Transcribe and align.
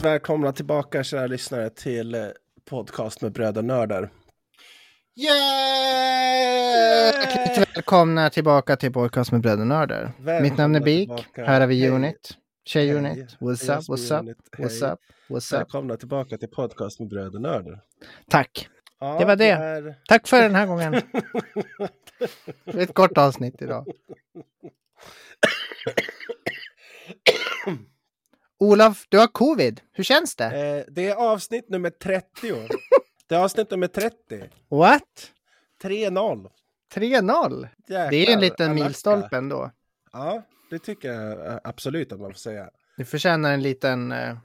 Hjärtligt 0.00 0.12
välkomna 0.12 0.52
tillbaka 0.52 1.02
kära 1.04 1.26
lyssnare 1.26 1.70
till 1.70 2.14
eh, 2.14 2.20
podcast 2.70 3.22
med 3.22 3.32
bröder 3.32 3.62
nördar. 3.62 4.10
Hjärtligt 6.34 7.58
välkomna 7.76 8.30
tillbaka 8.30 8.76
till 8.76 8.92
Podcast 8.92 9.32
med 9.32 9.40
Bröder 9.40 9.64
Nördar. 9.64 10.12
Välkomna 10.18 10.40
Mitt 10.40 10.56
namn 10.58 10.74
är 10.74 10.80
Beak. 10.80 10.98
tillbaka. 11.08 11.44
Här 11.44 11.60
har 11.60 11.66
vi. 11.66 11.88
Unit. 11.88 12.30
Tjej-Unit. 12.64 13.16
Hej. 13.16 13.26
What's 13.40 13.78
up, 13.78 13.84
what's 13.88 14.14
up, 14.16 14.20
Unit. 14.22 14.38
what's 14.58 14.92
up, 14.92 14.98
what's 15.28 15.54
up. 15.54 15.60
Välkomna 15.60 15.96
tillbaka 15.96 16.38
till 16.38 16.48
podcast 16.50 17.00
med 17.00 17.08
bröder 17.08 17.38
nördar. 17.38 17.80
Tack. 18.30 18.68
Ja, 19.00 19.18
Det 19.18 19.24
var 19.24 19.36
det. 19.36 19.50
är- 19.50 19.94
Tack 20.08 20.28
för 20.28 20.42
den 20.42 20.54
här 20.54 20.66
gången. 20.66 20.92
Det 22.64 22.72
är 22.78 22.82
ett 22.82 22.94
kort 22.94 23.18
avsnitt 23.18 23.62
idag. 23.62 23.86
Olof, 28.64 29.06
du 29.08 29.18
har 29.18 29.26
covid. 29.26 29.80
Hur 29.92 30.04
känns 30.04 30.36
det? 30.36 30.44
Eh, 30.44 30.84
det 30.92 31.08
är 31.08 31.14
avsnitt 31.14 31.68
nummer 31.68 31.90
30. 31.90 32.26
Det 33.28 33.34
är 33.36 33.38
avsnitt 33.44 33.70
nummer 33.70 33.86
30. 33.86 34.14
What? 34.68 35.02
3-0. 35.82 36.48
3-0? 36.94 37.68
Det 37.86 37.94
är 37.94 38.30
en 38.32 38.40
liten 38.40 38.74
milstolpe 38.74 39.36
ändå. 39.36 39.70
Ja, 40.12 40.42
det 40.70 40.78
tycker 40.78 41.12
jag 41.12 41.60
absolut 41.64 42.12
att 42.12 42.20
man 42.20 42.30
får 42.32 42.38
säga. 42.38 42.70
Du 42.96 43.04
förtjänar 43.04 43.52
en 43.52 43.62
liten... 43.62 44.12
Eh... 44.12 44.36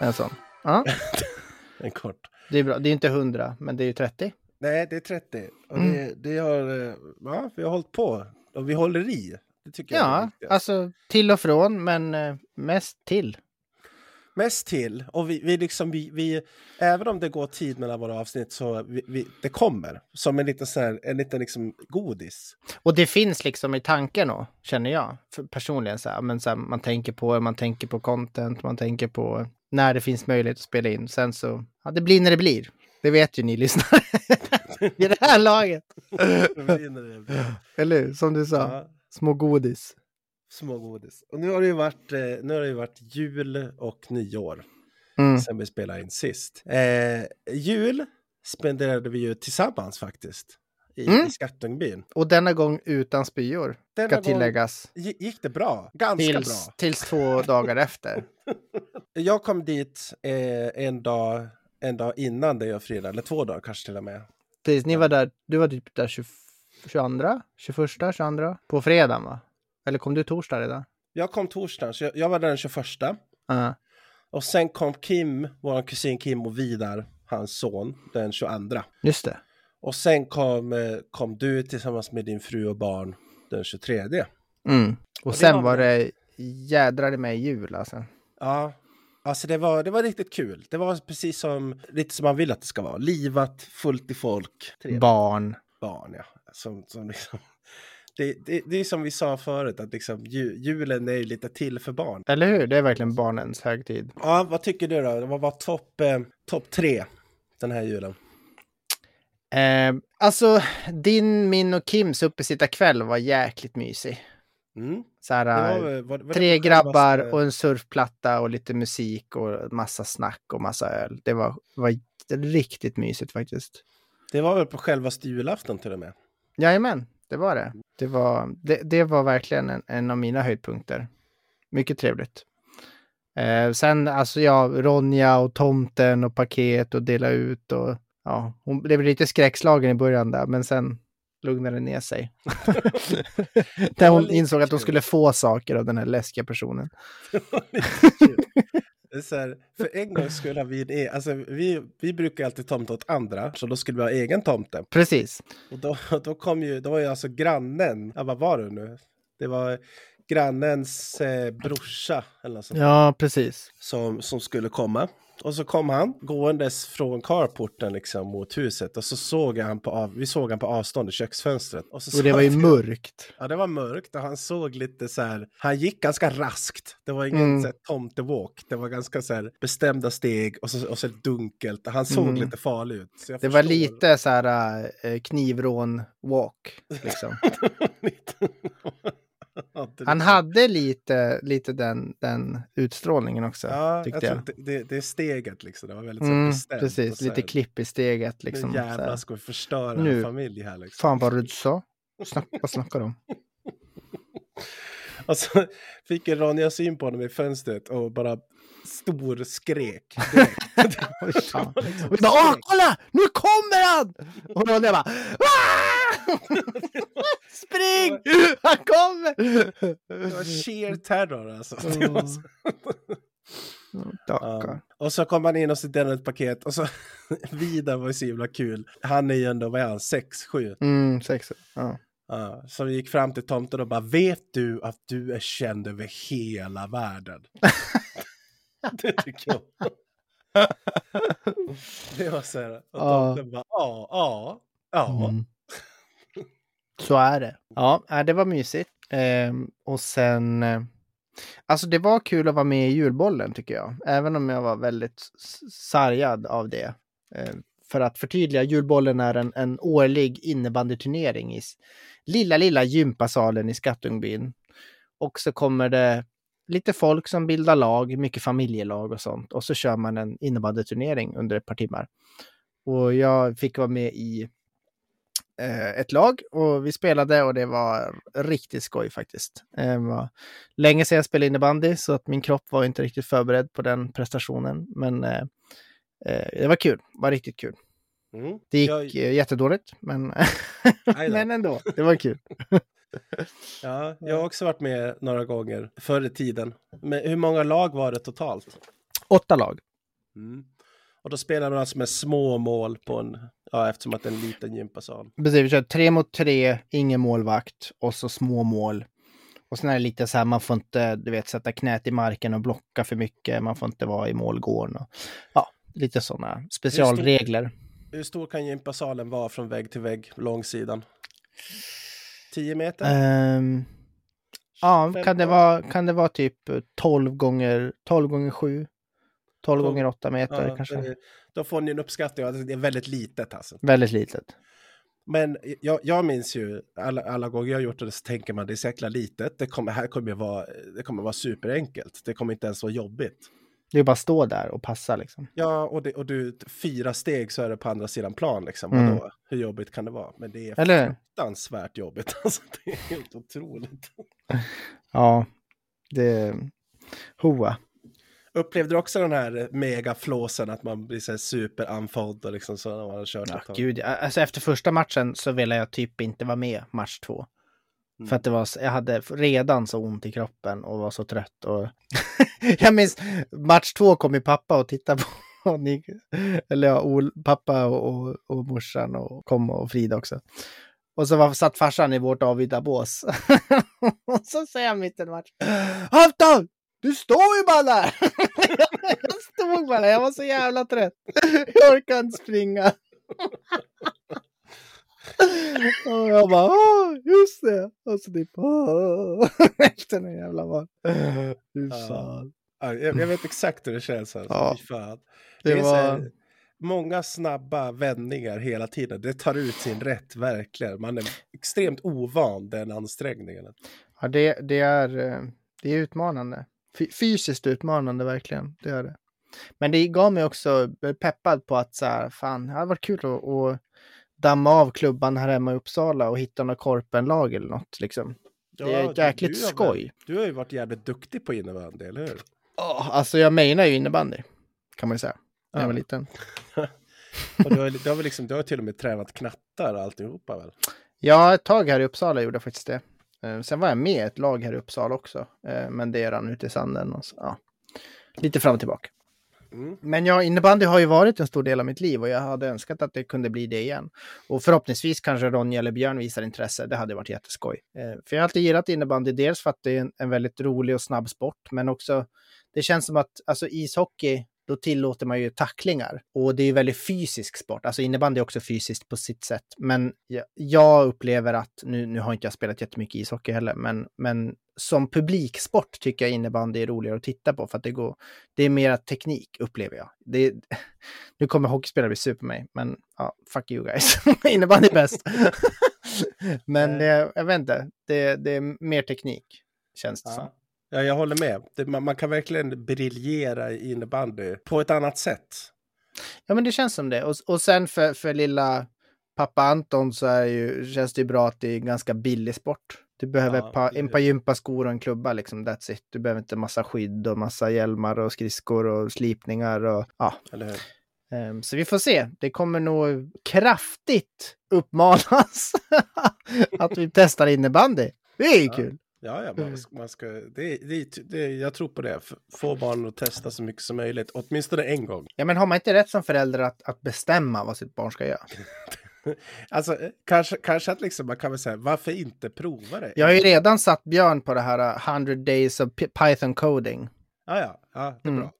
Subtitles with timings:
[0.00, 0.30] En sån.
[0.64, 0.84] Ja,
[1.78, 2.26] En kort.
[2.50, 2.78] det är bra.
[2.78, 4.32] Det är inte 100, men det är ju 30.
[4.58, 5.48] Nej, det är 30.
[5.68, 5.92] Och Mm.
[5.92, 8.26] det, det har, eh, ja, vi har hållit på.
[8.54, 9.36] Och vi håller i.
[9.64, 10.50] Det tycker jag är Ja, viktigt.
[10.50, 13.36] alltså till och från, men eh, mest till.
[14.36, 15.04] Mest till.
[15.12, 16.40] Och vi, vi liksom, vi, vi,
[16.78, 20.00] även om det går tid mellan våra avsnitt så vi, vi, det kommer.
[20.12, 22.56] Som en liten, så här, en liten liksom godis.
[22.82, 25.16] Och det finns liksom i tanken då, känner jag.
[25.34, 28.76] För personligen så här, men så här, man tänker på man tänker på content, man
[28.76, 31.08] tänker på när det finns möjlighet att spela in.
[31.08, 32.70] Sen så, ja det blir när det blir.
[33.02, 34.02] Det vet ju ni lyssnare.
[34.96, 35.84] I det här laget.
[37.76, 38.14] Eller hur?
[38.14, 39.96] Som du sa, ja, små godis.
[40.52, 41.24] små godis.
[41.32, 44.64] Och nu har det ju varit, eh, nu har det varit jul och nyår
[45.18, 45.38] Mm.
[45.40, 46.62] sen vi spelade in sist.
[46.66, 48.06] Eh, jul
[48.46, 50.56] spenderade vi ju tillsammans faktiskt.
[50.96, 51.26] I, Mm.
[51.26, 52.04] i Skattungbyn.
[52.14, 54.90] Och denna gång utan spyor, Denna ska tilläggas.
[54.94, 55.90] gi- gick det bra.
[55.94, 56.74] Ganska Tills, bra.
[56.76, 58.24] tills två dagar efter.
[59.12, 61.48] Jag kom dit eh, en, dag,
[61.80, 64.22] en dag innan det och Frida, eller två dagar kanske till och med.
[64.64, 66.24] Precis, ni var där, du var typ där 20,
[66.88, 69.40] 22, 21, 22 på fredagen va?
[69.86, 70.84] Eller kom du torsdag redan?
[71.12, 72.86] Jag kom torsdagen, så jag, jag var där den 21.
[73.48, 73.74] Ja.
[74.30, 78.82] Och sen kom Kim, vår kusin Kim och Vidar, hans son, den 22.
[79.02, 79.36] Just det.
[79.82, 80.78] Och sen kom, eh,
[81.10, 83.14] kom du tillsammans med din fru och barn
[83.50, 84.24] den 23.
[84.68, 84.96] Mm.
[85.24, 86.10] Och sen var var det
[86.68, 88.04] jädrar mig jul alltså.
[88.40, 88.72] Ja,
[89.22, 90.64] alltså det var, det var riktigt kul.
[90.70, 92.96] Det var precis som, lite som man vill att det ska vara.
[92.96, 94.72] Livat, fullt i folk.
[94.82, 95.00] Trevligt.
[95.00, 95.56] Barn.
[95.80, 96.24] barn, ja.
[96.52, 97.38] Som, som liksom,
[98.16, 101.48] det, det, det är som vi sa förut, att liksom, ju, julen är ju lite
[101.48, 102.22] till för barn.
[102.26, 102.66] Eller hur?
[102.66, 104.10] Det är verkligen barnens högtid.
[104.16, 105.26] Ja, vad tycker du då?
[105.26, 106.18] Vad var topp eh,
[106.50, 107.04] top tre
[107.60, 108.14] den här julen?
[109.54, 110.62] Eh, alltså,
[110.92, 114.20] din, min och Kims uppesittarkväll var jäkligt mysig.
[114.76, 115.04] Mm.
[115.20, 119.72] Så här, var, var, var tre grabbar självaste- och en surfplatta och lite musik och
[119.72, 121.20] massa snack och massa öl.
[121.24, 121.94] Det var, var
[122.36, 123.84] riktigt mysigt faktiskt.
[124.32, 126.12] Det var väl på självaste julafton till och med?
[126.60, 127.72] Jajamän, det var det.
[127.98, 131.08] Det var, det, det var verkligen en, en av mina höjdpunkter.
[131.70, 132.42] Mycket trevligt.
[133.36, 138.82] Eh, sen alltså ja, Ronja och tomten och paket och dela ut och ja, hon
[138.82, 140.98] blev lite skräckslagen i början där, men sen
[141.42, 142.32] lugnade ner sig.
[143.96, 144.84] Där hon insåg att hon kul.
[144.84, 146.88] skulle få saker av den här läskiga personen.
[149.22, 152.92] Så här, för en gång skulle vi, en e- alltså vi, vi brukar alltid tomta
[152.92, 154.84] åt andra, så då skulle vi ha egen tomte.
[154.90, 155.42] Precis.
[155.70, 158.98] Och då, då kom ju, då var ju alltså grannen, ja, vad var det nu?
[159.38, 159.78] Det var
[160.28, 163.72] grannens eh, brorsa eller något sånt, Ja, precis.
[163.80, 165.08] som, som skulle komma.
[165.44, 169.90] Och så kom han gåendes från carporten liksom mot huset och så såg han på,
[169.90, 171.84] av, vi såg han på avstånd i köksfönstret.
[171.92, 173.32] Och, så Och det var ju mörkt.
[173.38, 176.96] Ja, det var mörkt och han såg lite så här, han gick ganska raskt.
[177.06, 177.60] Det var ingen Mm.
[177.62, 181.86] så här, tomtewalk, det var ganska så här bestämda steg och så, och så dunkelt.
[181.86, 182.34] Han såg Mm.
[182.40, 183.10] lite farlig ut.
[183.40, 186.52] Det var lite så här äh, knivrån-walk.
[187.02, 187.36] Liksom.
[189.80, 194.44] Han liksom- hade lite, lite den, den utstrålningen också, Ja, tyckte jag jag.
[194.46, 195.88] det, det, det är steget liksom.
[195.88, 196.80] Det var väldigt Mm, bestämt.
[196.80, 198.44] precis, så lite klipp i steget.
[198.44, 200.16] Liksom, Nu jävlar ska vi förstöra Nu.
[200.16, 201.08] en familj här liksom.
[201.08, 201.82] Fan vad du sa.
[202.26, 203.14] Snack, vad snackar du om?
[205.26, 205.66] Och så
[206.04, 208.38] fick Ronja syn på honom i fönstret och bara
[208.84, 210.14] stor skrek.
[211.52, 211.66] fan.
[212.10, 212.96] Och bara, Åh, kolla!
[213.12, 214.14] Nu kommer han!
[214.54, 215.04] Och då jag bara,
[215.38, 216.00] "Ah!"
[217.52, 218.12] Spring!
[218.62, 219.34] Han kommer!
[220.08, 221.76] Det var sheer terror alltså.
[221.80, 222.40] Stackarn.
[224.26, 224.80] Ja.
[224.98, 226.86] Och så kom han in och så delade ett paket och så
[227.50, 228.86] Vidar var ju så himla kul.
[229.02, 230.76] Han är ju ändå, vad är han, 6, 7?
[230.80, 231.52] Mm, sex.
[231.74, 231.98] Ja.
[232.28, 235.86] Ja, så vi gick fram till tomten och bara, vet du att du är känd
[235.86, 237.40] över hela världen?
[238.92, 239.60] det tycker jag.
[242.18, 243.36] det var så här, och Ja.
[243.44, 244.60] bara, ja, ja,
[244.92, 245.28] ja.
[245.28, 245.44] Mm.
[247.00, 247.56] Så är det.
[247.74, 248.90] Ja, äh, det var mysigt.
[249.10, 250.62] Ehm, och sen...
[250.62, 250.82] eh,
[251.66, 253.96] Alltså det var kul att vara med i julbollen tycker jag.
[254.06, 255.22] Även om jag var väldigt
[255.72, 256.94] sargad av det.
[257.34, 261.60] Ehm, för att förtydliga, julbollen är en, en årlig innebandyturnering i
[262.26, 264.52] lilla, lilla gympasalen i Skattungbyn.
[265.18, 266.24] Och så kommer det
[266.70, 269.52] lite folk som bildar lag, mycket familjelag och sånt.
[269.52, 272.08] Och så kör man en innebandyturnering under ett par timmar.
[272.84, 274.48] Och jag fick vara med i
[275.60, 279.64] eh, ett lag och vi spelade och det var riktigt skoj faktiskt.
[279.76, 280.28] Eh, det var
[280.76, 284.12] länge sedan jag spelade innebandy så att min kropp var inte riktigt förberedd på den
[284.12, 284.86] prestationen.
[284.96, 285.44] Men eh,
[286.52, 287.74] det var kul, det var riktigt kul.
[288.32, 288.58] Mm.
[288.70, 290.34] Det gick Jag, eh, jättedåligt, men,
[291.30, 292.38] men ändå, det var kul.
[293.82, 296.74] ja, jag har också varit med några gånger förr i tiden.
[297.02, 298.78] Men hur många lag var det totalt?
[299.28, 299.78] Åtta lag.
[300.36, 300.64] Mm.
[301.22, 303.38] Och då spelar man alltså med små mål på en,
[303.72, 305.30] ja eftersom att det är en liten gympasal.
[305.36, 309.04] Precis, vi körde tre mot tre, ingen målvakt och så små mål.
[309.68, 312.10] Och sen är det lite så här, man får inte, du vet, sätta knät i
[312.10, 313.62] marken och blocka för mycket.
[313.62, 314.96] Man får inte vara i målgården.
[314.96, 315.10] Och,
[315.52, 317.70] ja, lite sådana specialregler.
[318.12, 321.04] Hur stor kan gympasalen vara från vägg till vägg, långsidan?
[322.54, 323.04] 10 meter?
[323.08, 323.84] Ehm,
[324.82, 325.22] ja, 15?
[325.24, 326.54] kan det, vara, kan det vara typ
[326.94, 328.76] 12 gånger, 12 gånger 7?
[328.78, 328.86] 12
[329.78, 329.82] Tolv.
[329.88, 330.96] gånger 8 meter Ja, kanske.
[330.96, 331.16] det-
[331.52, 333.78] Då får ni en uppskattning av att det är väldigt litet alltså.
[333.82, 334.44] Väldigt litet.
[335.26, 338.66] Men jag, jag minns ju alla, alla gånger jag har gjort det så tänker man
[338.66, 339.58] det är så jäkla litet.
[339.58, 340.66] Det kommer, här kommer vara,
[340.96, 342.20] det kommer vara superenkelt.
[342.24, 343.38] Det kommer inte ens vara jobbigt.
[343.92, 345.46] Det är bara att stå där och passa liksom.
[345.54, 348.92] Ja, och, det, och du, fyra steg så är det på andra sidan plan liksom.
[348.92, 349.14] Mm.
[349.14, 349.30] Vadå?
[349.50, 350.32] Hur jobbigt kan det vara?
[350.38, 352.34] Men det är Eller fruktansvärt jobbigt.
[352.44, 354.10] Alltså, det är helt otroligt.
[355.12, 355.46] Ja,
[356.10, 356.54] det...
[357.42, 357.76] Hoa.
[358.54, 362.90] Upplevde du också den här megaflåsen att man blir så här superanfodd och liksom så
[362.90, 363.76] när man har kört Ja, ett tag?
[363.76, 367.46] gud, alltså efter första matchen så ville jag typ inte vara med match två.
[368.20, 368.28] Mm.
[368.28, 371.64] För att det var, jag hade redan så ont i kroppen och var så trött.
[371.64, 371.88] Och
[372.78, 373.16] jag minns
[373.52, 375.28] match två kom ju pappa och tittade på.
[375.70, 376.02] Och ni,
[376.68, 380.40] eller ja, Ol, pappa och, och, och morsan och kom och Frida också.
[381.16, 383.24] Och så var, satt farsan i vårt avvita bås.
[384.26, 385.48] och så säger han mitt i en match.
[387.02, 388.14] Du står ju bara där!
[389.22, 391.12] jag stod bara där, jag var så jävla trött.
[391.74, 392.92] Jag orkade inte springa
[396.06, 397.90] och jag bara, åh, just det.
[398.12, 400.86] Och så typ, åh, efter den jävla.
[401.74, 402.52] Fy fan.
[402.80, 404.36] Ja, jag, jag vet exakt hur det känns.
[404.36, 404.52] Alltså.
[404.54, 404.76] Ja.
[404.88, 405.18] Fan.
[405.62, 405.94] Det Det var...
[405.94, 406.30] här,
[406.80, 409.20] många snabba vändningar hela tiden.
[409.20, 411.00] Det tar ut sin rätt, verkligen.
[411.00, 413.64] Man är extremt ovan den ansträngningen.
[414.20, 415.42] Ja, det, det, är, eh,
[415.82, 416.66] det är utmanande.
[416.98, 418.76] Fy- Fysiskt utmanande verkligen.
[418.82, 419.16] Det är det.
[419.78, 420.88] Men det gav mig också
[421.20, 423.80] peppad på att så här, fan, det hade varit kul att, att
[424.40, 428.34] damma av klubban här hemma i Uppsala och hitta något korpenlag eller något liksom.
[428.70, 430.12] Det är jäkligt du har väl- skoj.
[430.26, 432.40] Du har ju varit jävligt duktig på innebandy, eller hur?
[432.76, 434.36] Oh, alltså jag menar ju innebandy,
[434.96, 435.36] kan man ju säga.
[435.72, 435.98] När jag var Ja.
[435.98, 436.26] liten.
[437.64, 440.58] Och du, har, du, har väl liksom, du har till och med tränat knattar alltihopa
[440.58, 440.70] väl?
[441.18, 443.00] Ja, ett tag här i Uppsala gjorde jag faktiskt det.
[443.42, 445.46] Eh, Sen var jag med i ett lag här i Uppsala också.
[445.68, 447.12] eh, Men det rann ut i sanden.
[447.12, 447.56] Och så, ja.
[448.36, 449.08] Lite fram och tillbaka.
[449.72, 449.96] Mm.
[450.00, 452.68] Men ja, innebandy har ju varit en stor del av mitt liv och jag hade
[452.68, 454.10] önskat att det kunde bli det igen.
[454.48, 456.86] Och förhoppningsvis kanske Ronja eller Björn visar intresse.
[456.86, 457.80] Det hade varit jätteskoj.
[457.98, 460.60] Eh, för jag har alltid gillat innebandy, dels för att det är en, en väldigt
[460.60, 462.26] rolig och snabb sport, men också
[462.74, 466.22] det känns som att alltså ishockey, då tillåter man ju tacklingar.
[466.34, 467.86] Och det är ju väldigt fysisk sport.
[467.86, 469.64] Alltså innebandy är också fysiskt på sitt sätt.
[469.78, 470.12] Men
[470.54, 475.10] jag, upplever att, nu, nu har inte jag spelat jättemycket ishockey heller, men, men som
[475.10, 478.16] publiksport tycker jag innebandy är roligare att titta på för att det går,
[478.54, 480.10] det är mera teknik upplever jag.
[480.24, 480.54] Det,
[481.38, 484.16] nu kommer hockeyspelare bli sur på mig, men ja, fuck you guys.
[484.48, 485.22] innebandy är bäst.
[486.64, 489.44] men eh, jag vet inte, det, det är mer teknik
[489.94, 490.48] känns det som.
[490.90, 490.98] Ja.
[490.98, 491.62] ja, jag håller med.
[491.76, 495.46] Det, man, man kan verkligen briljera i innebandy på ett annat sätt.
[496.46, 497.24] Ja, men det känns som det.
[497.24, 498.86] Och, och sen för, för lilla
[499.36, 502.98] pappa Anton så är ju, känns det ju bra att det är ganska billig sport.
[503.16, 506.02] Du behöver Ja, en par gympaskor och en klubba liksom, that's it.
[506.10, 510.34] Du behöver inte massa skydd och massa hjälmar och skridskor och slipningar och ja.
[511.32, 512.28] Ehm, Så vi får se.
[512.40, 515.72] Det kommer nog kraftigt uppmanas
[516.78, 518.10] att vi testar innebandy.
[518.36, 518.72] Det är ju Ja.
[518.72, 518.98] kul.
[519.22, 522.20] Ja, ja man, man ska, det, det, det, jag tror på det.
[522.52, 525.26] Få barn att testa så mycket som möjligt, åtminstone en gång.
[525.36, 528.26] Ja, men har man inte rätt som förälder att, att bestämma vad sitt barn ska
[528.26, 528.46] göra?
[529.70, 533.12] alltså, kanske, kanske att liksom man kan väl säga, varför inte prova det?
[533.16, 537.08] Jag har ju redan satt Björn på det här 100 days of Python coding.
[537.46, 538.40] Ja, ja, ja det är mm.
[538.40, 538.52] bra.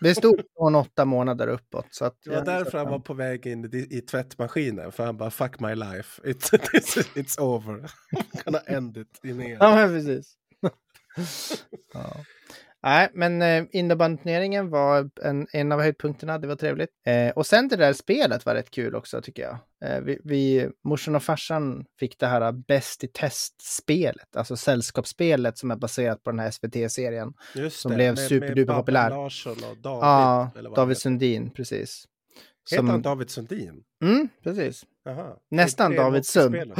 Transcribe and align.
Det 0.00 0.14
stod 0.14 0.40
från 0.56 0.74
åtta 0.74 1.04
månader 1.04 1.48
uppåt. 1.48 1.86
Så 1.90 2.04
att 2.04 2.22
det 2.24 2.30
var 2.30 2.44
därför 2.44 2.78
han 2.78 2.90
var 2.90 2.98
på 2.98 3.14
väg 3.14 3.46
in 3.46 3.64
i, 3.74 3.86
i 3.90 4.00
tvättmaskinen. 4.00 4.92
För 4.92 5.06
han 5.06 5.16
bara, 5.16 5.30
fuck 5.30 5.60
my 5.60 5.74
life. 5.74 6.22
It's, 6.22 6.50
it's, 6.72 7.14
it's 7.14 7.40
over. 7.40 7.90
Gonna 8.44 8.58
end 8.58 8.96
it 8.96 9.20
in 9.24 9.40
er. 9.40 9.56
Ja, 9.60 9.88
precis. 9.88 10.34
ja. 11.94 12.16
Nej, 12.82 13.08
men 13.14 13.42
eh, 13.42 13.64
innebandyneringen 13.70 14.70
var 14.70 15.10
en, 15.22 15.46
en 15.52 15.72
av 15.72 15.80
höjdpunkterna. 15.80 16.38
Det 16.38 16.46
var 16.46 16.56
trevligt. 16.56 16.90
Eh, 17.06 17.30
och 17.30 17.46
sen 17.46 17.68
det 17.68 17.76
där 17.76 17.92
spelet 17.92 18.46
var 18.46 18.54
rätt 18.54 18.70
kul 18.70 18.94
också 18.94 19.22
tycker 19.22 19.42
jag. 19.42 19.58
Eh, 19.84 20.00
vi, 20.00 20.18
vi, 20.24 20.70
morsan 20.84 21.14
och 21.14 21.22
farsan 21.22 21.84
fick 21.98 22.18
det 22.18 22.26
här 22.26 22.52
bäst 22.52 23.04
i 23.04 23.08
test-spelet, 23.08 24.36
alltså 24.36 24.56
sällskapsspelet 24.56 25.58
som 25.58 25.70
är 25.70 25.76
baserat 25.76 26.22
på 26.22 26.30
den 26.30 26.38
här 26.38 26.50
SVT-serien. 26.50 27.32
Som 27.70 27.90
det, 27.90 27.96
blev 27.96 28.16
superduperpopulär. 28.16 29.10
Larsson 29.10 29.56
och 29.70 29.76
David. 29.76 30.04
Ja, 30.04 30.50
David 30.76 30.98
Sundin, 30.98 31.50
precis. 31.50 32.04
Heter 32.70 32.76
som... 32.76 32.88
han 32.88 33.02
David 33.02 33.30
Sundin? 33.30 33.82
Mm, 34.02 34.28
precis. 34.42 34.84
Aha. 35.08 35.40
Nästan 35.50 35.96
David 35.96 36.26
Sund. 36.26 36.56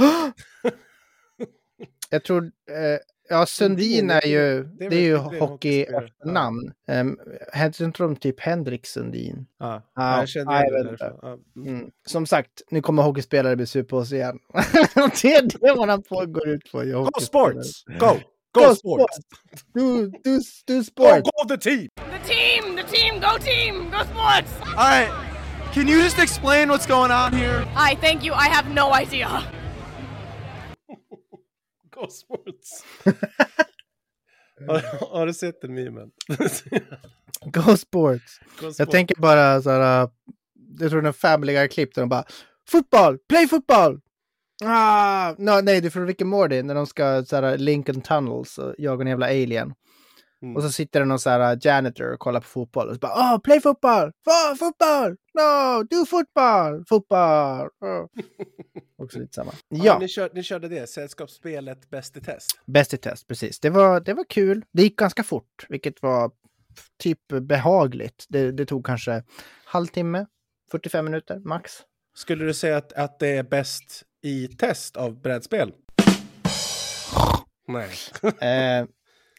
jag 2.11 2.25
tror, 2.25 2.45
eh, 2.45 2.99
Ja, 3.32 3.46
Sundin 3.46 4.10
är 4.10 4.26
ju, 4.26 4.64
det 4.64 4.84
är, 4.84 4.90
det 4.90 4.96
är 4.96 5.00
ju 5.00 5.16
hockey-namn. 5.16 6.72
Ja. 6.87 7.00
Um, 7.00 7.18
Hette 7.52 7.84
inte 7.84 8.02
de 8.02 8.16
typ 8.16 8.40
Henrik 8.40 8.87
Sundin? 8.87 9.46
Ja, 9.58 9.82
ah, 9.94 10.18
jag 10.18 10.28
känner 10.28 10.64
igen 10.64 10.96
det. 10.99 11.12
Mm. 11.22 11.75
mm. 11.75 11.90
Som 12.06 12.26
sagt, 12.26 12.62
nu 12.70 12.82
kommer 12.82 13.02
hockeyspelare 13.02 13.56
bli 13.56 13.66
sur 13.66 13.82
på 13.82 13.96
oss 13.96 14.12
igen. 14.12 14.38
det 15.22 15.34
är 15.34 15.42
det 15.60 15.87
man 15.87 16.02
på, 16.02 16.26
går 16.26 16.49
ut 16.49 16.72
på. 16.72 16.82
Go 16.82 17.20
sports! 17.20 17.84
Go! 17.87 18.06
Go, 18.52 18.60
go 18.60 18.75
sports! 18.75 18.75
sports. 18.75 19.64
Do, 19.75 20.06
do, 20.06 20.40
do 20.66 20.84
sports! 20.84 21.22
Go, 21.22 21.30
go 21.42 21.56
the 21.56 21.70
team! 21.70 21.88
The 21.96 22.34
team! 22.34 22.76
The 22.76 22.96
team! 22.96 23.20
Go 23.20 23.38
team! 23.38 23.90
Go 23.90 23.99
sports! 23.99 24.52
All 24.76 25.00
right. 25.00 25.10
Can 25.72 25.88
you 25.88 26.02
just 26.02 26.18
explain 26.18 26.68
what's 26.68 26.87
going 26.87 27.12
on 27.12 27.32
here? 27.32 27.64
I 27.76 27.94
thank 28.00 28.25
you. 28.25 28.32
I 28.32 28.49
have 28.49 28.75
no 28.75 28.92
idea. 28.92 29.59
Go 32.00 32.11
Sports. 32.11 32.85
har, 34.66 35.09
har, 35.14 35.26
du 35.26 35.35
sett 35.35 35.61
den 35.61 35.75
memen? 35.75 36.11
Go 37.45 37.76
Jag 38.78 38.90
tänker 38.90 39.21
bara 39.21 39.62
så 39.62 39.71
här, 39.71 40.09
jag 40.78 40.90
tror 40.90 41.02
den 41.02 41.12
Family 41.12 41.52
Guy-klipp 41.52 41.95
där 41.95 42.02
de 42.02 42.09
bara 42.09 42.25
Fotboll! 42.69 43.19
Play 43.28 43.49
fotboll! 43.49 44.00
Ah, 44.64 45.35
no, 45.38 45.61
nej, 45.62 45.80
det 45.80 45.88
är 45.88 45.90
från 45.90 46.07
Rick 46.07 46.23
and 46.23 46.30
Morty 46.30 46.62
när 46.62 46.75
de 46.75 46.87
ska 46.87 47.25
så 47.25 47.37
här, 47.37 47.59
Lincoln 47.59 48.00
Tunnels 48.00 48.59
och 48.59 48.75
jaga 48.78 49.02
en 49.02 49.09
jävla 49.09 49.26
alien. 49.26 49.75
Mm. 50.42 50.56
Och 50.56 50.62
så 50.62 50.73
sitter 50.73 51.00
det 51.00 51.06
någon 51.06 51.18
så 51.18 51.30
här 51.30 51.52
uh, 51.52 51.59
janitor 51.62 52.12
och 52.12 52.18
kollar 52.18 52.40
på 52.40 52.47
fotboll 52.47 52.88
och 52.88 52.94
så 52.94 52.99
bara 52.99 53.35
oh, 53.35 53.40
play 53.40 53.61
fotboll! 53.61 54.09
Oh, 54.09 54.56
fotboll! 54.59 55.16
No, 55.35 55.82
do 55.82 56.06
fotboll! 56.06 56.85
Fotboll! 56.88 57.68
Oh. 57.80 58.06
Också 59.02 59.18
lite 59.18 59.35
samma. 59.35 59.52
Ja, 59.68 59.85
ja. 59.85 59.99
Ni, 59.99 60.09
kör, 60.09 60.30
ni 60.35 60.42
körde 60.42 60.68
det, 60.68 60.87
sällskapsspelet 60.87 61.90
Bäst 61.90 62.16
i 62.16 62.20
test? 62.20 62.61
Bäst 62.66 62.94
i 62.94 62.97
test, 62.97 63.26
precis. 63.26 63.61
Det 63.61 63.70
var, 63.70 64.00
det 64.00 64.14
var 64.14 64.25
kul. 64.25 64.64
Det 64.73 64.82
gick 64.82 64.97
ganska 64.97 65.23
fort, 65.23 65.66
vilket 65.68 66.02
var 66.02 66.30
typ 66.99 67.28
behagligt. 67.28 68.26
Det, 68.28 68.52
det 68.52 68.66
tog 68.66 68.87
kanske 68.87 69.23
halvtimme, 69.64 70.26
45 70.70 71.04
minuter 71.04 71.38
max. 71.38 71.73
Skulle 72.14 72.44
du 72.44 72.54
säga 72.54 72.76
att, 72.76 72.92
att 72.92 73.18
det 73.18 73.28
är 73.28 73.42
bäst 73.42 74.02
i 74.23 74.49
test 74.49 74.97
av 74.97 75.20
brädspel? 75.20 75.73
Nej. 77.68 77.90
eh, 78.23 78.87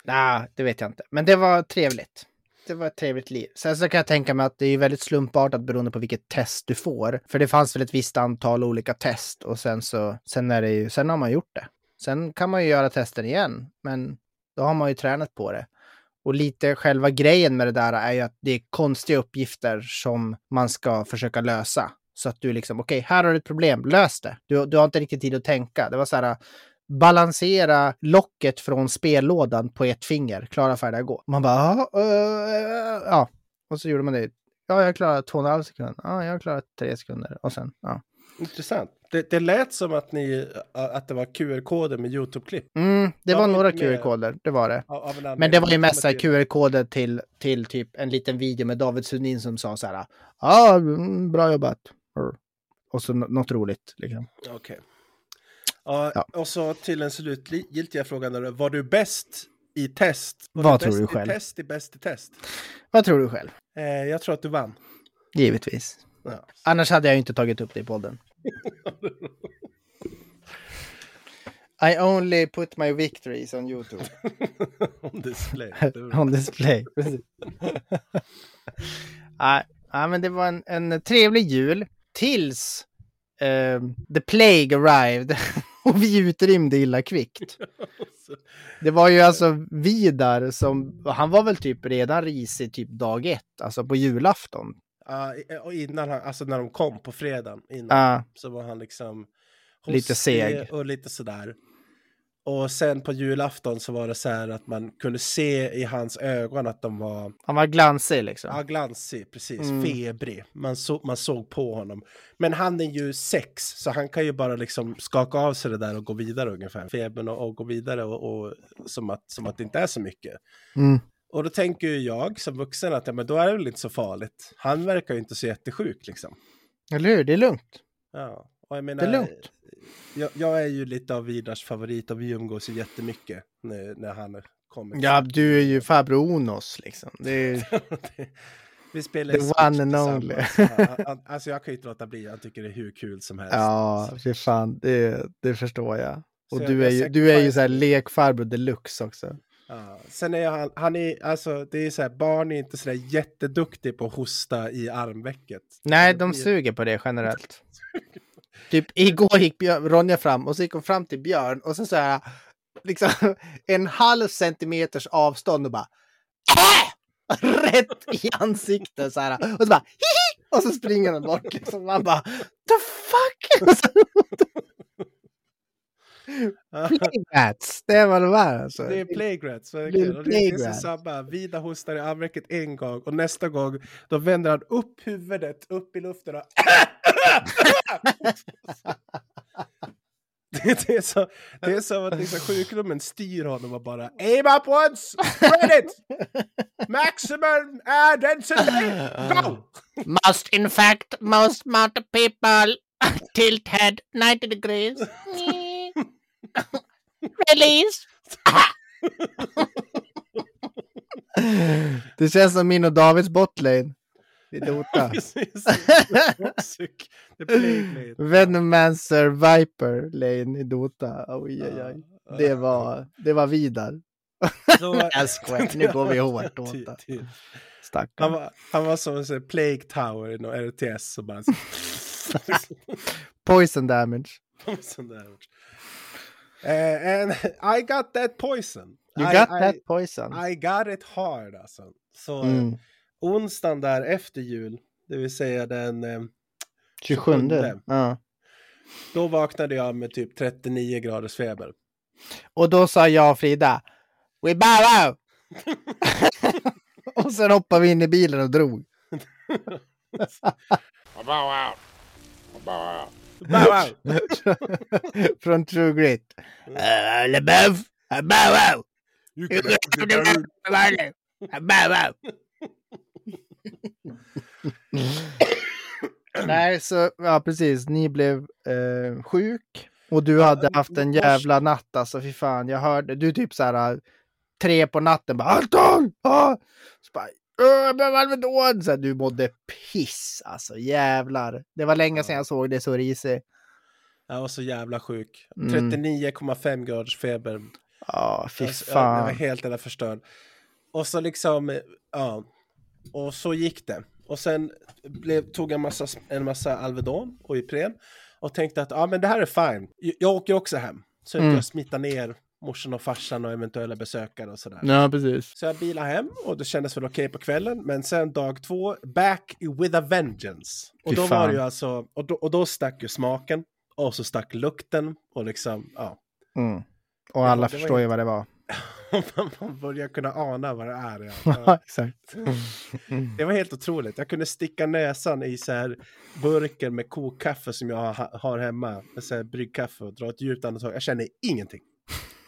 Nej, 0.03 0.47
det 0.55 0.63
vet 0.63 0.81
jag 0.81 0.89
inte. 0.89 1.03
Men 1.09 1.25
det 1.25 1.35
var 1.35 1.61
trevligt. 1.61 2.25
Det 2.67 2.73
var 2.73 2.87
ett 2.87 2.95
trevligt 2.95 3.31
liv. 3.31 3.47
Sen 3.55 3.77
så 3.77 3.89
kan 3.89 3.97
jag 3.97 4.07
tänka 4.07 4.33
mig 4.33 4.45
att 4.45 4.57
det 4.57 4.65
är 4.65 4.77
väldigt 4.77 5.01
slumpartat 5.01 5.61
beroende 5.61 5.91
på 5.91 5.99
vilket 5.99 6.29
test 6.29 6.67
du 6.67 6.75
får. 6.75 7.21
För 7.27 7.39
det 7.39 7.47
fanns 7.47 7.75
väl 7.75 7.81
ett 7.81 7.93
visst 7.93 8.17
antal 8.17 8.63
olika 8.63 8.93
test 8.93 9.43
och 9.43 9.59
sen 9.59 9.81
så, 9.81 10.17
sen 10.25 10.51
är 10.51 10.61
det 10.61 10.69
ju, 10.69 10.89
sen 10.89 11.09
har 11.09 11.17
man 11.17 11.31
gjort 11.31 11.49
det. 11.53 11.67
Sen 12.03 12.33
kan 12.33 12.49
man 12.49 12.63
ju 12.63 12.69
göra 12.69 12.89
testen 12.89 13.25
igen, 13.25 13.67
men 13.83 14.17
då 14.55 14.63
har 14.63 14.73
man 14.73 14.89
ju 14.89 14.95
tränat 14.95 15.35
på 15.35 15.51
det. 15.51 15.67
Och 16.23 16.33
lite 16.33 16.75
själva 16.75 17.09
grejen 17.09 17.57
med 17.57 17.67
det 17.67 17.71
där 17.71 17.93
är 17.93 18.11
ju 18.11 18.21
att 18.21 18.37
det 18.41 18.51
är 18.51 18.61
konstiga 18.69 19.19
uppgifter 19.19 19.81
som 19.81 20.35
man 20.49 20.69
ska 20.69 21.05
försöka 21.05 21.41
lösa. 21.41 21.91
Så 22.13 22.29
att 22.29 22.41
du 22.41 22.53
liksom, 22.53 22.79
okej, 22.79 22.97
okay, 22.97 23.05
här 23.07 23.23
har 23.23 23.31
du 23.31 23.37
ett 23.37 23.43
problem, 23.43 23.85
lös 23.85 24.21
det. 24.21 24.37
Du, 24.47 24.65
du 24.65 24.77
har 24.77 24.85
inte 24.85 24.99
riktigt 24.99 25.21
tid 25.21 25.35
att 25.35 25.43
tänka. 25.43 25.89
Det 25.89 25.97
var 25.97 26.05
så 26.05 26.15
här, 26.15 26.35
balansera 26.99 27.93
locket 28.01 28.59
från 28.59 28.89
spellådan 28.89 29.69
på 29.69 29.85
ett 29.85 30.05
finger. 30.05 30.47
Klara, 30.51 30.77
färdiga, 30.77 31.01
gå. 31.01 31.23
Man 31.27 31.41
bara, 31.41 31.73
uh, 31.73 33.03
ja. 33.05 33.29
Och 33.69 33.81
så 33.81 33.89
gjorde 33.89 34.03
man 34.03 34.13
det. 34.13 34.29
Ja, 34.67 34.83
jag 34.83 34.95
klarade 34.95 35.21
två 35.23 35.37
och 35.37 35.45
en 35.45 35.51
halv 35.51 35.63
sekund. 35.63 35.95
Ja, 36.03 36.25
jag 36.25 36.41
klarade 36.41 36.61
tre 36.79 36.97
sekunder. 36.97 37.37
Och 37.41 37.53
sen, 37.53 37.71
ja. 37.81 38.01
Intressant. 38.39 38.89
Det, 39.11 39.29
det 39.29 39.39
lät 39.39 39.73
som 39.73 39.93
att, 39.93 40.11
ni, 40.11 40.47
att 40.71 41.07
det 41.07 41.13
var 41.13 41.25
QR-koder 41.25 41.97
med 41.97 42.13
YouTube-klipp. 42.13 42.65
Mm, 42.75 43.11
det 43.23 43.33
var, 43.33 43.41
var 43.41 43.47
några 43.47 43.71
QR-koder, 43.71 44.35
det 44.41 44.51
var 44.51 44.69
det. 44.69 44.83
Men 45.37 45.51
det 45.51 45.59
var 45.59 45.69
ju 45.69 45.77
mest 45.77 46.03
QR-koder 46.03 46.83
till, 46.83 47.21
till 47.37 47.65
typ 47.65 47.89
en 47.93 48.09
liten 48.09 48.37
video 48.37 48.67
med 48.67 48.77
David 48.77 49.05
Sundin 49.05 49.41
som 49.41 49.57
sa 49.57 49.77
så 49.77 49.87
här. 49.87 49.93
Ja, 49.93 50.05
ah, 50.39 50.79
bra 51.31 51.51
jobbat. 51.51 51.79
Och 52.91 53.01
så 53.01 53.13
något 53.13 53.51
roligt. 53.51 53.93
Liksom. 53.97 54.27
Okej. 54.39 54.55
Okay. 54.55 54.77
Ja, 55.85 56.25
Och 56.33 56.47
så 56.47 56.73
till 56.73 56.99
den 56.99 57.11
slutgiltiga 57.11 58.03
frågan. 58.03 58.55
Var 58.55 58.69
du 58.69 58.83
bäst 58.83 59.27
i 59.75 59.87
test? 59.87 60.37
Var 60.51 60.63
Vad 60.63 60.79
du 60.79 60.85
tror 60.85 60.97
du 60.97 61.07
själv? 61.07 61.27
Test 61.27 61.59
i 61.59 61.63
bäst 61.63 61.95
i 61.95 61.99
test? 61.99 62.33
Vad 62.91 63.05
tror 63.05 63.19
du 63.19 63.29
själv? 63.29 63.49
Eh, 63.77 63.83
jag 63.83 64.21
tror 64.21 64.33
att 64.33 64.41
du 64.41 64.49
vann. 64.49 64.73
Givetvis. 65.35 65.99
Ja. 66.23 66.45
Annars 66.63 66.89
hade 66.89 67.07
jag 67.07 67.17
inte 67.17 67.33
tagit 67.33 67.61
upp 67.61 67.73
det 67.73 67.79
i 67.79 67.83
podden. 67.83 68.17
I 71.83 71.99
only 71.99 72.47
put 72.47 72.77
my 72.77 72.93
victories 72.93 73.53
on 73.53 73.69
YouTube. 73.69 74.03
on 75.01 75.21
display. 75.21 75.71
on 76.13 76.31
display, 76.31 76.85
precis. 76.95 77.21
Nej, 79.39 79.63
men 80.09 80.21
det 80.21 80.29
var 80.29 80.47
en, 80.47 80.63
en 80.65 81.01
trevlig 81.01 81.47
jul. 81.47 81.85
Tills 82.13 82.85
uh, 83.41 83.79
the 84.13 84.21
plague 84.27 84.77
arrived. 84.77 85.37
och 85.85 86.03
vi 86.03 86.19
utrymde 86.19 86.77
illa 86.77 87.01
kvickt. 87.01 87.57
Det 88.81 88.91
var 88.91 89.09
ju 89.09 89.21
alltså 89.21 89.65
Vidar 89.71 90.51
som, 90.51 91.03
han 91.05 91.29
var 91.29 91.43
väl 91.43 91.55
typ 91.55 91.85
redan 91.85 92.23
risig 92.23 92.73
typ 92.73 92.89
dag 92.89 93.25
ett, 93.25 93.61
alltså 93.61 93.85
på 93.85 93.95
julafton. 93.95 94.73
Ja, 95.05 95.33
och 95.63 95.73
innan 95.73 96.09
han, 96.09 96.21
alltså 96.21 96.45
när 96.45 96.57
de 96.57 96.69
kom 96.69 96.99
på 96.99 97.11
fredagen 97.11 97.61
innan, 97.69 98.17
uh, 98.17 98.23
så 98.35 98.49
var 98.49 98.63
han 98.63 98.79
liksom 98.79 99.25
lite 99.87 100.15
seg 100.15 100.73
och 100.73 100.85
lite 100.85 101.09
sådär. 101.09 101.55
Och 102.43 102.71
sen 102.71 103.01
på 103.01 103.11
julafton 103.11 103.79
så 103.79 103.91
var 103.91 104.07
det 104.07 104.15
så 104.15 104.29
här 104.29 104.49
att 104.49 104.67
man 104.67 104.91
kunde 104.91 105.19
se 105.19 105.69
i 105.73 105.83
hans 105.83 106.17
ögon 106.17 106.67
att 106.67 106.81
de 106.81 106.97
var... 106.97 107.33
Han 107.43 107.55
var 107.55 107.67
glansig 107.67 108.23
liksom. 108.23 108.49
Ja, 108.55 108.61
glansig, 108.61 109.31
precis. 109.31 109.61
Mm. 109.61 109.85
Febrig. 109.85 110.43
Man, 110.53 110.75
så, 110.75 111.01
man 111.03 111.17
såg 111.17 111.49
på 111.49 111.75
honom. 111.75 112.01
Men 112.37 112.53
han 112.53 112.81
är 112.81 112.91
ju 112.91 113.13
sex, 113.13 113.63
så 113.63 113.91
han 113.91 114.09
kan 114.09 114.25
ju 114.25 114.31
bara 114.31 114.55
liksom 114.55 114.95
skaka 114.99 115.37
av 115.37 115.53
sig 115.53 115.71
det 115.71 115.77
där 115.77 115.97
och 115.97 116.05
gå 116.05 116.13
vidare 116.13 116.51
ungefär. 116.51 116.89
Febern 116.89 117.27
och, 117.27 117.47
och 117.47 117.55
gå 117.55 117.63
vidare 117.63 118.03
och, 118.03 118.23
och, 118.23 118.53
som, 118.85 119.09
att, 119.09 119.23
som 119.31 119.47
att 119.47 119.57
det 119.57 119.63
inte 119.63 119.79
är 119.79 119.87
så 119.87 119.99
mycket. 119.99 120.33
Mm. 120.75 120.99
Och 121.33 121.43
då 121.43 121.49
tänker 121.49 121.87
ju 121.87 121.97
jag 121.97 122.39
som 122.39 122.57
vuxen 122.57 122.93
att 122.93 123.07
ja, 123.07 123.13
men 123.13 123.25
då 123.25 123.37
är 123.37 123.47
det 123.47 123.57
väl 123.57 123.67
inte 123.67 123.79
så 123.79 123.89
farligt. 123.89 124.53
Han 124.57 124.85
verkar 124.85 125.13
ju 125.13 125.19
inte 125.19 125.35
så 125.35 125.47
jättesjuk 125.47 126.07
liksom. 126.07 126.35
Eller 126.93 127.09
hur? 127.09 127.23
Det 127.23 127.33
är 127.33 127.37
lugnt. 127.37 127.79
Ja, 128.11 128.49
och 128.69 128.77
jag 128.77 128.83
menar... 128.83 129.03
Det 129.03 129.09
är 129.09 129.11
lugnt 129.11 129.51
jag, 130.15 130.29
jag, 130.33 130.63
är 130.63 130.67
ju 130.67 130.85
lite 130.85 131.15
av 131.15 131.25
Vidars 131.25 131.63
favorit 131.63 132.11
och 132.11 132.21
vi 132.21 132.29
umgås 132.29 132.69
ju 132.69 132.73
jättemycket 132.73 133.43
när, 133.63 133.95
när 133.95 134.13
han 134.13 134.41
kommer. 134.67 134.97
Ja, 135.03 135.21
du 135.21 135.57
är 135.57 135.63
ju 135.63 135.81
farbror 135.81 136.31
Onos 136.31 136.79
liksom. 136.83 137.09
Det 137.19 137.31
är... 137.31 137.67
vi 138.93 139.03
spelar 139.03 139.33
The 139.33 139.39
one 139.39 139.83
and 139.83 139.95
only. 139.95 140.35
alltså 141.25 141.49
jag 141.49 141.63
kan 141.63 141.71
ju 141.71 141.77
inte 141.77 141.87
låta 141.87 142.07
bli, 142.07 142.23
jag 142.23 142.41
tycker 142.41 142.63
det 142.63 142.69
är 142.69 142.73
hur 142.73 142.91
kul 142.91 143.21
som 143.21 143.39
helst. 143.39 143.53
Ja, 143.53 144.09
för 144.23 144.33
fan, 144.33 144.79
det, 144.79 145.27
det 145.39 145.55
förstår 145.55 145.97
jag. 145.97 146.23
Och 146.51 146.57
så 146.57 146.65
du, 146.65 146.85
är 146.85 146.89
ju, 146.89 147.09
du 147.09 147.31
är 147.31 147.39
ju 147.39 147.51
så 147.51 147.59
här 147.59 147.67
lekfarbror 147.67 148.45
deluxe 148.45 149.03
också. 149.03 149.37
Ja. 149.67 149.99
Sen 150.09 150.33
är 150.33 150.49
han, 150.49 150.69
han 150.75 150.95
är, 150.95 151.25
alltså 151.25 151.65
det 151.71 151.85
är 151.85 151.89
så 151.89 152.01
här, 152.01 152.09
barn 152.09 152.51
är 152.51 152.59
inte 152.59 152.77
så 152.77 152.89
där 152.89 153.13
jätteduktig 153.13 153.97
på 153.97 154.05
att 154.05 154.13
hosta 154.13 154.71
i 154.71 154.89
armvecket. 154.89 155.61
Nej, 155.83 156.13
de 156.13 156.33
suger 156.33 156.71
på 156.71 156.83
det 156.83 157.01
generellt. 157.05 157.63
Typ 158.69 158.85
igår 158.95 159.37
gick 159.37 159.57
Björn, 159.57 159.89
Ronja 159.89 160.17
fram 160.17 160.47
och 160.47 160.55
så 160.55 160.61
gick 160.63 160.73
hon 160.73 160.83
fram 160.83 161.05
till 161.05 161.19
Björn 161.19 161.61
och 161.63 161.75
så 161.75 161.85
så 161.85 161.95
här 161.95 162.21
liksom 162.83 163.09
en 163.67 163.87
halv 163.87 164.27
centimeters 164.27 165.07
avstånd 165.07 165.65
och 165.65 165.71
bara 165.71 165.87
äh! 166.57 166.91
rätt 167.71 168.23
i 168.23 168.29
ansiktet 168.39 169.13
så 169.13 169.19
här. 169.19 169.33
Och 169.33 169.63
så 169.63 169.69
bara 169.69 169.83
hihi! 169.85 170.45
Och 170.49 170.63
så 170.63 170.69
springer 170.71 171.11
den 171.11 171.21
bort 171.21 171.53
liksom. 171.53 171.85
Man 171.85 172.03
bara 172.03 172.21
the 172.21 172.79
fuck! 172.79 173.61
Plague 176.69 177.23
rats, 177.35 177.83
det 177.87 177.93
är 177.93 178.07
vad 178.07 178.21
de 178.21 178.33
är 178.33 178.63
alltså. 178.63 178.83
Det 178.83 178.99
är 178.99 179.05
plague 179.05 179.55
rats, 179.55 179.73
verkligen. 179.73 180.13
Det 180.13 180.19
är 180.19 180.23
plague 180.23 180.57
så 180.57 180.65
rats. 180.65 180.81
samma. 180.81 181.21
Vida 181.21 181.59
hostar 181.59 181.95
i 181.95 181.99
armvecket 181.99 182.43
en 182.49 182.75
gång 182.75 183.01
och 183.01 183.13
nästa 183.13 183.49
gång 183.49 183.79
då 184.09 184.17
vänder 184.17 184.49
han 184.49 184.61
upp 184.69 184.93
huvudet 185.03 185.65
upp 185.69 185.95
i 185.95 185.99
luften 185.99 186.35
och 186.35 186.43
det, 190.63 190.89
är 190.89 191.01
så, 191.01 191.27
det 191.61 191.71
är 191.71 191.81
som 191.81 192.05
att 192.05 192.19
liksom 192.19 192.39
sjukdomen 192.39 192.99
styr 192.99 193.45
honom 193.45 193.73
och 193.73 193.83
bara 193.83 194.09
Aim 194.19 194.45
up 194.45 194.67
once! 194.67 195.17
Spread 195.35 195.71
it! 195.79 195.97
Maximum 196.89 197.81
uh, 197.87 198.19
density! 198.21 198.89
Go! 199.33 199.57
Must 200.27 200.49
in 200.51 200.69
fact 200.69 201.15
most 201.21 201.65
amount 201.65 201.97
of 201.97 202.03
people 202.11 202.75
tilt 203.33 203.67
head 203.67 203.99
90 204.13 204.47
degrees. 204.47 204.99
Release. 207.51 208.07
Det 212.17 212.29
känns 212.29 212.53
som 212.53 212.67
min 212.67 212.85
och 212.85 212.93
Davids 212.93 213.29
botlane 213.29 213.93
i 214.51 214.59
Dota. 214.59 215.09
Precis. 215.13 215.63
Venomancer 218.17 219.29
Viper 219.29 220.09
lane 220.13 220.59
i 220.59 220.63
Dota. 220.63 221.25
Oj, 221.27 221.63
oj, 221.63 221.81
oj. 221.83 222.03
Det 222.37 222.55
var, 222.55 223.07
det 223.17 223.33
var 223.33 223.47
Vidar. 223.47 224.01
Så- 224.79 225.09
Jag 225.13 225.29
skojar, 225.29 225.69
nu 225.77 225.87
går 225.93 226.05
vi 226.05 226.17
hårt 226.17 226.55
Dota. 226.55 226.95
ty- 226.95 227.19
Han 228.15 228.31
var, 228.31 228.49
han 228.71 228.85
var 228.85 228.95
som 228.95 229.17
en 229.17 229.47
Plague 229.47 229.77
Tower 229.81 230.31
i 230.31 230.37
någon 230.37 230.69
RTS. 230.69 231.17
Och 231.17 231.23
bara 231.25 231.43
Poison 233.45 233.87
damage. 233.87 234.29
sån 234.81 235.07
där. 235.07 235.25
Eh, 236.63 237.21
and 237.21 237.31
I 237.77 237.81
got 237.81 238.13
that 238.13 238.37
poison. 238.37 238.97
You 239.17 239.29
I, 239.29 239.33
got 239.33 239.49
I, 239.49 239.59
that 239.59 239.75
poison. 239.85 240.33
I 240.47 240.55
got 240.55 240.87
it 240.87 241.03
hard 241.03 241.55
alltså. 241.55 241.83
Så 242.17 242.43
Mm. 242.43 242.77
Onsdagen 243.21 243.81
där 243.81 244.01
efter 244.01 244.41
jul, 244.41 244.79
det 245.07 245.17
vill 245.17 245.35
säga 245.35 245.65
den, 245.65 246.03
eh, 246.03 246.21
27. 247.01 247.31
27. 247.31 247.79
Ja. 247.85 248.17
då 249.13 249.27
vaknade 249.27 249.75
jag 249.75 249.95
med 249.95 250.13
typ 250.13 250.35
39 250.35 250.99
graders 250.99 251.35
feber. 251.35 251.73
Och 252.53 252.69
då 252.69 252.87
sa 252.87 253.07
jag 253.07 253.31
och 253.31 253.39
Frida, 253.39 253.81
We 254.41 254.55
bow 254.55 254.79
out! 255.05 255.17
och 257.25 257.33
sen 257.33 257.51
hoppade 257.51 257.81
vi 257.81 257.91
in 257.91 258.01
i 258.01 258.07
bilen 258.07 258.39
och 258.39 258.51
drog. 258.51 258.85
Bow 263.39 263.67
out. 263.83 264.41
Från 265.39 265.65
True 265.65 265.93
Grit. 265.93 266.33
Uh, 266.67 267.27
LeBeuf, 267.29 267.79
I 268.19 268.21
bow 268.21 268.75
out! 268.75 268.85
You 269.35 269.47
can- 269.47 270.45
bow! 271.61 272.13
Nej, 276.45 276.79
så 276.79 277.11
ja 277.17 277.41
precis. 277.45 277.89
Ni 277.89 278.09
blev 278.09 278.37
eh, 278.67 279.23
sjuk 279.23 279.89
och 280.09 280.23
du 280.23 280.41
hade 280.41 280.69
haft 280.73 280.97
en 280.97 281.13
jävla 281.13 281.59
natt 281.59 281.95
alltså. 281.95 282.21
Fy 282.21 282.33
fan, 282.33 282.67
jag 282.67 282.79
hörde 282.79 283.15
du 283.15 283.31
typ 283.31 283.53
så 283.53 283.63
här 283.63 283.99
tre 284.61 284.87
på 284.87 284.99
natten 284.99 285.37
bara 285.37 285.49
Anton! 285.49 286.11
Ah! 286.21 286.55
Så 287.01 287.09
bara, 287.13 287.27
"Åh, 287.61 287.67
jag 287.85 287.97
behöver 287.97 288.17
Alvedon! 288.17 288.83
Så 288.83 288.91
här, 288.91 288.97
du 288.97 289.13
mådde 289.13 289.49
piss 289.93 290.41
alltså, 290.45 290.77
jävlar. 290.77 291.63
Det 291.75 291.85
var 291.85 291.95
länge 291.95 292.23
sedan 292.23 292.35
jag 292.35 292.45
såg 292.45 292.69
det 292.69 292.81
så 292.81 292.97
risig. 292.97 293.41
Jag 294.27 294.41
var 294.41 294.47
så 294.47 294.61
jävla 294.61 294.99
sjuk. 294.99 295.47
Mm. 295.57 295.91
39,5 295.91 296.85
graders 296.85 297.17
feber. 297.17 297.61
Ja, 298.07 298.47
fy 298.51 298.65
Alltså, 298.65 298.91
Jag, 298.91 298.97
jag 298.97 299.21
var 299.21 299.27
fan. 299.27 299.35
helt 299.35 299.63
jävla 299.63 299.77
förstörd. 299.77 300.19
Och 300.93 301.07
så 301.07 301.19
liksom, 301.19 301.69
eh, 301.69 301.77
ja. 302.11 302.43
Och 303.13 303.33
så 303.33 303.53
gick 303.53 303.87
det. 303.87 304.03
Och 304.27 304.39
sen 304.39 304.71
blev, 305.03 305.51
tog 305.51 305.71
jag 305.71 305.75
en 305.75 305.81
massa, 305.81 306.07
en 306.29 306.43
massa 306.43 306.77
Alvedon 306.77 307.37
och 307.43 307.57
Ipren. 307.57 307.93
Och 308.39 308.53
tänkte 308.53 308.81
att 308.81 308.91
ja, 308.91 309.07
men 309.07 309.21
det 309.21 309.27
här 309.27 309.41
är 309.41 309.45
fine. 309.73 309.87
Jag, 310.19 310.35
åker 310.35 310.53
också 310.53 310.77
hem. 310.77 311.03
Så 311.23 311.37
Mm. 311.37 311.53
jag 311.53 311.65
smittar 311.65 311.99
ner 311.99 312.35
morsan 312.65 312.93
och 312.93 313.01
farsan 313.01 313.45
och 313.45 313.51
eventuella 313.51 313.95
besökare 313.95 314.51
och 314.51 314.59
sådär. 314.59 314.79
Ja, 314.83 315.09
precis. 315.11 315.57
Så 315.57 315.65
jag 315.65 315.75
bilade 315.75 316.07
hem 316.07 316.29
och 316.45 316.57
det 316.57 316.65
kändes 316.65 316.97
väl 316.97 317.05
okej 317.05 317.29
på 317.29 317.37
kvällen. 317.37 317.81
Men 317.85 318.03
sen 318.03 318.33
dag 318.33 318.63
två, 318.63 318.95
back 319.15 319.55
with 319.79 319.97
a 319.97 320.01
vengeance. 320.01 320.87
Och 321.05 321.15
då 321.15 321.27
var 321.27 321.47
det 321.47 321.53
ju 321.53 321.59
alltså, 321.59 322.05
och 322.13 322.25
då, 322.25 322.35
och 322.35 322.51
då 322.51 322.65
stack 322.65 323.01
ju 323.01 323.07
smaken. 323.07 323.63
Och 323.95 324.15
så 324.15 324.23
stack 324.23 324.53
lukten 324.53 325.15
och 325.35 325.45
liksom, 325.45 325.91
ja. 325.95 326.17
Mm. 326.55 326.81
Och 327.33 327.47
alla 327.47 327.69
förstår 327.69 327.99
ju 327.99 328.05
vad 328.07 328.19
det 328.19 328.25
var. 328.25 328.45
Man 329.59 329.79
börjar 329.79 330.07
kunna 330.07 330.31
ana 330.33 330.73
vad 330.73 330.87
det 330.87 330.93
är. 330.93 331.31
Ja. 331.45 331.79
Exakt. 331.83 332.35
Det 333.37 333.45
var 333.45 333.53
helt 333.53 333.73
otroligt. 333.73 334.17
Jag 334.17 334.27
kunde 334.27 334.45
sticka 334.45 334.87
näsan 334.87 335.43
i 335.43 335.57
så 335.57 335.71
här 335.71 335.97
burken 336.41 336.95
med 336.95 337.09
kokkaffe 337.09 337.73
som 337.73 337.89
jag 337.89 338.13
ha, 338.13 338.37
har 338.37 338.57
hemma. 338.57 339.03
Med 339.15 339.23
så 339.23 339.35
här 339.35 339.43
bryggkaffe 339.43 340.03
och 340.03 340.13
dra 340.13 340.29
ett 340.29 340.41
djupt 340.41 340.65
andetag. 340.65 340.93
Jag 340.95 341.01
känner 341.01 341.27
ingenting. 341.41 341.81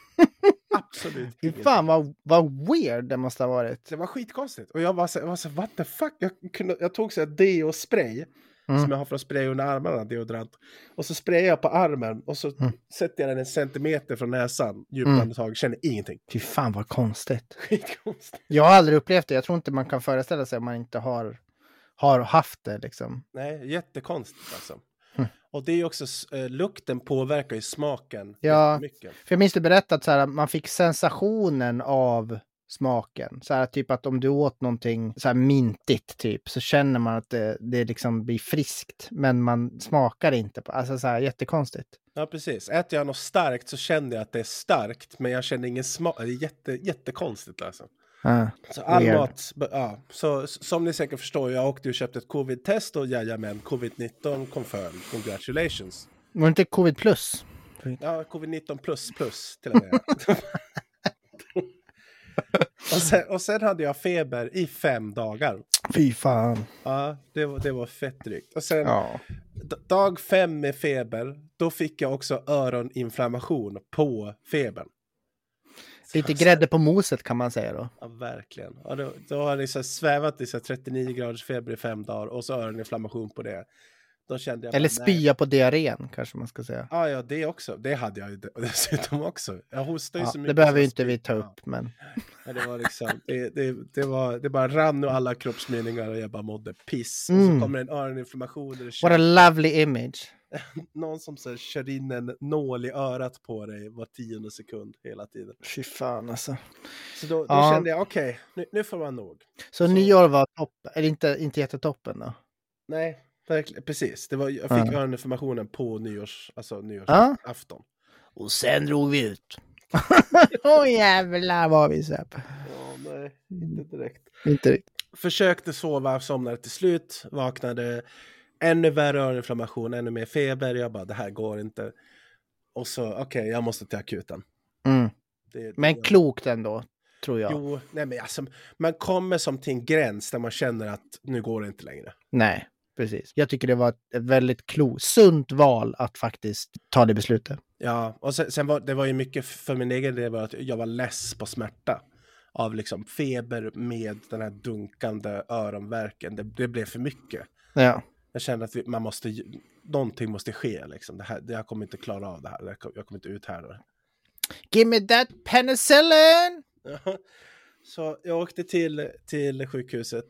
Absolut 0.76 1.28
Fy 1.42 1.48
ingenting. 1.48 1.64
fan 1.64 1.86
vad, 1.86 2.16
vad 2.24 2.68
weird 2.68 3.06
det 3.06 3.18
måste 3.18 3.44
ha 3.44 3.50
varit. 3.50 3.86
Det 3.90 3.96
var 3.96 4.08
skitkonstigt. 4.08 4.72
Och 4.72 4.82
jag 4.82 4.94
var 4.94 5.08
så, 5.08 5.20
jag 5.20 5.28
var 5.28 5.36
så 5.36 5.50
what 5.50 5.70
the 5.78 5.84
fuck? 5.84 6.14
Jag, 6.20 6.32
kunde, 6.54 6.78
jag 6.80 6.94
tog 6.94 7.14
så 7.14 7.22
här 7.22 7.28
deo-spray. 7.28 8.26
Mm. 8.68 8.82
Som 8.82 8.92
jag 8.92 8.98
har 8.98 9.06
för 9.06 9.16
att 9.16 9.22
spraya 9.22 9.50
under 9.50 9.66
armarna, 9.66 10.04
deodorant. 10.06 10.52
Och 10.96 11.06
så 11.06 11.14
sprayade 11.14 11.48
jag 11.48 11.62
på 11.62 11.68
armen 11.70 12.22
och 12.26 12.38
så 12.38 12.48
Mm. 12.60 12.72
sätter 12.98 13.24
jag 13.24 13.30
den 13.30 13.38
en 13.38 13.46
centimeter 13.46 14.16
från 14.16 14.30
näsan. 14.32 14.86
Djupt 14.92 15.08
Mm. 15.08 15.20
andetag, 15.22 15.58
känner 15.58 15.78
ingenting. 15.82 16.20
Fy 16.32 16.40
fan 16.40 16.72
vad 16.72 16.88
konstigt. 16.88 17.56
Skitkonstigt. 17.58 18.44
Jag 18.48 18.64
har 18.64 18.72
aldrig 18.72 18.98
upplevt 18.98 19.28
det. 19.28 19.36
Jag 19.36 19.44
tror 19.44 19.56
inte 19.56 19.72
man 19.72 19.86
kan 19.86 20.02
föreställa 20.02 20.46
sig 20.46 20.58
om 20.58 20.66
man 20.66 20.76
inte 20.76 21.00
har, 21.00 21.40
har 21.96 22.20
haft 22.20 22.64
det 22.64 22.78
liksom. 22.78 23.24
Nej, 23.34 23.72
jättekonstigt 23.72 24.54
alltså. 24.54 24.80
Mm. 25.16 25.28
Och 25.52 25.64
det 25.66 25.72
är 25.72 25.76
ju 25.76 25.86
också, 25.86 26.06
eh, 26.36 26.50
lukten 26.50 27.00
påverkar 27.00 27.56
ju 27.56 27.62
smaken 27.62 28.36
Ja. 28.40 28.78
mycket. 28.82 29.12
För 29.14 29.36
jag 29.36 29.40
minns 29.40 29.54
du 29.54 29.60
berättat 29.60 30.04
så 30.04 30.12
här, 30.12 30.18
att 30.20 30.30
man 30.30 30.48
fick 30.48 30.68
sensationen 30.68 31.82
av 31.82 32.40
smaken. 32.74 33.40
Så 33.44 33.54
här 33.54 33.66
typ 33.66 33.92
att 33.92 34.06
om 34.06 34.20
du 34.20 34.28
åt 34.28 34.62
någonting 34.62 35.14
så 35.18 35.28
här 35.28 35.36
mintigt 35.36 36.18
typ 36.18 36.50
så 36.50 36.60
känner 36.60 37.00
man 37.00 37.16
att 37.16 37.30
det, 37.30 37.58
det 37.60 37.86
liksom 37.86 38.26
blir 38.26 38.40
friskt. 38.40 39.08
Men 39.12 39.42
man 39.42 39.80
smakar 39.80 40.32
inte 40.32 40.62
på, 40.62 40.72
alltså 40.72 40.98
så 41.00 41.08
här 41.08 41.22
jättekonstigt. 41.22 41.90
Ja, 42.14 42.26
precis. 42.26 42.70
Äter 42.70 43.00
jag 43.00 43.08
något 43.08 43.18
starkt 43.18 43.70
så 43.70 43.78
känner 43.78 44.16
jag 44.16 44.22
att 44.22 44.32
det 44.32 44.40
är 44.40 44.44
starkt, 44.44 45.20
men 45.20 45.32
jag 45.32 45.44
känner 45.44 45.68
ingen 45.68 45.84
smak. 45.84 46.16
Det 46.18 46.24
är 46.24 46.42
jätte, 46.42 46.72
jättekonstigt 46.72 47.62
alltså. 47.62 47.84
Ja. 48.24 48.50
Så 48.72 48.82
all 48.82 49.04
Weird. 49.04 49.18
mat, 49.18 49.54
ja. 49.72 50.04
Så 50.10 50.48
som 50.48 50.86
ni 50.86 50.94
säkert 50.94 51.20
förstår, 51.20 51.52
jag 51.52 51.68
åkte 51.68 51.90
och 51.90 51.96
köpte 51.96 52.20
ett 52.20 52.28
covid-test 52.28 52.96
och 52.96 53.08
jajamän, 53.08 53.62
covid-19 53.64 54.46
confirmed. 54.46 55.02
Congratulations. 55.12 56.08
Var 56.32 56.42
det 56.42 56.48
inte 56.48 56.66
covid 56.66 56.98
plus? 56.98 57.46
Ja, 58.00 58.24
covid-19 58.24 58.78
plus 58.78 59.12
plus 59.18 59.58
till 59.62 59.72
och 59.72 59.82
med. 59.82 60.00
och, 62.80 63.02
sen, 63.02 63.24
och 63.30 63.42
sen 63.42 63.62
hade 63.62 63.84
jag 63.84 63.98
feber 63.98 64.50
i 64.58 64.68
fem 64.68 65.14
dagar. 65.14 65.60
Fy 65.94 66.14
fan. 66.14 66.66
Ja, 66.84 67.18
det 67.34 67.46
var, 67.46 67.60
det 67.60 67.72
var 67.72 67.86
fett 67.86 68.24
drygt. 68.24 68.54
Och 68.56 68.64
sen 68.64 68.78
Ja. 68.80 69.20
dag 69.88 70.20
fem 70.20 70.60
med 70.60 70.76
feber, 70.76 71.36
då 71.58 71.70
fick 71.72 72.02
jag 72.02 72.14
också 72.14 72.44
öroninflammation 72.48 73.78
på 73.92 74.34
febern. 74.52 74.88
Lite 76.14 76.34
grädde 76.34 76.68
på 76.68 76.78
moset 76.78 77.24
kan 77.24 77.38
man 77.38 77.52
säga 77.52 77.74
då. 77.74 77.90
Ja, 78.02 78.08
verkligen. 78.08 78.78
Ja, 78.84 78.96
då, 78.96 79.12
då 79.30 79.42
har 79.44 79.58
det 79.58 79.68
så 79.68 79.84
svävat 79.84 80.42
i 80.42 80.46
så 80.46 80.58
här 80.58 80.64
39 80.64 81.14
graders 81.14 81.44
feber 81.44 81.72
i 81.74 81.76
fem 81.78 82.04
dagar 82.04 82.28
och 82.28 82.46
så 82.46 82.54
öroninflammation 82.54 83.30
på 83.30 83.42
det. 83.44 83.66
Då 84.30 84.38
kände 84.38 84.68
jag 84.68 84.76
Eller 84.76 84.90
bara, 84.98 85.06
nej. 85.06 85.16
spya 85.18 85.34
på 85.34 85.46
diarrén 85.46 86.10
kanske 86.16 86.38
man 86.38 86.48
ska 86.48 86.64
säga. 86.64 86.88
Ja, 86.92 87.10
ja, 87.10 87.22
det 87.22 87.46
också. 87.46 87.78
Det 87.78 87.94
hade 87.94 88.20
jag 88.20 88.30
ju 88.30 88.38
dessutom 88.56 89.22
också. 89.22 89.60
Jag 89.70 89.84
hostade 89.84 90.22
ju 90.24 90.28
Ja, 90.28 90.32
så 90.32 90.40
mycket. 90.40 90.48
det 90.50 90.54
behöver 90.62 90.80
ju 90.80 90.86
inte 90.86 91.04
vi 91.06 91.18
ta 91.18 91.34
upp, 91.34 91.66
men 91.66 91.90
Ja, 92.46 92.54
det 92.54 92.66
var 92.68 92.78
liksom, 92.78 93.10
det, 93.28 93.50
det, 93.56 93.76
det, 93.94 94.04
var, 94.06 94.40
det 94.40 94.50
bara 94.50 94.68
rann 94.68 95.04
ur 95.04 95.08
alla 95.08 95.36
kroppsmeningar 95.36 96.08
och 96.10 96.18
jag 96.18 96.32
bara 96.32 96.42
mådde 96.44 96.74
piss. 96.74 97.28
Och 97.30 97.36
Mm. 97.36 97.60
så 97.60 97.66
kommer 97.66 97.80
en 97.80 97.90
öroninflammation 97.90 98.92
what 99.04 99.12
a 99.12 99.18
lovely 99.18 99.82
image. 99.82 100.32
någon 100.94 101.20
som 101.20 101.38
så 101.38 101.50
här, 101.50 101.58
kör 101.58 101.90
in 101.90 102.12
en 102.12 102.36
nål 102.40 102.86
i 102.86 102.92
örat 102.92 103.42
på 103.44 103.66
dig 103.66 103.90
var 103.90 104.06
tionde 104.06 104.52
sekund 104.52 104.96
hela 105.04 105.26
tiden. 105.26 105.56
Fy 105.76 105.84
fan 105.84 106.30
alltså. 106.30 106.58
Så 107.22 107.28
då, 107.28 107.40
då 107.40 107.46
Ja. 107.50 107.72
kände 107.74 107.90
jag, 107.90 108.02
okej, 108.02 108.40
nu, 108.56 108.66
nu 108.72 108.84
får 108.84 108.98
man 108.98 109.16
nog. 109.16 109.42
Så, 109.72 109.88
Så- 109.88 109.94
nyår 109.94 110.28
var 110.28 110.46
toppen, 110.58 110.92
eller 110.96 111.08
inte, 111.08 111.36
inte 111.40 111.60
jättetoppen 111.60 112.20
då? 112.20 112.34
Nej, 112.88 113.18
verkligen, 113.48 113.84
precis. 113.84 114.28
Det 114.28 114.36
var, 114.36 114.50
jag 114.50 114.62
fick 114.62 114.94
Ja. 114.94 115.00
öroninflammationen 115.00 115.68
på 115.68 116.00
nyårs, 116.00 116.52
alltså 116.56 116.82
nyårsafton. 116.82 117.82
Och 118.36 118.52
sen 118.52 118.86
drog 118.86 119.10
vi 119.10 119.28
ut. 119.28 119.58
Åh 120.64 120.92
jävlar 120.92 121.70
vad 121.70 121.90
vi 121.90 122.04
söp. 122.04 122.36
Ja, 122.36 123.12
nej, 123.12 123.32
inte 123.50 123.98
direkt. 123.98 124.22
Inte 124.46 124.72
riktigt. 124.72 124.94
Försökte 125.18 125.74
sova, 125.74 126.20
somnade 126.20 126.58
till 126.58 126.72
slut, 126.72 127.26
vaknade 127.32 128.02
ännu 128.62 128.90
värre 128.90 129.22
öroninflammation, 129.22 129.94
ännu 129.94 130.12
mer 130.12 130.26
feber. 130.26 130.76
Jag 130.76 130.92
bara, 130.92 131.06
det 131.06 131.14
här 131.14 131.30
går 131.30 131.60
inte. 131.60 131.92
Och 132.76 132.88
så, 132.88 133.14
okej, 133.22 133.48
jag 133.48 133.64
måste 133.64 133.86
till 133.86 133.98
akuten. 134.00 134.44
Mm. 134.88 135.10
Det, 135.54 135.78
Men 135.78 135.96
det- 135.96 136.02
klokt 136.02 136.48
ändå, 136.48 136.84
tror 137.26 137.40
jag. 137.40 137.52
Jo, 137.52 137.80
nej 137.92 138.06
men 138.06 138.20
alltså, 138.20 138.46
man 138.80 138.94
kommer 138.94 139.38
som 139.38 139.58
till 139.58 139.74
en 139.74 139.86
gräns 139.86 140.32
där 140.32 140.40
man 140.40 140.52
känner 140.52 140.88
att 140.88 141.06
nu 141.22 141.42
går 141.42 141.62
det 141.62 141.68
inte 141.68 141.84
längre. 141.86 142.14
Nej, 142.32 142.68
precis. 142.98 143.32
Jag 143.36 143.50
tycker 143.50 143.68
det 143.68 143.76
var 143.76 143.90
ett 143.90 144.24
väldigt 144.24 144.66
klokt, 144.66 145.02
sunt 145.02 145.52
val 145.52 145.96
att 145.98 146.18
faktiskt 146.18 146.70
ta 146.90 147.06
det 147.06 147.14
beslutet. 147.14 147.60
Ja, 147.78 148.18
och 148.22 148.36
sen, 148.36 148.52
sen 148.52 148.68
var 148.68 148.80
det 148.80 148.94
var 148.94 149.06
ju 149.06 149.14
mycket 149.14 149.46
för 149.46 149.76
min 149.76 149.92
egen 149.92 150.16
del 150.16 150.32
var 150.32 150.44
att 150.44 150.54
jag 150.54 150.78
var 150.78 150.86
less 150.86 151.34
på 151.34 151.46
smärta. 151.46 152.02
Av 152.54 152.76
liksom 152.76 153.06
feber 153.06 153.72
med 153.74 154.20
den 154.30 154.42
här 154.42 154.50
dunkande 154.50 155.42
öronvärken. 155.50 156.36
Det, 156.36 156.44
det 156.44 156.68
blev 156.68 156.86
för 156.86 157.00
mycket. 157.00 157.42
Ja. 157.74 158.02
Jag 158.32 158.42
kände 158.42 158.66
att 158.66 158.76
vi, 158.76 158.84
man 158.86 159.02
måste, 159.02 159.34
någonting 159.84 160.32
måste 160.32 160.52
ske 160.52 160.86
liksom. 160.88 161.18
Det 161.18 161.24
här, 161.24 161.42
det, 161.42 161.54
jag 161.54 161.68
kommer 161.68 161.86
inte 161.86 161.98
klara 161.98 162.28
av 162.28 162.42
det 162.42 162.50
här. 162.50 162.60
Jag 162.66 162.80
kommer, 162.80 162.96
jag 162.98 163.06
kommer 163.06 163.18
inte 163.18 163.30
uthärda 163.30 163.68
det. 163.68 163.80
Give 164.72 164.90
me 164.90 165.00
that 165.00 165.28
penicillin! 165.46 166.64
Ja. 166.84 167.00
Så 167.84 168.18
jag 168.24 168.38
åkte 168.38 168.64
till, 168.64 169.10
till 169.28 169.68
sjukhuset 169.68 170.26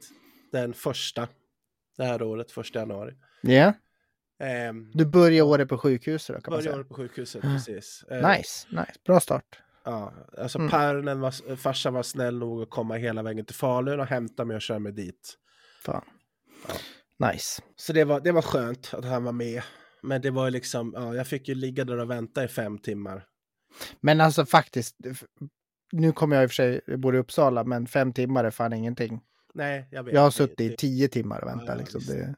den 0.51 0.73
första, 0.73 1.27
det 1.97 2.03
här 2.03 2.21
året, 2.21 2.51
första 2.51 2.79
januari. 2.79 3.13
Ja. 3.41 3.73
Ehm, 4.39 4.91
Du 4.93 5.05
började 5.05 5.41
året 5.41 5.69
på 5.69 5.77
sjukhuset 5.77 6.35
då 6.35 6.41
kan 6.41 6.53
man 6.53 6.63
säga. 6.63 6.75
året 6.75 6.87
på 6.89 6.93
sjukhuset, 6.95 7.41
precis. 7.41 8.03
Ehm, 8.11 8.31
Nice, 8.31 8.67
nice. 8.69 8.93
Bra 9.05 9.19
start. 9.19 9.59
Ja, 9.85 10.13
alltså 10.37 10.57
Mm. 10.59 10.71
Pernen 10.71 11.19
var, 11.19 11.55
farsan 11.55 11.93
var 11.93 12.03
snäll 12.03 12.37
nog 12.39 12.61
att 12.63 12.69
komma 12.69 12.95
hela 12.95 13.23
vägen 13.23 13.45
till 13.45 13.55
Falun 13.55 13.99
och 13.99 14.05
hämta 14.05 14.45
mig 14.45 14.55
och 14.55 14.61
köra 14.61 14.79
mig 14.79 14.91
dit. 14.91 15.37
Fan. 15.81 16.05
Nice. 17.31 17.61
Så 17.75 17.93
det 17.93 18.03
var, 18.03 18.19
det 18.19 18.31
var 18.31 18.41
skönt 18.41 18.93
att 18.93 19.05
han 19.05 19.23
var 19.23 19.31
med. 19.31 19.63
Men 20.01 20.21
det 20.21 20.31
var 20.31 20.45
ju 20.45 20.51
liksom, 20.51 20.93
ja, 20.95 21.15
jag 21.15 21.27
fick 21.27 21.47
ju 21.47 21.55
ligga 21.55 21.85
där 21.85 21.97
och 21.99 22.09
vänta 22.09 22.43
i 22.43 22.47
fem 22.47 22.77
timmar. 22.77 23.25
Men 24.01 24.21
alltså 24.21 24.45
faktiskt, 24.45 24.95
nu 25.91 26.11
kommer 26.11 26.35
jag 26.35 26.43
i 26.43 26.45
och 26.45 26.49
för 26.51 26.55
sig, 26.55 26.81
jag 26.85 26.99
bor 26.99 27.15
i 27.15 27.19
Uppsala, 27.19 27.63
men 27.63 27.87
fem 27.87 28.13
timmar 28.13 28.43
är 28.43 28.51
fan 28.51 28.73
ingenting. 28.73 29.21
Nej, 29.53 29.87
jag 29.91 30.03
vet. 30.03 30.13
Jag 30.13 30.21
har 30.21 30.31
suttit 30.31 30.61
i 30.61 30.75
tio 30.75 31.07
timmar 31.07 31.41
och 31.41 31.47
väntat 31.47 31.67
ja, 31.67 31.75
liksom. 31.75 32.01
Det, 32.07 32.35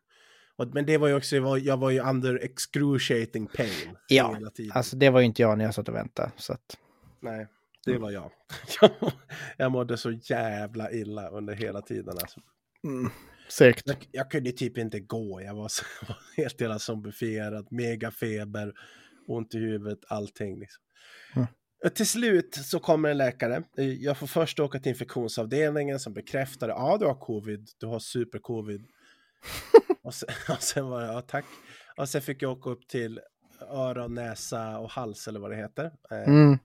Men 0.74 0.86
det 0.86 0.98
var 0.98 1.08
ju 1.08 1.16
också, 1.16 1.36
jag 1.36 1.78
var, 1.78 1.90
ju 1.90 2.00
under 2.00 2.36
excruciating 2.44 3.48
pain. 3.48 3.98
Ja, 4.08 4.34
hela 4.34 4.50
tiden. 4.50 4.72
alltså 4.76 4.96
det 4.96 5.10
var 5.10 5.20
ju 5.20 5.26
inte 5.26 5.42
jag 5.42 5.58
när 5.58 5.66
jag 5.66 5.74
satt 5.74 5.90
och 5.90 5.96
väntade. 5.96 6.32
Så 6.38 6.54
att, 6.54 6.78
Nej, 7.20 7.48
det 7.86 7.98
var 7.98 8.12
jag. 8.12 8.32
jag 9.58 9.72
mådde 9.72 9.98
så 9.98 10.12
jävla 10.12 10.92
illa 10.92 11.30
under 11.30 11.54
hela 11.54 11.82
tiden. 11.82 12.18
Alltså. 12.22 12.40
segt. 13.50 13.84
Jag, 13.86 14.08
jag 14.12 14.32
kunde 14.32 14.52
typ 14.52 14.78
inte 14.78 15.00
gå, 15.00 15.42
jag 15.42 15.56
var, 15.56 15.68
så, 15.68 15.86
var 16.08 16.18
helt 16.38 16.62
hela 16.62 16.80
zombifierad, 16.80 17.68
megafeber, 17.72 18.74
ont 19.28 19.56
i 19.56 19.58
huvudet, 19.58 20.00
allting. 20.08 20.60
Liksom. 20.60 20.84
Mm. 21.36 21.48
Och 21.84 21.96
Till 21.96 22.08
slut 22.08 22.56
så 22.56 22.80
kommer 22.80 23.10
en 23.10 23.18
läkare. 23.18 23.64
Eh, 23.78 23.86
Jag 23.94 24.18
får 24.18 24.28
först 24.28 24.60
åka 24.60 24.80
till 24.80 24.90
infektionsavdelningen 24.90 26.00
som 26.00 26.14
bekräftar 26.14 26.70
ja 26.70 26.98
du 27.00 27.06
har 27.06 27.16
covid, 27.20 27.70
du 27.80 27.86
har 27.88 28.00
supercovid. 28.00 28.86
och, 30.04 30.14
sen, 30.14 30.30
och 30.50 30.62
sen 30.64 30.86
var 30.90 31.02
det 31.02 31.08
ja 31.08 31.22
tack. 31.22 31.46
Och 31.98 32.10
sen 32.10 32.22
fick 32.22 32.42
jag 32.42 32.52
åka 32.52 32.70
upp 32.70 32.88
till 32.88 33.20
öron, 33.72 34.14
näsa 34.14 34.78
och 34.80 34.90
hals 34.90 35.28
eller 35.28 35.40
vad 35.40 35.52
det 35.52 35.58
heter. 35.58 35.92
Eh, 36.12 36.18
Mm. 36.28 36.58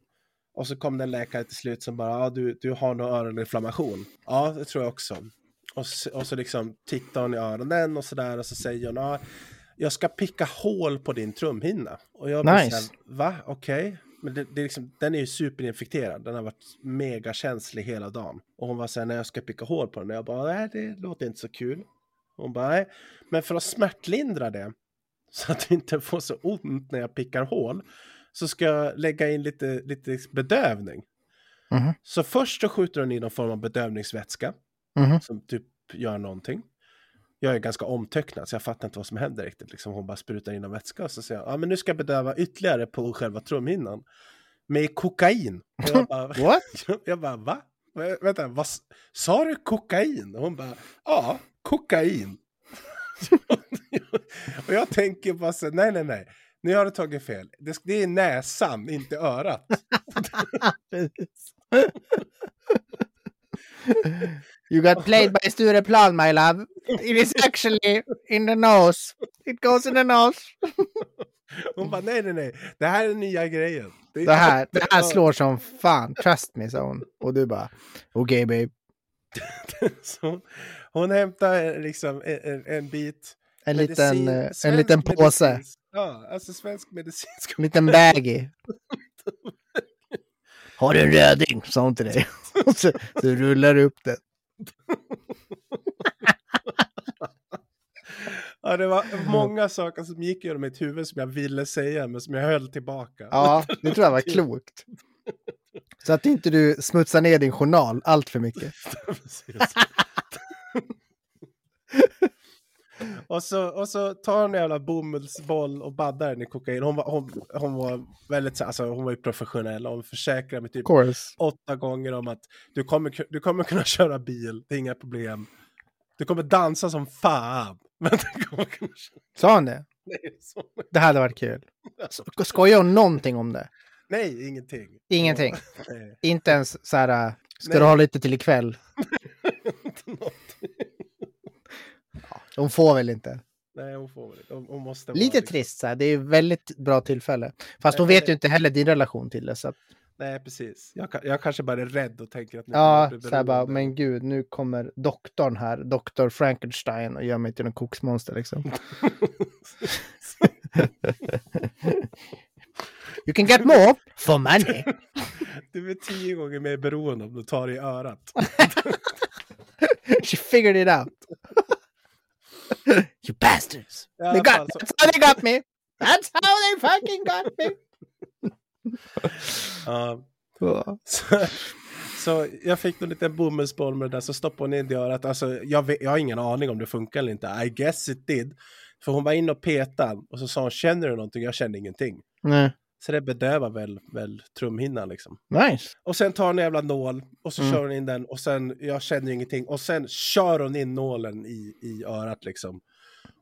och 0.55 0.67
så 0.67 0.77
kom 0.77 0.99
det 0.99 1.05
en 1.05 1.11
läkare 1.11 1.45
till 1.45 1.57
slut 1.57 1.83
som 1.83 1.97
bara, 1.97 2.19
ja 2.25 2.31
du, 2.31 2.59
du 2.61 2.71
har 2.73 2.95
nog 2.95 3.09
öroninflammation. 3.09 4.05
Ja, 4.27 4.53
det 4.59 4.65
tror 4.65 4.85
jag 4.85 4.93
också. 4.93 5.17
Och 5.75 5.87
så, 5.87 6.11
och 6.11 6.27
så 6.27 6.37
liksom 6.37 6.75
tittar 6.89 7.23
hon 7.23 7.35
i 7.35 7.37
öronen 7.37 7.97
och 7.97 8.05
sådär 8.05 8.39
och 8.39 8.47
så 8.47 8.55
säger 8.55 8.87
hon, 8.87 8.97
ja, 8.97 9.19
jag 9.77 9.93
ska 9.93 10.09
picka 10.09 10.45
hål 10.63 10.99
på 10.99 11.13
din 11.13 11.33
trumhinna. 11.33 11.99
Och 12.13 12.31
jag 12.31 12.45
blir 12.45 12.55
Nice. 12.65 12.71
så 12.71 12.93
här, 13.07 13.17
va? 13.17 13.35
Okej. 13.47 13.97
Men 14.23 14.35
det, 14.35 14.45
det 14.55 14.61
är 14.61 14.63
liksom, 14.63 14.91
den 15.01 15.15
är 15.15 15.19
ju 15.19 15.27
superinfekterad. 15.27 16.25
Den 16.25 16.35
har 16.35 16.43
varit 16.43 16.79
mega 16.83 17.33
känslig 17.33 17.83
hela 17.83 18.11
dagen. 18.11 18.41
Och 18.59 18.69
hon 18.69 18.77
var 18.77 18.87
så 18.87 19.01
här, 19.01 19.07
när 19.07 19.17
jag 19.17 19.27
ska 19.27 19.41
picka 19.41 19.65
hål 19.65 19.89
på 19.89 20.01
den. 20.01 20.11
Och 20.11 20.17
jag 20.17 20.25
bara, 20.25 20.55
nej 20.55 20.69
det 20.73 20.97
låter 20.99 21.27
inte 21.27 21.39
så 21.39 21.49
kul. 21.49 21.83
Hon 22.37 22.53
bara, 22.53 22.69
nej. 22.69 22.89
Men 23.31 23.43
för 23.43 23.55
att 23.55 23.63
smärtlindra 23.63 24.51
det, 24.51 24.73
så 25.31 25.53
att 25.53 25.69
det 25.69 25.75
inte 25.75 26.01
får 26.01 26.21
så 26.21 26.35
ont 26.35 26.91
när 26.93 27.01
jag 27.01 27.15
pickar 27.15 27.45
hål, 27.45 27.83
så 28.33 28.49
ska 28.49 28.65
jag 28.65 28.99
lägga 28.99 29.31
in 29.31 29.43
lite, 29.43 29.83
lite 29.85 30.19
bedövning. 30.33 31.03
Mhm. 31.71 31.93
Så 32.03 32.23
först 32.23 32.61
så 32.61 32.69
skjuter 32.69 33.01
hon 33.01 33.13
in 33.13 33.21
någon 33.21 33.31
form 33.31 33.51
av 33.51 33.57
bedövningsvätska 33.57 34.55
Mhm. 34.97 35.21
som 35.21 35.41
typ 35.41 35.63
gör 35.93 36.19
någonting. 36.19 36.63
Jag 37.43 37.55
är 37.55 37.59
ganska 37.59 37.85
omtöcknad 37.85 38.49
så 38.49 38.55
jag 38.55 38.63
fattar 38.63 38.89
inte 38.89 38.99
vad 38.99 39.07
som 39.07 39.17
händer 39.17 39.45
riktigt. 39.45 39.71
Liksom 39.71 39.93
hon 39.93 40.07
bara 40.07 40.17
sprutar 40.17 40.53
in 40.53 40.65
en 40.65 40.71
vätska 40.71 41.05
och 41.05 41.11
så 41.11 41.23
säger 41.23 41.41
jag, 41.41 41.49
ja 41.53 41.57
men 41.57 41.69
nu 41.69 41.77
ska 41.77 41.91
jag 41.91 41.97
bedöva 41.97 42.37
ytterligare 42.37 42.87
på 42.87 43.13
själva 43.13 43.41
trumhinnan. 43.41 44.03
Med 44.69 44.95
kokain. 44.95 45.63
Och 45.83 45.89
jag 45.89 46.07
bara, 46.07 46.27
What? 46.39 46.63
jag 47.05 47.21
bara 47.21 47.37
va? 47.37 47.63
Vä- 47.95 48.17
Vänta, 48.23 48.49
vad 48.49 48.67
sa 49.13 49.45
du 49.45 49.57
kokain? 49.57 50.35
Och 50.37 50.43
hon 50.43 50.57
bara, 50.57 50.75
ja, 51.05 51.39
kokain. 51.63 52.39
och 54.69 54.75
jag 54.75 54.89
tänker 54.89 55.33
bara 55.33 55.53
så, 55.53 55.71
nej 55.71 55.93
nej 55.93 56.05
nej, 56.05 56.27
nu 56.63 56.75
har 56.75 56.85
du 56.85 56.91
tagit 56.91 57.23
fel. 57.23 57.49
Det 57.85 58.03
är 58.03 58.07
näsan, 58.07 58.89
inte 58.89 59.17
örat. 59.17 59.67
You 64.71 64.83
got 64.83 65.05
played 65.05 65.33
by 65.33 65.49
Stureplan, 65.51 66.15
my 66.27 66.33
love. 66.33 66.67
It 66.89 67.17
is 67.17 67.33
actually 67.45 68.03
in 68.29 68.47
the 68.47 68.55
nose. 68.55 69.15
It 69.47 69.61
goes 69.61 69.87
in 69.87 69.95
the 69.95 70.05
nose. 70.05 70.39
Hon 71.77 71.91
bara, 71.91 72.01
nej 72.01 72.23
nej 72.23 72.33
nej, 72.33 72.53
det 72.79 72.87
här 72.87 73.09
är 73.09 73.15
nya 73.15 73.49
grejen. 73.49 73.93
är 74.15 74.25
Det 74.27 74.33
här, 74.35 74.67
det 74.73 74.87
här 74.91 74.99
örat." 75.01 75.11
slår 75.11 75.33
som 75.33 75.59
fan. 75.59 76.15
Trust 76.15 76.57
me, 76.57 76.71
sa 76.71 76.81
hon. 76.81 77.03
Och 77.21 77.35
du 77.35 77.47
bara, 77.47 77.69
okej 78.13 78.47
babe. 78.47 78.69
Så 80.03 80.27
hon, 80.27 80.41
hon 80.93 81.11
hämtar 81.11 81.79
liksom 81.79 82.23
en, 82.25 82.39
en, 82.43 82.67
en 82.67 82.89
bit. 82.89 83.37
En 83.65 83.77
medicin- 83.77 83.89
liten, 83.89 84.29
eh, 84.29 84.51
en 84.65 84.77
liten 84.77 85.03
påse. 85.03 85.45
medicinsk- 85.45 85.77
Ja, 85.93 86.27
alltså 86.31 86.53
svensk 86.53 86.91
medicinsk. 86.91 87.55
En 87.59 87.63
liten 87.63 87.87
baggy. 87.87 88.49
Har 90.77 90.95
du 90.95 91.01
en 91.01 91.13
röding? 91.13 91.63
Sa 91.65 91.81
hon 91.81 91.95
till 91.95 92.07
dig. 92.07 92.27
Så, 92.77 92.93
så 93.21 93.29
rullar 93.29 93.75
du 93.75 93.83
upp 93.83 94.05
den. 94.05 94.17
Ja, 98.63 98.77
det 98.77 98.87
var 98.87 99.05
många 99.31 99.69
saker 99.69 100.05
som 100.05 100.23
gick 100.23 100.45
genom 100.45 100.61
mitt 100.61 100.81
huvud 100.81 101.09
som 101.09 101.21
jag 101.21 101.27
ville 101.27 101.67
säga 101.67 102.09
men 102.09 102.21
som 102.21 102.35
jag 102.35 102.43
höll 102.43 102.69
tillbaka. 102.69 103.29
Ja, 103.31 103.65
det 103.83 103.95
tror 103.95 104.05
jag 104.05 104.11
var 104.11 104.21
klokt. 104.33 104.85
Så 106.07 106.13
att 106.13 106.27
inte 106.27 106.51
du 106.51 106.77
smutsar 106.81 107.21
ner 107.21 107.39
din 107.39 107.53
journal 107.53 108.03
allt 108.05 108.31
för 108.31 108.41
mycket. 108.41 108.75
Och, 113.27 113.43
så, 113.43 113.69
och 113.69 113.89
så 113.89 114.15
tar 114.15 114.43
hon 114.43 114.55
en 114.55 114.61
jävla 114.61 114.79
bomullsboll 114.81 115.83
och 115.83 115.93
baddar 115.93 116.31
den 116.31 116.43
i 116.43 116.47
kokain. 116.47 116.83
Hon 116.83 116.97
var, 116.97 117.05
hon, 117.11 117.43
hon 117.55 117.75
var 117.75 118.05
väldigt, 118.29 118.57
så- 118.57 118.65
alltså 118.65 118.85
hon 118.87 119.05
var 119.05 119.11
ju 119.11 119.17
professionell. 119.17 119.87
Hon 119.87 120.03
försäkrade 120.05 120.61
mig 120.63 120.71
typ 120.71 120.87
course. 120.87 121.35
åtta 121.39 121.77
gånger 121.77 122.13
om 122.13 122.29
att 122.29 122.41
du 122.75 122.85
kommer, 122.85 123.27
du 123.31 123.41
kommer 123.41 123.65
kunna 123.65 123.85
köra 123.85 124.19
bil, 124.19 124.63
det 124.69 124.75
är 124.75 124.79
inga 124.79 124.95
problem. 124.95 125.47
Du 126.19 126.25
kommer 126.25 126.43
dansa 126.43 126.91
som 126.91 127.07
fan. 127.07 127.79
Men 128.01 128.11
du 128.35 128.45
kommer 128.45 128.65
kunna 128.65 128.91
köra... 128.97 129.21
Sa 129.37 129.55
hon 129.55 129.65
det? 129.65 129.85
Nej, 130.07 130.37
så... 130.41 130.63
Det 130.91 130.99
hade 131.01 131.21
varit 131.21 131.39
kul. 131.39 131.65
Sk- 132.11 132.45
Skojar 132.45 132.77
hon 132.77 132.95
någonting 132.95 133.37
om 133.37 133.53
det? 133.53 133.69
Nej 134.09 134.49
ingenting. 134.49 134.89
Ingenting. 135.09 135.55
Inte 136.23 136.51
ens 136.51 136.87
så 136.87 136.97
här, 136.97 137.33
ska 137.59 137.73
Nej. 137.73 137.79
du 137.79 137.85
ha 137.85 137.95
lite 137.95 138.21
till 138.21 138.35
ikväll? 138.35 138.77
Hon 142.61 142.71
får 142.71 142.95
väl 142.95 143.11
inte. 143.11 143.41
Nej, 143.75 143.95
hon 143.95 144.09
får 144.09 144.31
väl 144.31 144.39
inte. 144.41 144.55
Hon, 144.55 144.67
hon 144.69 144.83
måste 144.83 145.13
vara 145.13 145.19
Lite 145.19 145.37
liksom- 145.37 145.53
trist 145.53 145.79
så 145.79 145.87
här. 145.87 145.97
Det 145.97 146.05
är 146.05 146.15
ett 146.19 146.25
väldigt 146.25 146.77
bra 146.77 147.01
tillfälle. 147.01 147.53
Fast 147.83 147.99
hon 147.99 148.07
Nej, 148.07 148.17
vet 148.17 148.23
ju 148.23 148.27
det- 148.27 148.33
inte 148.33 148.49
heller 148.49 148.71
din 148.71 148.87
relation 148.87 149.31
till 149.31 149.47
det. 149.47 149.57
Så 149.57 149.69
att, 149.69 149.75
Nej, 150.19 150.41
precis. 150.41 150.93
Jag, 150.95 151.09
jag 151.23 151.43
kanske 151.43 151.63
bara 151.63 151.81
är 151.83 151.87
rädd 151.87 152.21
och 152.21 152.31
tänker 152.31 152.59
att 152.59 152.67
nu 152.67 152.73
ja, 152.75 153.13
så 153.23 153.35
här 153.37 153.45
bara, 153.45 153.67
men 153.67 153.95
gud, 153.95 154.23
nu 154.23 154.43
kommer 154.43 154.93
doktorn 154.97 155.57
här, 155.57 155.85
doktor 155.85 156.29
Frankenstein 156.31 157.17
och 157.17 157.25
gör 157.25 157.39
mig 157.39 157.53
till 157.53 157.67
en 157.67 157.73
koksmonster 157.73 158.35
liksom. 158.35 158.65
You 163.27 163.35
can 163.35 163.47
get 163.47 163.65
more 163.65 163.95
for 164.17 164.39
money. 164.39 164.85
Du 165.73 165.91
är 165.91 165.95
tio 165.95 166.35
gånger 166.35 166.61
mer 166.61 166.77
beroende 166.77 167.25
om 167.25 167.35
du 167.35 167.43
tar 167.43 167.69
i 167.71 167.79
örat. 167.79 168.33
She 170.23 170.37
figured 170.37 170.77
it 170.77 170.89
out. 170.89 171.13
you 173.29 173.35
bastards. 173.41 174.09
I 174.19 174.33
They 174.33 174.41
got, 174.41 174.57
fall 174.57 174.67
så- 174.73 174.79
that's 174.79 174.93
how 174.99 175.11
they 175.13 175.21
got 175.21 175.43
me. 175.43 175.63
That's 176.01 176.31
how 176.33 176.55
they 176.63 176.81
fucking 176.81 177.25
got 177.25 177.59
me. 177.59 177.71
Ja. 179.87 180.21
Ja. 180.61 180.99
Så, 181.05 181.25
så 182.25 182.47
jag 182.65 182.79
fick 182.79 183.03
en 183.03 183.09
liten 183.09 183.37
bomullsboll 183.37 183.95
med 183.95 184.11
det 184.11 184.17
där, 184.17 184.21
så 184.21 184.35
stoppade 184.35 184.63
hon 184.63 184.75
in 184.75 184.89
det 184.89 184.95
i 184.95 184.97
örat. 184.97 185.25
Alltså, 185.25 185.65
jag, 185.65 185.83
vet, 185.87 185.99
jag 186.01 186.11
har 186.11 186.19
ingen 186.19 186.39
aning 186.39 186.71
om 186.71 186.79
det 186.79 186.87
funkar 186.87 187.21
eller 187.21 187.33
inte. 187.33 187.47
I 187.67 187.71
guess 187.71 188.09
it 188.09 188.27
did. 188.27 188.55
För 189.05 189.13
hon 189.13 189.25
var 189.25 189.33
inne 189.33 189.53
och 189.53 189.61
petade 189.61 190.21
och 190.31 190.39
så 190.39 190.49
sa 190.49 190.61
hon, 190.63 190.71
känner 190.71 191.09
du 191.09 191.17
någonting? 191.17 191.43
Jag 191.43 191.55
känner 191.55 191.79
ingenting. 191.79 192.21
Nej. 192.43 192.73
Så 193.03 193.13
det 193.13 193.21
bedövar 193.21 193.71
väl, 193.71 194.01
väl 194.13 194.43
trumhinnan 194.59 195.09
liksom. 195.09 195.39
Nice. 195.51 195.89
Och 196.03 196.17
sen 196.17 196.33
tar 196.33 196.47
hon 196.47 196.59
en 196.59 196.63
jävla 196.63 196.81
nål 196.81 197.23
och 197.43 197.53
så 197.53 197.63
Mm. 197.63 197.75
kör 197.75 197.83
hon 197.83 197.93
in 197.93 198.07
den 198.07 198.25
och 198.25 198.41
sen, 198.41 198.77
jag 198.81 199.03
känner 199.03 199.33
ingenting. 199.33 199.67
Och 199.67 199.81
sen 199.81 200.09
kör 200.09 200.61
hon 200.61 200.77
in 200.77 200.95
nålen 200.95 201.47
i, 201.47 201.75
i 201.83 202.05
örat 202.07 202.45
liksom. 202.45 202.81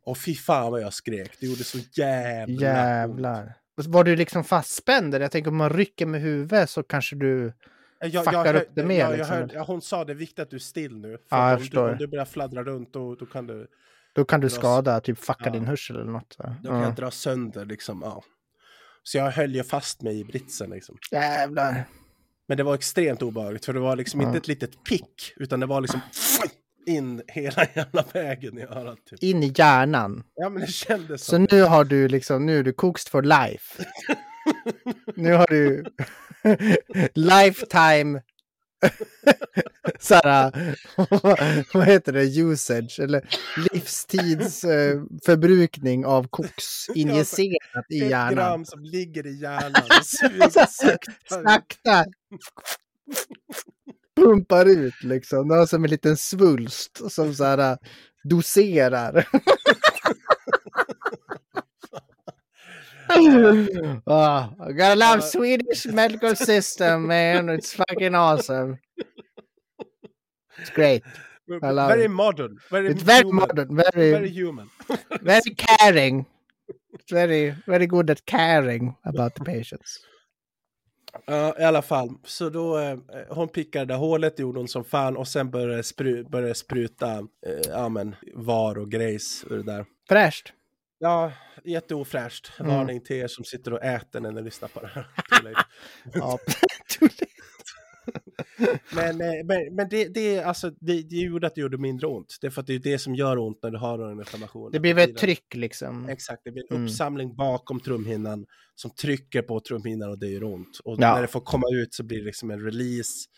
Och 0.04 0.18
fy 0.18 0.34
fan 0.34 0.70
vad 0.72 0.80
jag 0.82 0.92
skrek. 0.92 1.36
Det 1.40 1.46
gjorde 1.46 1.64
så 1.64 1.78
jävla 1.92 2.52
ont. 2.54 2.60
Jävlar. 2.62 3.54
Var 3.86 4.04
du 4.04 4.16
liksom 4.16 4.44
fastspänd? 4.44 5.14
Jag 5.14 5.30
tänker 5.30 5.50
om 5.50 5.56
man 5.56 5.70
rycker 5.70 6.06
med 6.06 6.20
huvudet 6.20 6.70
så 6.70 6.82
kanske 6.82 7.16
du... 7.16 7.52
Jag, 8.00 8.24
fuckar 8.24 8.54
upp 8.54 8.68
det 8.74 8.84
mer, 8.84 8.98
jag, 8.98 9.10
jag 9.12 9.18
liksom. 9.18 9.36
hörde- 9.36 9.60
hon 9.60 9.82
sa 9.82 10.04
det 10.04 10.12
är 10.12 10.14
viktigt 10.14 10.38
att 10.38 10.50
du 10.50 10.56
är 10.56 10.60
still 10.60 10.96
nu. 10.96 11.18
För 11.28 11.36
Ja, 11.36 11.50
jag 11.50 11.58
om, 11.60 11.66
du, 11.70 11.78
om 11.78 11.96
du 11.98 12.06
börjar 12.06 12.24
fladdra 12.24 12.62
runt 12.64 12.92
då, 12.92 13.14
då 13.14 13.26
kan 13.26 13.46
du, 13.46 13.66
Då 14.12 14.24
kan 14.24 14.40
du 14.40 14.50
skada, 14.50 15.00
typ 15.00 15.18
fucka 15.18 15.42
Ja. 15.44 15.50
din 15.50 15.64
hörsel 15.66 15.96
eller 15.96 16.10
något. 16.12 16.34
Då 16.38 16.44
kan 16.44 16.56
Ja. 16.62 16.82
jag 16.82 16.94
dra 16.94 17.10
sönder 17.10 17.64
liksom. 17.64 18.00
Ja. 18.04 18.22
Så 19.08 19.18
jag 19.18 19.30
höll 19.30 19.54
ju 19.54 19.64
fast 19.64 20.02
mig 20.02 20.20
i 20.20 20.24
britsen 20.24 20.70
liksom. 20.70 20.98
Jävlar. 21.10 21.84
Men 22.48 22.56
det 22.56 22.62
var 22.62 22.74
extremt 22.74 23.22
obehagligt 23.22 23.64
för 23.64 23.72
det 23.72 23.80
var 23.80 23.96
liksom 23.96 24.20
Ja. 24.20 24.26
inte 24.26 24.38
ett 24.38 24.48
litet 24.48 24.84
pick 24.84 25.32
utan 25.36 25.60
det 25.60 25.66
var 25.66 25.80
liksom 25.80 26.00
in 26.86 27.22
hela 27.28 27.66
jävla 27.74 28.04
vägen 28.12 28.58
i 28.58 28.62
örat. 28.62 28.98
Typ. 29.10 29.22
In 29.22 29.42
i 29.42 29.52
hjärnan. 29.56 30.24
Ja 30.34 30.48
men 30.48 30.60
det 30.60 30.66
kändes 30.72 31.24
Så 31.24 31.30
som 31.30 31.46
nu 31.50 31.62
har 31.62 31.84
du 31.84 32.08
liksom, 32.08 32.46
nu 32.46 32.58
är 32.58 32.62
du 32.62 32.72
cooked 32.72 33.08
for 33.10 33.22
life. 33.22 33.84
nu 35.16 35.32
har 35.32 35.46
du 35.46 35.84
lifetime 37.14 38.22
såhär, 39.98 40.52
vad 41.74 41.86
heter 41.86 42.12
det, 42.12 42.24
usage 42.24 43.00
eller 43.00 43.22
livstidsförbrukning 43.72 46.06
av 46.06 46.28
koks 46.28 46.88
injicerat 46.94 47.86
i 47.90 48.02
ett 48.02 48.10
hjärnan. 48.10 48.34
gram 48.34 48.64
som 48.64 48.84
ligger 48.84 49.26
i 49.26 49.40
hjärnan 49.40 49.82
och 49.98 50.06
suger. 50.06 50.50
Sakta 51.28 52.04
pumpar 54.16 54.66
ut 54.66 55.02
liksom. 55.02 55.48
Det 55.48 55.54
har 55.54 55.66
som 55.66 55.84
en 55.84 55.90
liten 55.90 56.16
svulst 56.16 57.12
som 57.12 57.34
så 57.34 57.44
här 57.44 57.78
doserar. 58.24 59.28
ah, 64.06 64.50
I 64.60 64.72
gotta 64.72 64.94
love 64.96 65.22
Swedish 65.24 65.86
medical 65.92 66.34
system 66.36 67.06
man. 67.06 67.48
It's 67.48 67.72
fucking 67.74 68.14
awesome. 68.14 68.78
It's 70.58 70.70
great. 70.74 71.02
I 71.62 71.70
love 71.70 71.88
Very 71.88 72.04
it. 72.04 72.10
modern. 72.10 72.58
Very 72.70 72.88
It's 72.90 73.02
very 73.02 73.22
human. 73.24 73.36
modern. 73.36 73.76
Very, 73.76 74.10
Very 74.12 74.28
human. 74.28 74.68
very 75.22 75.54
caring. 75.56 76.26
It's 76.92 77.12
very, 77.12 77.54
very 77.66 77.86
good 77.86 78.10
at 78.10 78.26
caring 78.26 78.96
about 79.04 79.34
the 79.34 79.44
patients. 79.44 79.98
Ja, 81.26 81.54
i 81.58 81.64
alla 81.64 81.82
fall. 81.82 82.14
Så 82.24 82.50
då, 82.50 82.78
eh, 82.78 82.98
hon 83.28 83.48
pickade 83.48 83.84
det 83.84 83.92
där 83.94 83.98
hålet, 83.98 84.38
gjorde 84.38 84.58
hon 84.58 84.68
som 84.68 84.84
fan 84.84 85.16
och 85.16 85.28
sen 85.28 85.50
började 85.50 85.82
spru, 85.82 86.24
började 86.24 86.54
spruta 86.54 87.12
eh, 87.18 87.60
ja, 87.68 87.88
men, 87.88 88.16
var 88.34 88.78
och 88.78 88.90
grejs 88.90 89.44
ur 89.50 89.56
det 89.56 89.62
där. 89.62 89.86
Fräscht. 90.08 90.52
Ja, 90.98 91.32
jätteofräscht. 91.64 92.52
Mm. 92.60 92.74
Varning 92.76 93.00
till 93.00 93.16
er 93.16 93.26
som 93.28 93.44
sitter 93.44 93.72
och 93.72 93.82
äter 93.84 94.20
när 94.20 94.32
ni 94.32 94.42
lyssnar 94.42 94.68
på 94.68 94.80
det 94.80 94.86
här. 94.86 95.06
Ja. 96.14 96.38
men 98.94 99.20
eh, 99.20 99.44
men, 99.44 99.74
men 99.74 99.88
det, 99.88 100.08
det, 100.14 100.40
alltså, 100.42 100.70
det, 100.70 101.02
det 101.02 101.16
gjorde 101.16 101.46
att 101.46 101.54
det 101.54 101.60
gjorde 101.60 101.78
mindre 101.78 102.06
ont. 102.06 102.36
Det 102.40 102.46
är 102.46 102.50
för 102.50 102.60
att 102.60 102.66
det 102.66 102.74
är 102.74 102.78
det 102.78 102.98
som 102.98 103.14
gör 103.14 103.38
ont 103.38 103.58
när 103.62 103.70
du 103.70 103.78
har 103.78 103.98
en 104.12 104.18
inflammation. 104.18 104.70
det 104.72 104.80
blir 104.80 104.94
väl 104.94 105.10
ett 105.10 105.16
tryck 105.16 105.54
liksom. 105.54 106.08
Exakt, 106.08 106.40
det 106.44 106.50
blir 106.52 106.62
en 106.70 106.76
Mm. 106.76 106.86
uppsamling 106.86 107.36
bakom 107.36 107.80
trumhinnan 107.80 108.46
som 108.74 108.90
trycker 108.90 109.42
på 109.42 109.60
trumhinnan 109.60 110.10
och 110.10 110.18
det 110.18 110.26
gör 110.28 110.44
ont. 110.44 110.78
Och 110.84 110.96
Ja. 110.98 111.14
när 111.14 111.22
det 111.22 111.28
får 111.28 111.40
komma 111.40 111.66
ut 111.72 111.94
så 111.94 112.02
blir 112.04 112.18
det 112.18 112.24
liksom 112.24 112.50
en 112.50 112.60
release 112.64 113.28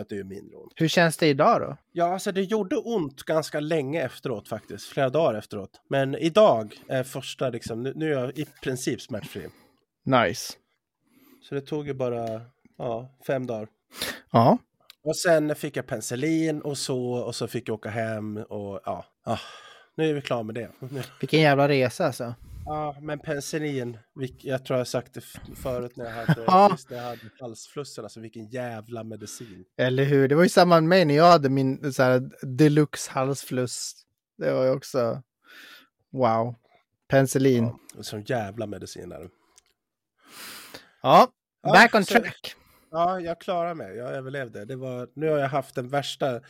att 0.00 0.08
det 0.08 0.16
gör 0.16 0.24
mindre 0.24 0.56
ont. 0.56 0.72
Hur 0.76 0.88
känns 0.88 1.16
det 1.16 1.26
idag 1.26 1.60
då? 1.60 1.76
Ja, 1.92 2.12
alltså 2.12 2.32
det 2.32 2.42
gjorde 2.42 2.76
ont 2.76 3.22
ganska 3.22 3.60
länge 3.60 4.02
efteråt 4.02 4.48
faktiskt, 4.48 4.86
flera 4.86 5.10
dagar 5.10 5.38
efteråt. 5.38 5.80
Men 5.88 6.14
idag 6.14 6.74
är 6.88 7.02
första 7.02 7.50
liksom, 7.50 7.82
nu, 7.82 7.92
nu 7.96 8.14
är 8.14 8.20
jag 8.20 8.38
i 8.38 8.46
princip 8.62 9.00
smärtfri. 9.00 9.48
Nice. 10.04 10.52
Så 11.42 11.54
det 11.54 11.60
tog 11.60 11.86
ju 11.86 11.94
bara 11.94 12.40
ja, 12.78 13.18
fem 13.26 13.46
dagar. 13.46 13.68
Ja. 14.30 14.58
Och 15.04 15.16
sen 15.16 15.54
fick 15.54 15.76
jag 15.76 15.86
penicillin 15.86 16.62
och 16.62 16.78
så, 16.78 17.12
och 17.12 17.34
så 17.34 17.48
fick 17.48 17.68
jag 17.68 17.74
åka 17.74 17.90
hem 17.90 18.36
och 18.36 18.80
ja, 18.84 19.04
ah, 19.24 19.38
nu 19.94 20.10
är 20.10 20.14
vi 20.14 20.20
klara 20.20 20.42
med 20.42 20.54
det. 20.54 20.70
Vilken 21.20 21.40
jävla 21.40 21.68
resa 21.68 22.06
alltså. 22.06 22.34
Ja, 22.64 22.96
men 23.00 23.18
penicillin, 23.18 23.98
jag 24.38 24.64
tror 24.64 24.78
jag 24.78 24.86
sagt 24.88 25.14
det 25.14 25.20
förut 25.56 25.96
när 25.96 26.04
jag 26.04 26.12
hade, 26.26 26.42
Ja. 26.46 26.76
när 26.90 26.96
jag 26.96 27.04
hade 27.04 27.20
halsflussen, 27.40 28.04
alltså 28.04 28.20
vilken 28.20 28.46
jävla 28.46 29.04
medicin. 29.04 29.64
Eller 29.76 30.04
hur? 30.04 30.28
Det 30.28 30.34
var 30.34 30.42
ju 30.42 30.48
samma 30.48 30.74
med 30.74 30.88
mig 30.88 31.04
när 31.04 31.14
jag 31.16 31.24
hade 31.30 31.48
min 31.48 31.92
så 31.92 32.02
här, 32.02 32.30
deluxe 32.42 33.10
halsfluss. 33.12 33.94
Det 34.38 34.52
var 34.52 34.64
ju 34.64 34.70
också 34.70 35.22
wow. 36.10 36.54
Penicillin. 37.08 37.64
Ja. 37.64 37.78
Ja, 37.96 38.02
som 38.02 38.22
jävla 38.22 38.66
medicin 38.66 39.12
är 39.12 39.20
det. 39.20 39.28
Back 41.62 41.94
on 41.94 42.04
så- 42.04 42.14
track. 42.14 42.54
Ja, 42.90 43.20
jag 43.20 43.40
klarade 43.40 43.74
mig. 43.74 43.96
Jag 43.96 44.12
överlevde. 44.12 44.64
Det 44.64 44.76
var, 44.76 45.08
nu 45.14 45.28
har 45.28 45.38
jag 45.38 45.48
haft 45.48 45.74
den 45.74 45.88
värsta... 45.88 46.40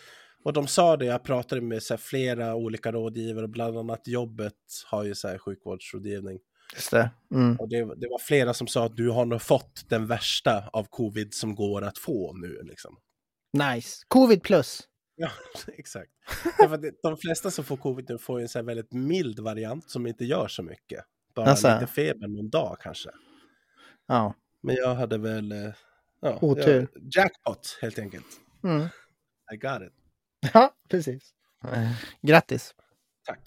Och 0.45 0.53
de 0.53 0.67
sa 0.67 0.97
det, 0.97 1.05
jag 1.05 1.23
pratade 1.25 1.61
med 1.61 1.83
så 1.83 1.95
här, 1.95 1.99
flera 1.99 2.55
olika 2.55 2.93
rådgivare, 2.93 3.49
bland 3.49 3.79
annat 3.79 4.09
jobbet 4.09 4.55
har 4.87 5.05
ju 5.05 5.15
så 5.15 5.29
här, 5.29 5.39
sjukvårdsrådgivning. 5.39 6.39
Just 6.75 6.91
det. 6.91 7.11
Mm. 7.35 7.57
Och 7.57 7.69
det, 7.69 7.77
det 7.79 8.09
var 8.09 8.19
flera 8.19 8.55
som 8.55 8.67
sa 8.67 8.87
att 8.87 8.97
du 8.97 9.11
har 9.11 9.25
nog 9.25 9.43
fått 9.43 9.89
den 9.89 10.07
värsta 10.07 10.69
av 10.73 10.85
covid 10.91 11.35
som 11.35 11.55
går 11.55 11.83
att 11.83 11.99
få 11.99 12.33
nu. 12.33 12.61
Liksom. 12.63 12.97
Nice. 13.75 14.05
Covid 14.09 14.43
plus. 14.43 14.83
Ja, 15.17 15.31
exakt. 15.79 16.11
Därför 16.59 16.93
de 17.03 17.17
flesta 17.17 17.51
som 17.51 17.65
får 17.65 17.77
covid 17.77 18.07
nu 18.09 18.19
får 18.19 18.39
ju 18.39 18.43
en 18.43 18.49
så 18.49 18.59
här 18.59 18.65
väldigt 18.65 18.93
mild 18.93 19.39
variant 19.39 19.91
som 19.91 20.07
inte 20.07 20.25
gör 20.25 20.49
så 20.49 20.63
mycket. 20.63 21.05
Bara 21.35 21.47
Alltså. 21.47 21.75
lite 21.75 21.87
feber 21.93 22.29
någon 22.29 22.51
dag 22.51 22.77
kanske. 22.81 23.11
Ja. 24.07 24.35
Men 24.61 24.75
jag 24.77 24.95
hade 24.95 25.19
väl... 25.19 25.53
eh, 25.53 25.73
Ja, 26.25 26.39
Otur. 26.41 26.89
Jag, 26.95 27.03
jackpot 27.17 27.79
helt 27.83 27.99
enkelt. 27.99 28.27
Mm. 28.65 28.81
I 29.53 29.57
got 29.57 29.83
it. 29.83 29.93
Ja, 30.43 30.75
precis. 30.89 31.35
Grattis. 32.23 32.75
Tack. 33.25 33.41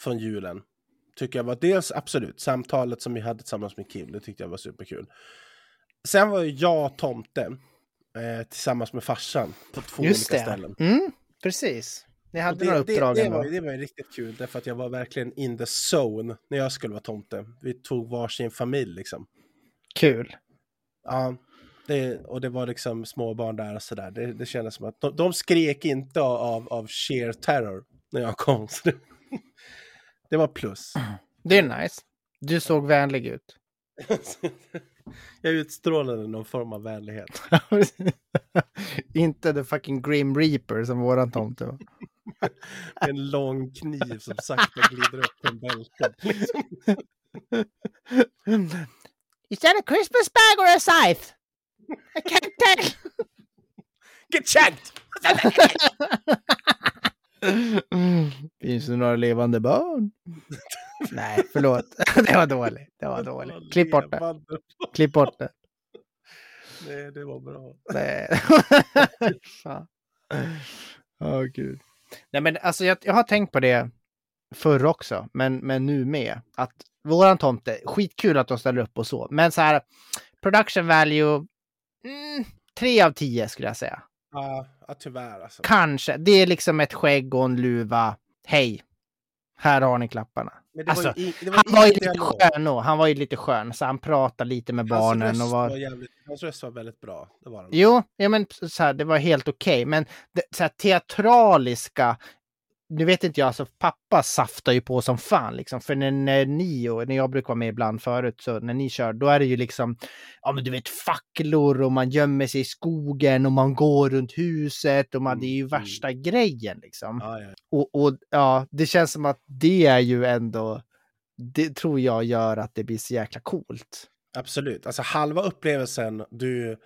Från 0.00 0.18
julen 0.18 0.62
tycker 1.16 1.38
jag 1.38 1.44
var 1.44 1.58
dels 1.60 1.92
absolut 1.92 2.40
samtalet 2.40 3.02
som 3.02 3.14
vi 3.14 3.20
hade 3.20 3.38
tillsammans 3.38 3.76
med 3.76 3.90
Kim. 3.90 4.12
Det 4.12 4.20
tyckte 4.20 4.42
jag 4.42 4.48
var 4.48 4.56
superkul. 4.56 5.06
Sen 6.08 6.30
var 6.30 6.62
jag 6.62 6.86
och 6.86 6.98
Tomte 6.98 7.42
eh, 8.16 8.46
tillsammans 8.48 8.92
med 8.92 9.04
farsan 9.04 9.54
på 9.74 9.80
två 9.80 10.04
Just 10.04 10.30
olika 10.30 10.44
det. 10.44 10.50
ställen. 10.50 10.74
Mm, 10.78 11.12
precis. 11.42 12.06
Ni 12.32 12.40
hade 12.40 12.58
Och 12.58 12.64
några 12.64 12.82
det, 12.82 12.92
uppdrag 12.92 13.16
det, 13.16 13.22
det, 13.22 13.30
var, 13.30 13.44
det 13.44 13.60
var 13.60 13.72
riktigt 13.72 14.14
kul, 14.14 14.34
därför 14.38 14.58
att 14.58 14.66
jag 14.66 14.74
var 14.74 14.88
verkligen 14.88 15.32
in 15.38 15.58
the 15.58 15.64
zone 15.96 16.36
när 16.50 16.58
jag 16.58 16.72
skulle 16.72 16.92
vara 16.92 17.02
tomte. 17.02 17.44
Vi 17.62 17.74
tog 17.74 18.10
varsin 18.10 18.50
familj 18.50 18.94
liksom. 18.94 19.26
Kul. 19.94 20.36
Ja, 21.04 21.36
det, 21.86 22.20
och 22.24 22.40
det 22.40 22.48
var 22.48 22.66
liksom 22.66 23.04
småbarn 23.04 23.56
där 23.56 23.74
och 23.74 23.82
sådär. 23.82 24.10
Det, 24.10 24.32
det 24.32 24.46
kändes 24.46 24.74
som 24.74 24.86
att 24.86 25.00
de, 25.00 25.16
de 25.16 25.32
skrek 25.32 25.84
inte 25.84 26.20
av, 26.20 26.68
av 26.68 26.86
sheer 26.88 27.32
terror 27.32 27.84
när 28.12 28.20
jag 28.20 28.36
kom. 28.36 28.68
Det, 30.30 30.36
var 30.36 30.48
plus. 30.48 30.94
Det 31.44 31.58
är 31.58 31.80
nice. 31.82 32.00
Du 32.40 32.60
såg 32.60 32.86
vänlig 32.86 33.26
ut. 33.26 33.56
jag 35.40 35.52
utstrålade 35.52 36.28
någon 36.28 36.44
form 36.44 36.72
av 36.72 36.82
vänlighet. 36.82 37.42
Inte 39.14 39.52
the 39.52 39.64
fucking 39.64 40.02
Grim 40.02 40.36
Reaper 40.36 40.84
som 40.84 41.00
våran 41.00 41.30
tomte 41.30 41.64
var. 41.64 41.78
En 43.00 43.30
lång 43.30 43.70
kniv 43.70 44.18
som 44.18 44.34
sakta 44.42 44.80
glider 44.90 45.18
upp 45.18 45.40
från 45.44 45.58
bältet. 45.58 46.24
Liksom. 46.24 46.62
Is 49.50 49.58
that 49.58 49.76
a 49.76 49.82
Christmas 49.86 50.32
bag 50.32 50.58
or 50.58 50.76
a 50.76 50.80
scythe? 50.80 51.34
I 52.14 52.20
can't 52.20 52.50
tell. 52.58 52.84
Get 54.32 54.48
shagged! 54.48 54.92
Finns 58.60 58.86
det 58.86 58.96
några 58.96 59.16
levande 59.16 59.60
barn? 59.60 60.10
Nej, 61.12 61.42
förlåt. 61.52 61.84
Det 62.26 62.36
var 62.36 62.46
dåligt. 62.46 62.88
Det 63.00 63.06
var 63.06 63.22
dåligt. 63.22 63.72
Klipp 63.72 63.90
bort 63.90 64.10
det. 64.10 64.40
Klipp 64.94 65.12
bort 65.12 65.38
det. 65.38 65.48
Nej, 66.88 67.12
det 67.12 67.24
var 67.24 67.40
bra. 67.40 67.74
Nej. 67.92 68.28
Fan. 69.62 69.86
Åh, 71.24 71.42
gud. 71.42 71.80
Nej, 72.32 72.42
men 72.42 72.56
alltså 72.62 72.84
jag, 72.84 72.98
jag 73.02 73.14
har 73.14 73.22
tänkt 73.22 73.52
på 73.52 73.60
det 73.60 73.90
förr 74.54 74.84
också, 74.84 75.28
men, 75.32 75.56
men 75.56 75.86
nu 75.86 76.04
med. 76.04 76.40
Att 76.56 76.72
våran 77.08 77.38
tomte, 77.38 77.80
skitkul 77.84 78.38
att 78.38 78.48
de 78.48 78.58
ställer 78.58 78.82
upp 78.82 78.98
och 78.98 79.06
så, 79.06 79.28
men 79.30 79.52
så 79.52 79.60
här 79.60 79.82
production 80.42 80.86
value, 80.86 81.46
mm, 82.04 82.44
tre 82.78 83.02
av 83.02 83.12
tio 83.12 83.48
skulle 83.48 83.68
jag 83.68 83.76
säga. 83.76 84.02
Ja, 84.32 84.66
ja, 84.88 84.94
tyvärr 84.98 85.40
alltså. 85.40 85.62
Kanske. 85.62 86.16
Det 86.16 86.30
är 86.30 86.46
liksom 86.46 86.80
ett 86.80 86.94
skägg 86.94 87.34
och 87.34 87.44
en 87.44 87.56
luva. 87.60 88.16
Hej, 88.46 88.82
här 89.58 89.80
har 89.80 89.98
ni 89.98 90.08
klapparna. 90.08 90.52
Var 90.72 90.84
Alltså, 90.88 91.12
i- 91.16 91.34
var 91.42 91.52
Han 91.52 91.62
var 91.74 91.86
ju 91.86 91.92
lite 91.92 92.00
dialog. 92.12 92.26
skön 92.42 92.66
och 92.66 92.82
han 92.84 92.98
var 92.98 93.06
ju 93.06 93.14
lite 93.14 93.36
skön, 93.36 93.72
så 93.72 93.84
han 93.84 93.98
pratade 93.98 94.48
lite 94.50 94.72
med 94.72 94.86
barnen. 94.88 95.22
Hans 95.26 95.38
Och 95.38 95.42
röst, 95.44 95.52
var... 95.52 95.68
var 95.68 95.76
jävligt, 95.76 96.10
hans 96.26 96.42
röst 96.42 96.62
var 96.62 96.70
väldigt 96.70 97.00
bra. 97.00 97.28
Det 97.44 97.50
var 97.50 97.62
den. 97.62 97.70
Jo, 97.72 98.02
ja, 98.16 98.28
men 98.28 98.46
så 98.68 98.82
här, 98.82 98.92
det 98.94 99.04
var 99.04 99.18
helt 99.18 99.48
okej. 99.48 99.84
Men 99.84 100.04
det, 100.34 100.42
så 100.56 100.62
här, 100.64 100.68
teatraliska, 100.68 102.16
nu 102.90 103.04
vet 103.04 103.24
inte 103.24 103.40
jag, 103.40 103.46
alltså 103.46 103.66
pappa 103.78 104.22
saftar 104.22 104.72
ju 104.72 104.80
på 104.80 105.02
som 105.02 105.18
fan 105.18 105.56
liksom. 105.56 105.80
För 105.80 105.94
när, 105.94 106.10
när 106.10 106.46
ni 106.46 106.88
och 106.88 107.08
när 107.08 107.16
jag 107.16 107.30
brukar 107.30 107.48
vara 107.48 107.58
med 107.58 107.68
ibland 107.68 108.02
förut, 108.02 108.40
så 108.40 108.60
när 108.60 108.74
ni 108.74 108.90
kör, 108.90 109.12
då 109.12 109.26
är 109.26 109.38
det 109.38 109.44
ju 109.44 109.56
liksom, 109.56 109.96
ja 110.42 110.52
men 110.52 110.64
du 110.64 110.70
vet 110.70 110.88
facklor 110.88 111.82
och 111.82 111.92
man 111.92 112.10
gömmer 112.10 112.46
sig 112.46 112.60
i 112.60 112.64
skogen 112.64 113.46
och 113.46 113.52
man 113.52 113.74
går 113.74 114.10
runt 114.10 114.38
huset 114.38 115.14
och 115.14 115.22
man, 115.22 115.40
det 115.40 115.46
är 115.46 115.56
ju 115.56 115.60
Mm, 115.60 115.80
värsta 115.80 116.12
grejen 116.12 116.78
liksom. 116.82 117.20
Ja, 117.22 117.40
ja. 117.40 117.48
Och, 117.70 117.94
och 117.94 118.18
ja, 118.30 118.66
det 118.70 118.86
känns 118.86 119.12
som 119.12 119.24
att 119.24 119.42
det 119.46 119.86
är 119.86 119.98
ju 119.98 120.24
ändå, 120.24 120.82
det 121.54 121.76
tror 121.76 122.00
jag 122.00 122.24
gör 122.24 122.56
att 122.56 122.74
det 122.74 122.84
blir 122.84 122.98
så 122.98 123.14
jäkla 123.14 123.40
coolt. 123.40 124.06
Absolut. 124.38 124.86
Alltså 124.86 125.02
halva 125.02 125.42
upplevelsen 125.42 126.24
du, 126.30 126.76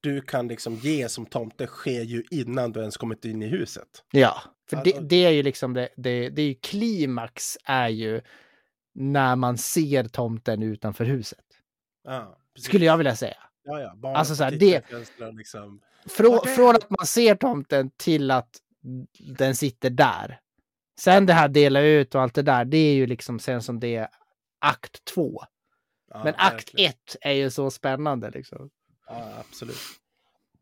du 0.00 0.20
kan 0.20 0.48
liksom 0.48 0.74
ge 0.74 1.08
som 1.08 1.26
tomte 1.26 1.66
sker 1.66 2.02
ju 2.02 2.22
innan 2.30 2.72
du 2.72 2.80
ens 2.80 2.96
kommit 2.96 3.24
in 3.24 3.42
i 3.42 3.46
huset. 3.46 4.04
Ja, 4.12 4.42
för 4.70 4.76
Ja, 4.76 4.82
det, 4.84 5.00
det 5.00 5.24
är 5.24 5.30
ju 5.30 5.42
liksom 5.42 5.74
det, 5.74 5.88
det, 5.96 6.28
det 6.28 6.42
är 6.42 6.46
ju 6.46 6.54
klimax 6.54 7.58
är 7.64 7.88
ju 7.88 8.20
när 8.94 9.36
man 9.36 9.58
ser 9.58 10.04
tomten 10.04 10.62
utanför 10.62 11.04
huset. 11.04 11.44
Ja. 12.04 12.38
Skulle 12.58 12.84
jag 12.84 12.96
vilja 12.96 13.16
säga. 13.16 13.36
Ja, 13.64 13.80
ja. 13.80 13.94
Barnet 13.96 14.18
Alltså 14.18 14.36
så 14.36 14.44
här, 14.44 14.50
det- 14.50 14.84
Liksom. 15.38 15.80
Från, 16.06 16.32
Vart 16.32 16.46
är 16.46 16.50
från 16.50 16.76
att 16.76 16.90
man 16.90 17.06
ser 17.06 17.34
tomten 17.34 17.90
till 17.96 18.30
att 18.30 18.50
den 19.36 19.56
sitter 19.56 19.90
där. 19.90 20.40
Sen 21.00 21.26
det 21.26 21.32
här 21.32 21.48
dela 21.48 21.80
ut 21.80 22.14
och 22.14 22.20
allt 22.22 22.34
det 22.34 22.42
där, 22.42 22.64
det 22.64 22.76
är 22.76 22.94
ju 22.94 23.06
liksom 23.06 23.38
sen 23.38 23.62
som 23.62 23.80
det 23.80 23.96
är 23.96 24.08
akt 24.60 25.04
två. 25.04 25.42
Ja, 26.10 26.24
Men 26.24 26.34
akt 26.34 26.52
verkligen. 26.54 26.90
ett 26.90 27.16
är 27.20 27.32
ju 27.32 27.50
så 27.50 27.70
spännande 27.70 28.30
liksom. 28.30 28.70
Ja, 29.10 29.44
absolut. 29.48 29.76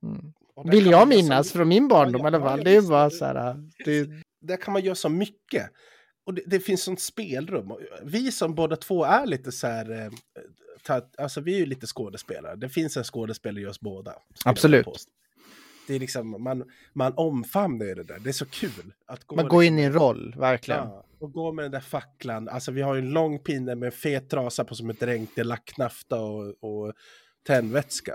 Mm. 0.03 0.33
Vill 0.65 0.87
jag 0.87 1.09
minnas 1.09 1.53
från 1.53 1.69
min 1.69 1.89
barndom 1.89 2.21
Ja, 2.21 2.27
i 2.27 2.35
alla 2.35 2.41
fall. 2.41 2.65
Det 2.65 2.71
är 2.71 2.75
ju 2.75 2.81
visst. 2.81 2.91
bara 2.91 3.11
så 3.11 3.25
här. 3.25 3.57
Det, 3.85 4.09
Där 4.41 4.57
kan 4.57 4.73
man 4.73 4.83
göra 4.83 4.95
så 4.95 5.09
mycket. 5.09 5.71
Och 6.27 6.35
det, 6.35 6.43
det 6.47 6.61
finns 6.61 6.83
sånt 6.83 7.01
spelrum. 7.01 7.73
Vi 8.03 8.33
som 8.33 8.55
båda 8.55 8.77
två 8.77 9.05
är 9.05 9.27
lite 9.27 9.53
så 9.53 9.67
här... 9.67 9.91
Eh, 9.91 10.11
ta, 10.83 11.03
alltså 11.19 11.41
vi 11.41 11.55
är 11.55 11.59
ju 11.59 11.67
lite 11.67 11.87
skådespelare. 11.87 12.57
Det 12.57 12.69
finns 12.69 12.97
en 12.97 13.05
skådespelare 13.05 13.63
i 13.63 13.67
oss 13.67 13.81
båda. 13.81 14.15
Absolut. 14.45 14.87
Det 15.87 15.95
är 15.95 15.99
liksom, 15.99 16.43
man, 16.43 16.65
man 16.93 17.13
omfamnar 17.17 17.87
ju 17.87 17.95
det 17.95 18.05
där. 18.05 18.19
Det 18.19 18.31
är 18.31 18.33
så 18.33 18.47
kul. 18.47 18.93
Att 19.07 19.25
gå 19.25 19.37
man 19.37 19.49
går 19.49 19.65
in 19.65 19.79
i 19.79 19.83
liksom- 19.83 19.95
en 19.95 20.01
roll, 20.01 20.35
verkligen. 20.39 20.81
Ja, 20.81 21.05
och 21.21 21.33
gå 21.33 21.53
med 21.53 21.65
den 21.65 21.73
där 21.73 21.81
facklan. 21.81 22.49
Alltså 22.49 22.73
vi 22.73 22.83
har 22.83 22.95
ju 22.95 23.01
en 23.01 23.11
lång 23.11 23.39
pinne 23.39 23.75
med 23.75 23.87
en 23.87 23.93
fet 23.93 24.31
trasa 24.31 24.65
på 24.65 24.75
som 24.75 24.89
är 24.89 24.95
dränkt 24.95 25.39
i 25.39 25.45
lacknafta 25.45 26.21
och, 26.21 26.65
och 26.65 26.93
tändvätska. 27.47 28.15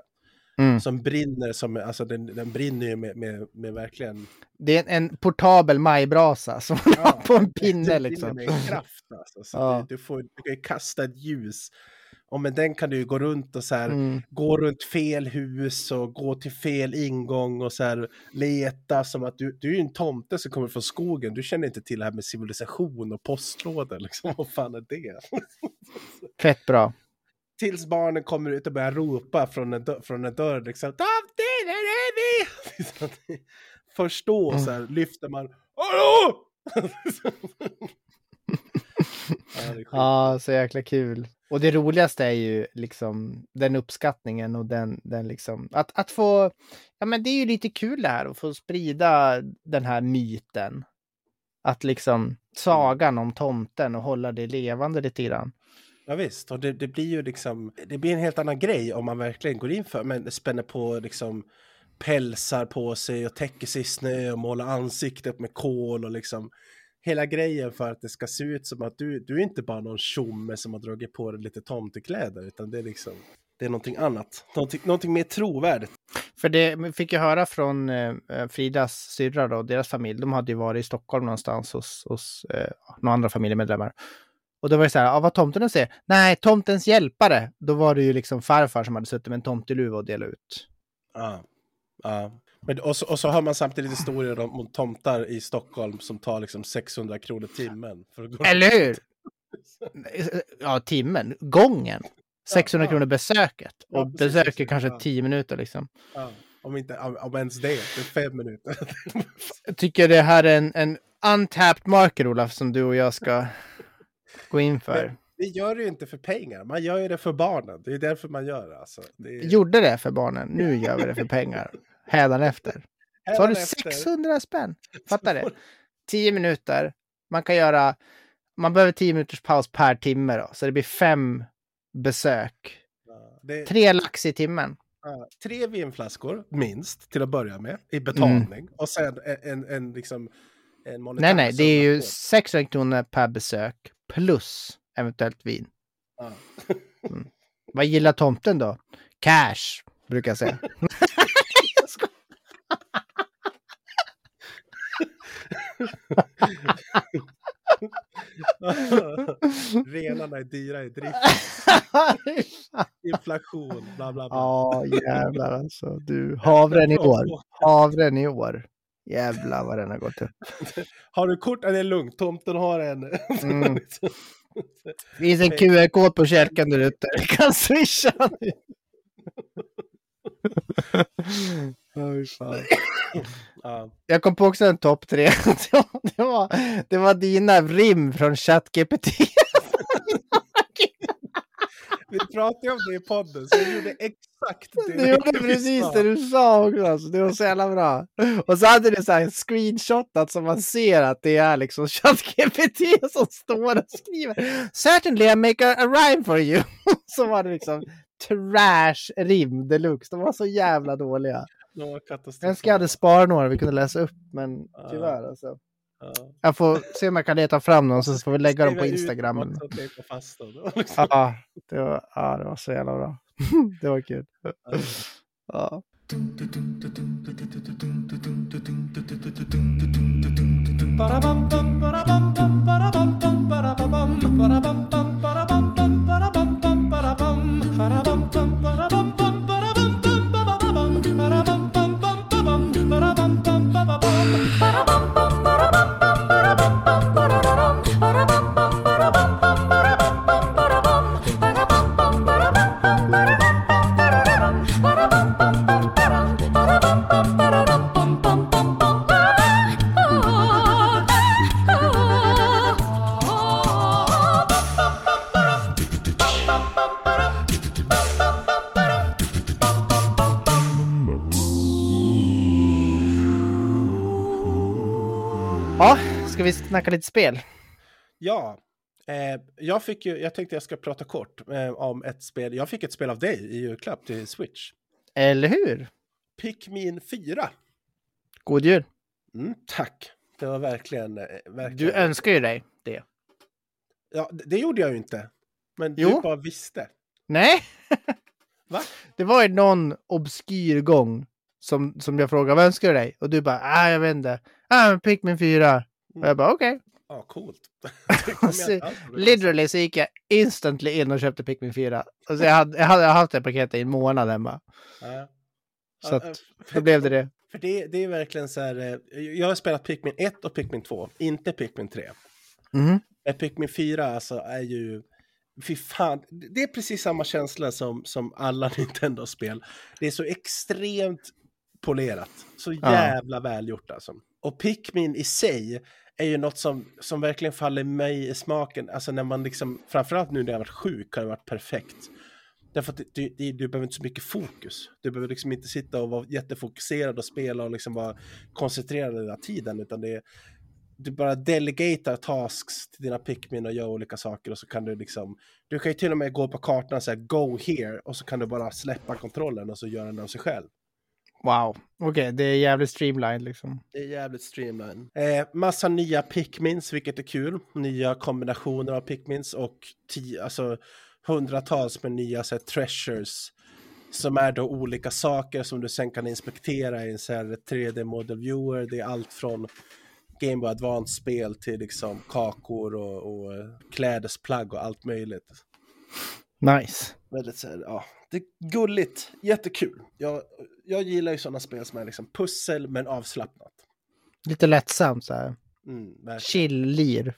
Mm. 0.64 0.80
Som 0.80 1.02
brinner 1.02 1.54
som, 1.54 1.78
alltså 1.78 2.06
den, 2.06 2.26
den 2.26 2.52
brinner 2.52 2.86
ju 2.88 2.96
med, 2.96 3.18
med, 3.18 3.48
med 3.54 3.74
verkligen... 3.74 4.28
Det 4.60 4.78
är 4.78 4.84
en 4.88 5.18
portabel 5.18 5.80
majbrasa 5.80 6.60
som 6.62 6.78
man 6.86 6.94
har 7.06 7.12
på 7.22 7.34
en 7.34 7.54
pinne 7.54 8.00
liksom. 8.00 8.36
med 8.36 8.50
en 8.50 8.62
kraft 8.68 9.06
alltså. 9.20 9.44
Så 9.44 9.58
Ja. 9.58 9.86
du, 9.90 9.96
du, 9.96 10.04
får, 10.04 10.22
du 10.22 10.54
kan 10.54 10.62
kasta 10.64 11.04
ett 11.04 11.18
ljus. 11.18 11.70
Och 12.30 12.42
med 12.42 12.54
den 12.54 12.76
kan 12.76 12.90
du 12.90 12.98
ju 12.98 13.06
gå 13.06 13.20
runt 13.20 13.56
och 13.56 13.64
så 13.64 13.76
här, 13.76 13.90
Mm. 13.90 14.22
gå 14.30 14.58
runt 14.58 14.84
fel 14.84 15.28
hus 15.28 15.92
och 15.92 16.14
gå 16.14 16.36
till 16.36 16.52
fel 16.52 16.94
ingång 16.96 17.62
och 17.62 17.74
så 17.74 17.84
här 17.84 18.08
leta 18.32 19.04
som 19.04 19.24
att 19.24 19.38
du, 19.38 19.58
du 19.62 19.70
är 19.70 19.74
ju 19.74 19.80
en 19.80 19.94
tomte 19.94 20.38
som 20.38 20.52
kommer 20.52 20.68
från 20.68 20.84
skogen. 20.84 21.34
Du 21.34 21.44
känner 21.44 21.68
inte 21.68 21.82
till 21.82 22.00
det 22.00 22.06
här 22.06 22.12
med 22.12 22.24
civilisation 22.26 23.14
och 23.14 23.24
postlådor 23.24 24.00
liksom. 24.00 24.34
Vad 24.38 24.50
fan 24.50 24.76
är 24.76 24.82
det? 24.90 25.20
Fett 26.42 26.66
bra. 26.66 26.94
Tills 27.64 27.86
barnen 27.86 28.24
kommer 28.24 28.52
ut 28.52 28.68
och 28.68 28.74
börjar 28.74 28.92
ropa 28.92 29.48
från 29.48 29.74
en, 29.74 29.86
från 30.02 30.26
en 30.26 30.36
dörr 30.36 30.62
liksom. 30.62 30.92
Tomte, 30.92 31.44
där 31.66 31.74
är 31.74 32.14
vi! 32.16 33.40
Först 33.96 34.26
då 34.26 34.58
så 34.60 34.72
här, 34.72 34.88
lyfter 34.90 35.30
man. 35.30 35.50
Hallå! 35.76 36.40
ja, 39.92 40.40
så 40.42 40.52
jäkla 40.52 40.82
kul. 40.82 41.28
Och 41.50 41.60
det 41.60 41.72
roligaste 41.72 42.26
är 42.26 42.32
ju 42.32 42.68
liksom 42.74 43.46
den 43.54 43.76
uppskattningen 43.76 44.56
och 44.56 44.66
den, 44.66 45.02
den 45.04 45.28
liksom 45.28 45.70
att, 45.72 45.92
att 45.94 46.12
få. 46.12 46.52
Ja, 47.00 47.06
men 47.06 47.24
det 47.24 47.30
är 47.30 47.40
ju 47.40 47.46
lite 47.46 47.70
kul 47.70 48.02
det 48.02 48.10
här 48.10 48.26
att 48.26 48.38
få 48.38 48.54
sprida 48.54 49.42
den 49.64 49.86
här 49.86 50.02
myten. 50.02 50.86
Att 51.62 51.84
liksom 51.84 52.36
sagan 52.56 53.18
om 53.18 53.32
tomten 53.32 53.96
och 53.96 54.04
hålla 54.04 54.32
det 54.32 54.48
levande 54.48 55.02
lite 55.02 55.24
grann. 55.24 55.52
Ja 56.06 56.16
visst, 56.16 56.52
och 56.52 56.60
det, 56.60 56.74
det 56.74 56.88
blir 56.88 57.06
ju 57.06 57.22
liksom, 57.22 57.72
det 57.88 57.98
blir 57.98 58.14
en 58.14 58.20
helt 58.20 58.40
annan 58.40 58.60
grej 58.60 58.94
om 58.94 59.06
man 59.06 59.18
verkligen 59.18 59.58
går 59.58 59.72
in 59.72 59.84
för, 59.84 60.04
men 60.04 60.32
spänner 60.32 60.64
på 60.64 61.00
liksom 61.00 61.44
pälsar 62.00 62.66
på 62.66 62.96
sig 62.96 63.26
och 63.26 63.36
täcker 63.36 63.68
sig 63.68 63.82
i 63.82 63.86
snö 63.86 64.32
och 64.32 64.40
målar 64.40 64.66
ansiktet 64.66 65.40
med 65.40 65.54
kol 65.54 66.06
och 66.06 66.12
liksom 66.12 66.50
hela 67.02 67.26
grejen 67.26 67.72
för 67.72 67.92
att 67.92 68.02
det 68.02 68.10
ska 68.10 68.28
se 68.28 68.44
ut 68.44 68.68
som 68.68 68.82
att 68.82 68.98
du, 68.98 69.20
du 69.20 69.36
är 69.36 69.44
inte 69.44 69.62
bara 69.62 69.82
någon 69.82 69.98
tjomme 69.98 70.58
som 70.58 70.74
har 70.74 70.80
dragit 70.80 71.14
på 71.14 71.32
dig 71.32 71.42
lite 71.42 71.62
tomtekläder, 71.62 72.48
utan 72.48 72.72
det 72.72 72.80
är 72.80 72.84
liksom, 72.84 73.14
det 73.60 73.66
är 73.66 73.70
någonting 73.70 73.96
annat, 73.96 74.46
någonting, 74.56 74.82
någonting 74.84 75.14
mer 75.14 75.24
trovärdigt. 75.24 75.92
För 76.38 76.50
det 76.50 76.96
fick 76.96 77.14
jag 77.14 77.20
höra 77.20 77.46
från 77.46 77.90
eh, 77.90 78.14
Fridas 78.50 78.94
syrra 78.94 79.58
och 79.58 79.66
deras 79.66 79.88
familj. 79.88 80.20
De 80.20 80.34
hade 80.34 80.52
ju 80.52 80.58
varit 80.58 80.80
i 80.80 80.84
Stockholm 80.84 81.26
någonstans 81.26 81.74
hos, 81.74 82.04
hos 82.10 82.46
eh, 82.50 82.72
några 83.02 83.14
andra 83.14 83.30
familjemedlemmar. 83.30 83.94
Och 84.64 84.70
då 84.70 84.78
var 84.78 84.84
det 84.84 84.90
så 84.90 85.00
här, 85.00 85.06
ja, 85.06 85.20
vad 85.20 85.34
tomten 85.34 85.70
säger? 85.70 85.94
Nej, 86.06 86.36
tomtens 86.36 86.88
hjälpare. 86.88 87.52
Då 87.60 87.74
var 87.74 87.96
det 87.96 88.04
ju 88.04 88.14
liksom 88.14 88.42
farfar 88.42 88.84
som 88.84 88.96
hade 88.96 89.08
suttit 89.08 89.28
med 89.28 89.36
en 89.36 89.42
tomteluva 89.42 89.98
och 89.98 90.06
delat 90.06 90.30
ut. 90.30 90.68
Ja. 91.14 91.44
ja. 92.04 92.32
Men, 92.62 92.80
och, 92.80 92.96
så, 92.96 93.06
och 93.06 93.20
så 93.20 93.30
hör 93.30 93.42
man 93.42 93.56
samtidigt 93.56 93.92
historier 93.92 94.40
om, 94.40 94.60
om 94.60 94.68
tomtar 94.68 95.30
i 95.30 95.42
Stockholm 95.42 96.00
som 96.00 96.20
tar 96.20 96.40
liksom 96.40 96.64
600 96.64 97.20
kronor 97.20 97.48
timmen. 97.58 98.06
För 98.16 98.24
att 98.24 98.32
gå 98.32 98.44
Eller 98.44 98.72
hur? 98.72 98.98
Ja, 100.60 100.80
timmen. 100.80 101.36
Gången. 101.40 102.02
600 102.50 102.86
ja. 102.86 102.90
kronor 102.90 103.06
besöket. 103.06 103.76
Ja, 103.88 104.00
Och 104.00 104.12
precis, 104.12 104.20
besöket 104.34 104.56
precis. 104.56 104.70
kanske 104.70 104.88
Ja. 104.88 105.00
10 105.00 105.22
minuter 105.22 105.58
liksom. 105.58 105.88
Ja, 106.14 106.30
om, 106.62 106.78
inte, 106.78 106.98
om, 106.98 107.18
om 107.22 107.36
ens 107.36 107.62
det, 107.62 107.68
det 107.68 107.74
är 107.74 108.24
fem 108.24 108.38
minuter. 108.38 108.78
Jag 109.66 109.78
tycker 109.78 110.08
det 110.08 110.22
här 110.22 110.44
är 110.44 110.58
en, 110.58 110.72
en 110.76 110.98
untapped 111.34 111.88
market, 111.88 112.26
Olaf, 112.26 112.54
som 112.54 112.74
du 112.74 112.84
och 112.84 112.96
jag 112.96 113.14
ska 113.14 113.46
gå 114.54 114.62
in 114.62 114.80
för. 114.80 115.06
Men 115.06 115.18
vi 115.38 115.48
gör 115.48 115.76
det 115.76 115.82
ju 115.82 115.88
inte 115.88 116.06
för 116.06 116.18
pengar, 116.18 116.64
man 116.64 116.84
gör 116.84 116.98
ju 116.98 117.08
det 117.08 117.18
för 117.18 117.34
barnen. 117.34 117.82
Det 117.86 117.94
är 117.94 117.98
därför 117.98 118.30
man 118.30 118.46
gör 118.46 118.70
det. 118.70 118.80
Alltså. 118.80 119.02
det 119.18 119.30
är... 119.30 119.42
Gjorde 119.42 119.82
det 119.82 119.98
för 119.98 120.12
barnen. 120.12 120.48
Nu 120.48 120.76
gör 120.76 120.98
vi 120.98 121.04
det 121.04 121.16
för 121.16 121.26
pengar. 121.26 121.72
Hädanefter. 122.06 122.84
Så 123.26 123.42
har 123.42 123.48
du 123.48 123.54
Hädanefter 123.54 123.92
600 123.92 124.40
spänn. 124.40 124.76
Fattar 125.10 125.34
det? 125.34 125.50
10 126.08 126.32
minuter. 126.32 126.94
Man 127.30 127.44
kan 127.44 127.56
göra, 127.56 127.96
man 128.58 128.74
behöver 128.74 128.92
10 128.92 129.14
minuters 129.14 129.42
paus 129.42 129.68
per 129.68 129.96
timme 129.96 130.38
då, 130.38 130.50
så 130.54 130.66
det 130.66 130.72
blir 130.72 130.84
fem 130.84 131.44
besök. 131.94 132.80
Ja, 133.08 133.40
det, 133.42 133.66
Tre 133.66 133.94
lax 133.94 134.26
i 134.26 134.34
timmen. 134.34 134.76
ja, 135.04 135.28
tre 135.44 135.68
vinflaskor, 135.68 136.44
minst, 136.50 137.12
till 137.12 137.22
att 137.22 137.30
börja 137.30 137.60
med, 137.60 137.78
i 137.92 138.00
betalning. 138.00 138.68
Och 138.78 138.90
sen 138.90 139.20
en, 139.26 139.52
en, 139.52 139.66
en 139.70 139.94
liksom... 139.94 140.30
En 140.86 141.02
monetär 141.02 141.22
Nej, 141.28 141.36
nej, 141.36 141.54
det 141.54 141.64
är 141.64 141.84
ju 141.84 142.02
summa 142.02 142.02
på- 142.02 142.08
600 142.08 142.70
kronor 142.70 143.04
per 143.04 143.28
besök 143.28 143.76
plus 144.14 144.80
eventuellt 144.98 145.46
vin. 145.46 145.68
Ja. 146.18 146.32
Vad 147.74 147.86
gillar 147.86 148.12
tomten 148.14 148.58
då? 148.58 148.78
Cash, 149.20 149.84
brukar 150.08 150.32
jag 150.32 150.38
säga. 150.38 150.58
Renarna 159.88 160.38
är 160.38 160.44
dyra 160.44 160.84
i 160.84 160.90
drift, 160.90 161.16
inflation, 163.04 163.86
bla 163.96 164.14
bla 164.14 164.30
bla. 164.30 164.38
Ja, 164.38 164.86
jävlar 164.86 165.52
alltså. 165.52 165.98
Du, 165.98 166.38
havren 166.44 166.92
i 166.92 166.98
år. 166.98 167.26
Havren 167.50 168.18
i 168.18 168.28
år. 168.28 168.66
Jävlar 169.06 169.66
vad 169.66 169.78
den 169.78 169.92
har 169.92 169.98
gått 169.98 170.22
upp. 170.22 170.32
Har 171.12 171.28
du 171.28 171.38
kort? 171.38 171.60
Ja, 171.62 171.72
det 171.72 171.80
är 171.80 171.84
lugnt. 171.84 172.18
Tomten 172.18 172.56
har 172.56 172.80
en. 172.80 173.04
Mm. 173.42 173.74
Det 173.74 175.18
finns 175.18 175.42
en 175.42 175.52
QR-kod 175.52 176.16
på 176.16 176.26
kälken 176.26 176.70
där 176.70 176.80
ute. 176.80 177.08
Du 177.18 177.26
kan 177.26 177.54
swisha. 177.54 178.12
Jag 184.06 184.22
kom 184.22 184.36
på 184.36 184.46
också 184.46 184.66
en 184.66 184.78
topp 184.78 185.08
tre. 185.08 185.30
Det 185.46 185.74
var, 185.74 185.86
det, 186.16 186.24
var, 186.24 186.50
det 186.90 186.98
var 186.98 187.14
dina 187.14 187.62
rim 187.62 188.14
från 188.14 188.36
ChatGPT. 188.36 189.08
Vi 192.14 192.20
pratade 192.20 192.72
om 192.72 192.78
det 192.90 192.96
i 192.96 193.00
podden, 193.00 193.48
så 193.48 193.58
jag 193.58 193.74
gjorde 193.76 193.90
exakt 193.90 194.88
det. 194.88 194.98
Du 194.98 195.10
gjorde 195.10 195.32
precis 195.32 195.92
det 195.94 196.04
du 196.04 196.18
sa 196.18 196.68
också. 196.68 196.86
Alltså. 196.86 197.08
Det 197.08 197.22
var 197.22 197.32
så 197.32 197.44
jävla 197.44 197.70
bra. 197.70 198.08
Och 198.48 198.60
så 198.60 198.66
hade 198.66 198.90
du 198.90 199.04
så 199.04 199.12
här 199.12 199.30
screenshotat 199.30 200.32
så 200.32 200.42
man 200.42 200.62
ser 200.62 201.02
att 201.02 201.20
det 201.22 201.38
är 201.38 201.58
liksom 201.58 201.88
ChatGPT 201.88 203.12
som 203.12 203.26
står 203.30 203.78
och 203.78 203.84
skriver. 203.88 204.70
Certainly 204.74 205.26
I 205.26 205.36
make 205.36 205.72
a, 205.72 205.76
a 205.78 205.86
rhyme 205.88 206.24
for 206.24 206.40
you. 206.40 206.64
så 207.06 207.26
var 207.28 207.44
det 207.44 207.50
liksom 207.50 207.84
trash-rim 208.28 209.68
deluxe. 209.68 210.08
De 210.12 210.20
var 210.20 210.32
så 210.32 210.46
jävla 210.46 210.96
dåliga. 210.96 211.46
Det 211.74 211.84
var. 211.86 212.02
Jag 212.42 212.50
önskar 212.50 212.70
jag 212.72 212.74
hade 212.76 212.88
sparat 212.88 213.30
några 213.30 213.48
vi 213.48 213.58
kunde 213.58 213.74
läsa 213.74 214.00
upp, 214.00 214.12
men 214.34 214.68
tyvärr 214.92 215.24
alltså. 215.30 215.58
Ja. 216.04 216.14
Jag 216.42 216.58
får 216.58 216.80
se 217.00 217.08
om 217.08 217.16
jag 217.16 217.26
kan 217.26 217.38
leta 217.38 217.60
fram 217.60 217.88
någon 217.88 218.04
så 218.04 218.18
får 218.18 218.32
vi 218.32 218.38
lägga 218.38 218.66
dem 218.66 218.76
på 218.76 218.86
Instagram. 218.86 219.38
Ja, 220.98 221.36
det 221.70 221.80
var, 221.80 222.02
ja, 222.16 222.38
det 222.38 222.44
var 222.44 222.56
så 222.56 222.72
jävla 222.72 222.96
bra. 222.96 223.18
det 223.82 223.90
var 223.90 224.02
kul. 224.02 224.26
Ja. 225.54 225.82
Ja, 275.84 275.98
ska 276.28 276.44
vi 276.44 276.54
snacka 276.54 276.92
lite 276.92 277.08
spel? 277.08 277.40
Ja, 278.18 278.58
eh, 279.08 279.42
jag 279.56 279.84
fick 279.84 280.06
ju, 280.06 280.18
jag 280.18 280.36
tänkte 280.36 280.56
jag 280.56 280.64
ska 280.64 280.76
prata 280.76 281.06
kort 281.06 281.50
eh, 281.50 281.70
om 281.70 282.04
ett 282.04 282.24
spel. 282.24 282.54
Jag 282.54 282.70
fick 282.70 282.84
ett 282.84 282.94
spel 282.94 283.10
av 283.10 283.20
dig 283.20 283.40
i 283.40 283.58
julklapp 283.58 284.06
till 284.06 284.28
Switch. 284.28 284.72
Eller 285.16 285.48
hur? 285.48 285.88
Pikmin 286.42 287.02
4. 287.02 287.50
God 288.44 288.66
jul. 288.66 288.84
Mm, 289.34 289.56
tack. 289.66 290.12
Det 290.40 290.46
var 290.46 290.60
verkligen, 290.60 291.18
eh, 291.18 291.26
verkligen... 291.46 291.78
Du 291.78 291.92
önskar 291.92 292.32
ju 292.32 292.40
dig 292.40 292.64
det. 292.84 293.04
Ja, 294.10 294.30
det, 294.32 294.44
det 294.46 294.58
gjorde 294.58 294.82
jag 294.82 294.92
ju 294.92 294.98
inte. 294.98 295.30
Men 295.78 295.96
Jo. 295.98 296.10
du 296.10 296.22
bara 296.22 296.36
visste. 296.36 296.90
Nej. 297.28 297.62
Va? 298.68 298.82
Det 299.16 299.24
var 299.24 299.44
ju 299.44 299.50
någon 299.50 299.96
obskyr 300.08 300.82
gång 300.82 301.26
som, 301.64 302.00
som 302.00 302.20
jag 302.20 302.30
frågade 302.30 302.56
vad 302.56 302.66
önskar 302.66 302.88
du 302.88 302.94
dig? 302.94 303.18
Och 303.20 303.30
du 303.30 303.42
bara, 303.42 303.60
ah, 303.64 303.90
jag 303.90 304.00
vet 304.00 304.16
inte. 304.16 304.40
Ah, 304.68 304.90
men 304.90 305.00
Pikmin 305.00 305.38
4. 305.38 305.84
Och 306.16 306.28
jag 306.28 306.38
bara, 306.38 306.54
okej. 306.54 306.80
Ja, 307.10 307.26
coolt. 307.28 307.60
Det 308.26 308.32
kommer 308.32 308.54
jag 308.72 308.82
Så. 308.82 309.18
Literally 309.18 309.68
så 309.68 309.78
gick 309.78 309.98
jag 309.98 310.08
instantly 310.30 310.92
in 310.92 311.12
och 311.12 311.20
köpte 311.20 311.44
Pikmin 311.44 311.74
4. 311.74 312.04
Alltså 312.26 312.46
jag, 312.46 312.54
hade, 312.54 312.78
jag 312.78 312.86
hade 312.86 313.06
haft 313.06 313.32
det 313.32 313.42
paketet 313.42 313.74
i 313.74 313.82
en 313.82 313.90
månad 313.90 314.30
hemma. 314.30 314.60
Ja. 315.02 315.30
Så 316.06 316.14
Ja, 316.14 316.18
att, 316.18 316.26
eh, 316.26 316.34
då 316.74 316.82
blev 316.82 317.02
det 317.02 317.10
det. 317.10 317.30
För 317.52 317.58
det, 317.58 317.88
det 317.88 318.04
är 318.04 318.08
verkligen 318.08 318.50
så 318.50 318.62
här, 318.62 319.00
eh, 319.16 319.22
jag 319.22 319.48
har 319.48 319.56
spelat 319.56 319.84
Pikmin 319.84 320.14
1 320.18 320.46
och 320.46 320.54
Pikmin 320.54 320.84
2, 320.84 321.10
inte 321.20 321.52
Pikmin 321.52 321.90
3. 321.90 322.10
Mhm. 322.74 323.00
Men 323.26 323.34
Pikmin 323.34 323.70
4 323.70 324.06
alltså 324.06 324.36
är 324.38 324.62
ju, 324.62 325.02
fy 325.64 325.76
fan, 325.76 326.22
det 326.30 326.64
är 326.64 326.68
precis 326.68 327.02
samma 327.02 327.24
känsla 327.24 327.72
som, 327.72 328.02
som 328.06 328.34
alla 328.36 328.72
Nintendo-spel. 328.78 329.64
Det 330.00 330.08
är 330.08 330.12
så 330.12 330.24
extremt 330.24 331.22
polerat, 331.84 332.30
så 332.58 332.74
Ja. 332.74 332.92
jävla 332.92 333.40
välgjort 333.40 333.92
alltså. 333.92 334.14
Och 334.42 334.60
Pikmin 334.60 335.16
i 335.16 335.24
sig 335.24 335.82
är 336.18 336.26
ju 336.26 336.38
något 336.38 336.58
som, 336.58 336.86
som 337.00 337.22
verkligen 337.22 337.54
faller 337.54 337.84
mig 337.84 338.28
i 338.30 338.34
smaken, 338.34 338.90
alltså 338.90 339.12
när 339.12 339.24
man 339.24 339.44
liksom, 339.44 339.82
framförallt 339.88 340.32
nu 340.32 340.44
när 340.44 340.52
jag 340.52 340.60
har 340.60 340.66
varit 340.66 340.70
sjuk 340.70 341.16
har 341.16 341.22
det 341.24 341.30
varit 341.30 341.46
perfekt. 341.46 341.96
Därför 342.74 342.92
att 342.92 343.02
du, 343.14 343.30
du, 343.38 343.52
du 343.52 343.68
behöver 343.68 343.84
inte 343.84 343.96
så 343.96 344.04
mycket 344.04 344.24
fokus. 344.24 344.90
Du 345.02 345.12
behöver 345.12 345.28
liksom 345.28 345.52
inte 345.52 345.68
sitta 345.68 346.02
och 346.02 346.10
vara 346.10 346.26
jättefokuserad 346.30 347.18
och 347.18 347.26
spela 347.26 347.64
och 347.64 347.72
liksom 347.72 347.94
vara 347.94 348.18
koncentrerad 348.54 349.14
hela 349.16 349.38
tiden, 349.38 349.80
utan 349.80 350.02
det 350.02 350.10
är, 350.10 350.22
du 350.98 351.12
bara 351.12 351.36
delegatar 351.36 352.16
tasks 352.16 352.90
till 352.92 353.04
dina 353.04 353.20
Pikmin 353.20 353.66
och 353.66 353.74
gör 353.74 353.88
olika 353.88 354.18
saker 354.18 354.52
och 354.52 354.58
så 354.58 354.68
kan 354.68 354.86
du 354.86 354.96
liksom, 354.96 355.36
du 355.68 355.80
kan 355.80 355.90
ju 355.90 355.94
till 355.94 356.12
och 356.12 356.18
med 356.18 356.34
gå 356.34 356.48
på 356.48 356.58
kartan 356.58 356.96
och 356.96 357.04
säga 357.04 357.16
go 357.16 357.58
here 357.58 358.00
och 358.00 358.16
så 358.16 358.26
kan 358.26 358.40
du 358.40 358.46
bara 358.46 358.72
släppa 358.72 359.16
kontrollen 359.16 359.70
och 359.70 359.78
så 359.78 359.88
gör 359.88 360.06
den 360.06 360.20
av 360.20 360.28
sig 360.28 360.42
själv. 360.42 360.68
Wow. 361.44 361.78
Okej, 362.00 362.32
det 362.32 362.44
är 362.44 362.58
jävligt 362.58 362.90
streamlined 362.90 363.42
liksom. 363.42 363.80
Det 363.94 364.00
är 364.00 364.08
jävligt 364.08 364.42
streamline. 364.42 365.10
Eh, 365.16 365.48
massa 365.54 365.88
nya 365.88 366.22
Pikmins, 366.22 366.94
vilket 366.94 367.20
är 367.20 367.24
kul. 367.24 367.60
Nya 367.76 368.16
kombinationer 368.16 368.94
av 368.94 369.02
Pikmins 369.02 369.54
och 369.54 369.78
tio, 370.10 370.44
alltså, 370.44 370.78
hundratals 371.28 372.04
med 372.04 372.12
nya 372.12 372.44
så 372.44 372.56
här, 372.56 372.60
treasures. 372.60 373.52
Som 374.12 374.38
är 374.38 374.52
då 374.52 374.64
olika 374.64 375.12
saker 375.12 375.64
som 375.64 375.82
du 375.82 375.90
sen 375.90 376.12
kan 376.12 376.28
inspektera 376.28 377.06
i 377.06 377.12
en 377.12 377.20
så 377.20 377.34
här 377.34 377.58
3D 377.70 378.04
model 378.04 378.40
viewer. 378.40 378.88
Det 378.90 379.00
är 379.00 379.06
allt 379.06 379.34
från 379.34 379.68
Game 380.40 380.58
Boy 380.58 380.70
Advance-spel 380.70 381.56
till 381.56 381.80
liksom 381.80 382.22
kakor 382.30 382.96
och, 382.96 383.18
och 383.18 383.54
klädesplagg 383.92 384.74
och 384.74 384.86
allt 384.86 385.06
möjligt. 385.06 385.64
Nice. 386.62 387.06
Väldigt 387.32 387.58
så 387.58 387.68
här, 387.68 387.78
ja, 387.86 388.04
det 388.34 388.38
är 388.38 388.70
gulligt, 388.72 389.32
jättekul. 389.42 390.02
Jag, 390.18 390.42
jag 390.86 391.04
gillar 391.04 391.32
ju 391.32 391.38
sådana 391.38 391.60
spel 391.60 391.86
som 391.86 392.00
är 392.00 392.06
liksom 392.06 392.30
pussel 392.34 392.88
men 392.88 393.08
avslappnat. 393.08 393.74
Lite 394.50 394.68
lättsamt 394.68 395.24
så 395.24 395.34
här. 395.34 395.56
Mm. 395.88 396.40
Chill-lir. 396.40 397.36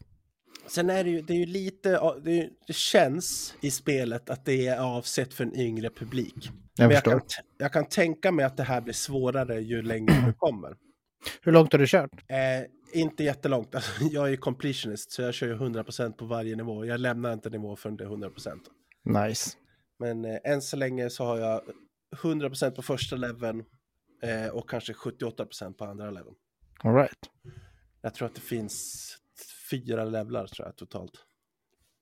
Sen 0.68 0.90
är 0.90 1.04
det 1.04 1.10
ju, 1.10 1.22
det 1.22 1.34
är 1.34 1.38
ju 1.38 1.46
lite, 1.46 1.90
det, 2.24 2.40
är, 2.40 2.50
det 2.68 2.76
känns 2.76 3.56
i 3.62 3.72
spelet 3.72 4.30
att 4.30 4.46
det 4.46 4.68
är 4.68 4.80
avsett 4.80 5.34
för 5.34 5.44
en 5.44 5.56
yngre 5.56 5.90
publik. 5.90 6.52
Jag 6.78 6.92
jag 6.92 7.04
kan, 7.04 7.22
jag 7.58 7.74
kan 7.74 7.86
tänka 7.86 8.32
mig 8.32 8.46
att 8.46 8.58
det 8.58 8.64
här 8.64 8.82
blir 8.82 8.94
svårare 8.94 9.60
ju 9.60 9.82
längre 9.82 10.24
du 10.26 10.34
kommer. 10.34 10.76
Hur 11.42 11.52
långt 11.52 11.72
har 11.72 11.80
du 11.80 11.88
kört? 11.88 12.12
Eh, 12.28 13.00
inte 13.02 13.24
jättelångt, 13.24 13.76
alltså, 13.76 13.92
jag 14.12 14.32
är 14.32 14.36
completionist 14.36 15.12
så 15.12 15.22
jag 15.22 15.34
kör 15.34 15.48
ju 15.48 15.56
100% 15.56 16.12
på 16.12 16.26
varje 16.26 16.56
nivå. 16.56 16.86
Jag 16.86 17.00
lämnar 17.00 17.34
inte 17.34 17.50
nivå 17.50 17.76
förrän 17.76 17.98
det 17.98 18.04
är 18.04 18.08
100%. 18.08 19.28
Nice. 19.28 19.58
Men 19.98 20.26
eh, 20.26 20.40
än 20.44 20.62
så 20.62 20.78
länge 20.78 21.10
så 21.10 21.26
har 21.26 21.38
jag 21.38 21.62
100% 22.16 22.72
på 22.72 22.82
första 22.82 23.16
leveln 23.16 23.66
eh, 24.22 24.48
och 24.48 24.70
kanske 24.70 24.94
78% 24.94 25.74
på 25.74 25.86
andra 25.86 26.12
leveln. 26.12 26.36
All 26.84 26.96
right. 26.96 27.30
Jag 28.02 28.14
tror 28.14 28.26
att 28.26 28.36
det 28.36 28.42
finns 28.42 29.18
fyra 29.70 30.06
levlar 30.06 30.48
tror 30.48 30.68
jag 30.68 30.76
totalt. 30.76 31.12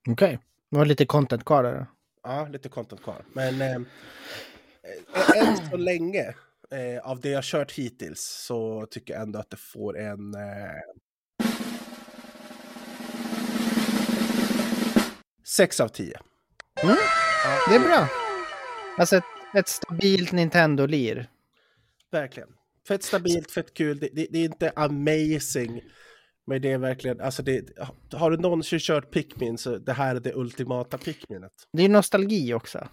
Okej, 0.09 0.13
okay. 0.13 0.37
det 0.69 0.77
var 0.77 0.85
lite 0.85 1.05
content 1.05 1.45
kvar 1.45 1.63
där. 1.63 1.85
Ja, 2.23 2.47
lite 2.47 2.69
content 2.69 3.03
kvar. 3.03 3.25
Men 3.33 3.61
eh, 3.61 3.75
eh, 3.75 5.47
än 5.47 5.57
så 5.69 5.77
länge, 5.77 6.35
eh, 6.71 7.09
av 7.09 7.19
det 7.19 7.29
jag 7.29 7.43
kört 7.43 7.71
hittills, 7.71 8.21
så 8.21 8.85
tycker 8.85 9.13
jag 9.13 9.23
ändå 9.23 9.39
att 9.39 9.49
det 9.49 9.57
får 9.57 9.97
en... 9.99 10.33
Eh, 10.33 10.81
sex 15.43 15.79
av 15.79 15.87
tio. 15.87 16.19
Mm. 16.83 16.95
Det 17.69 17.75
är 17.75 17.79
bra. 17.79 18.07
Alltså 18.97 19.15
ett, 19.15 19.23
ett 19.53 19.67
stabilt 19.67 20.31
Nintendo-lir. 20.31 21.27
Verkligen. 22.11 22.49
Fett 22.87 23.03
stabilt, 23.03 23.51
fett 23.51 23.73
kul. 23.73 23.99
Det, 23.99 24.09
det, 24.13 24.27
det, 24.29 24.39
är 24.39 24.45
inte 24.45 24.71
amazing. 24.75 25.81
Men 26.47 26.61
det 26.61 26.71
är 26.71 26.77
verkligen, 26.77 27.21
alltså 27.21 27.43
det, 27.43 27.69
har 28.13 28.31
du 28.31 28.37
någonsin 28.37 28.79
kört 28.79 29.11
Pikmin 29.11 29.57
så 29.57 29.77
det 29.77 29.93
här 29.93 30.15
är 30.15 30.19
det 30.19 30.33
ultimata 30.33 30.97
Pikminet. 30.97 31.51
Det 31.73 31.83
är 31.83 31.89
nostalgi 31.89 32.53
också, 32.53 32.87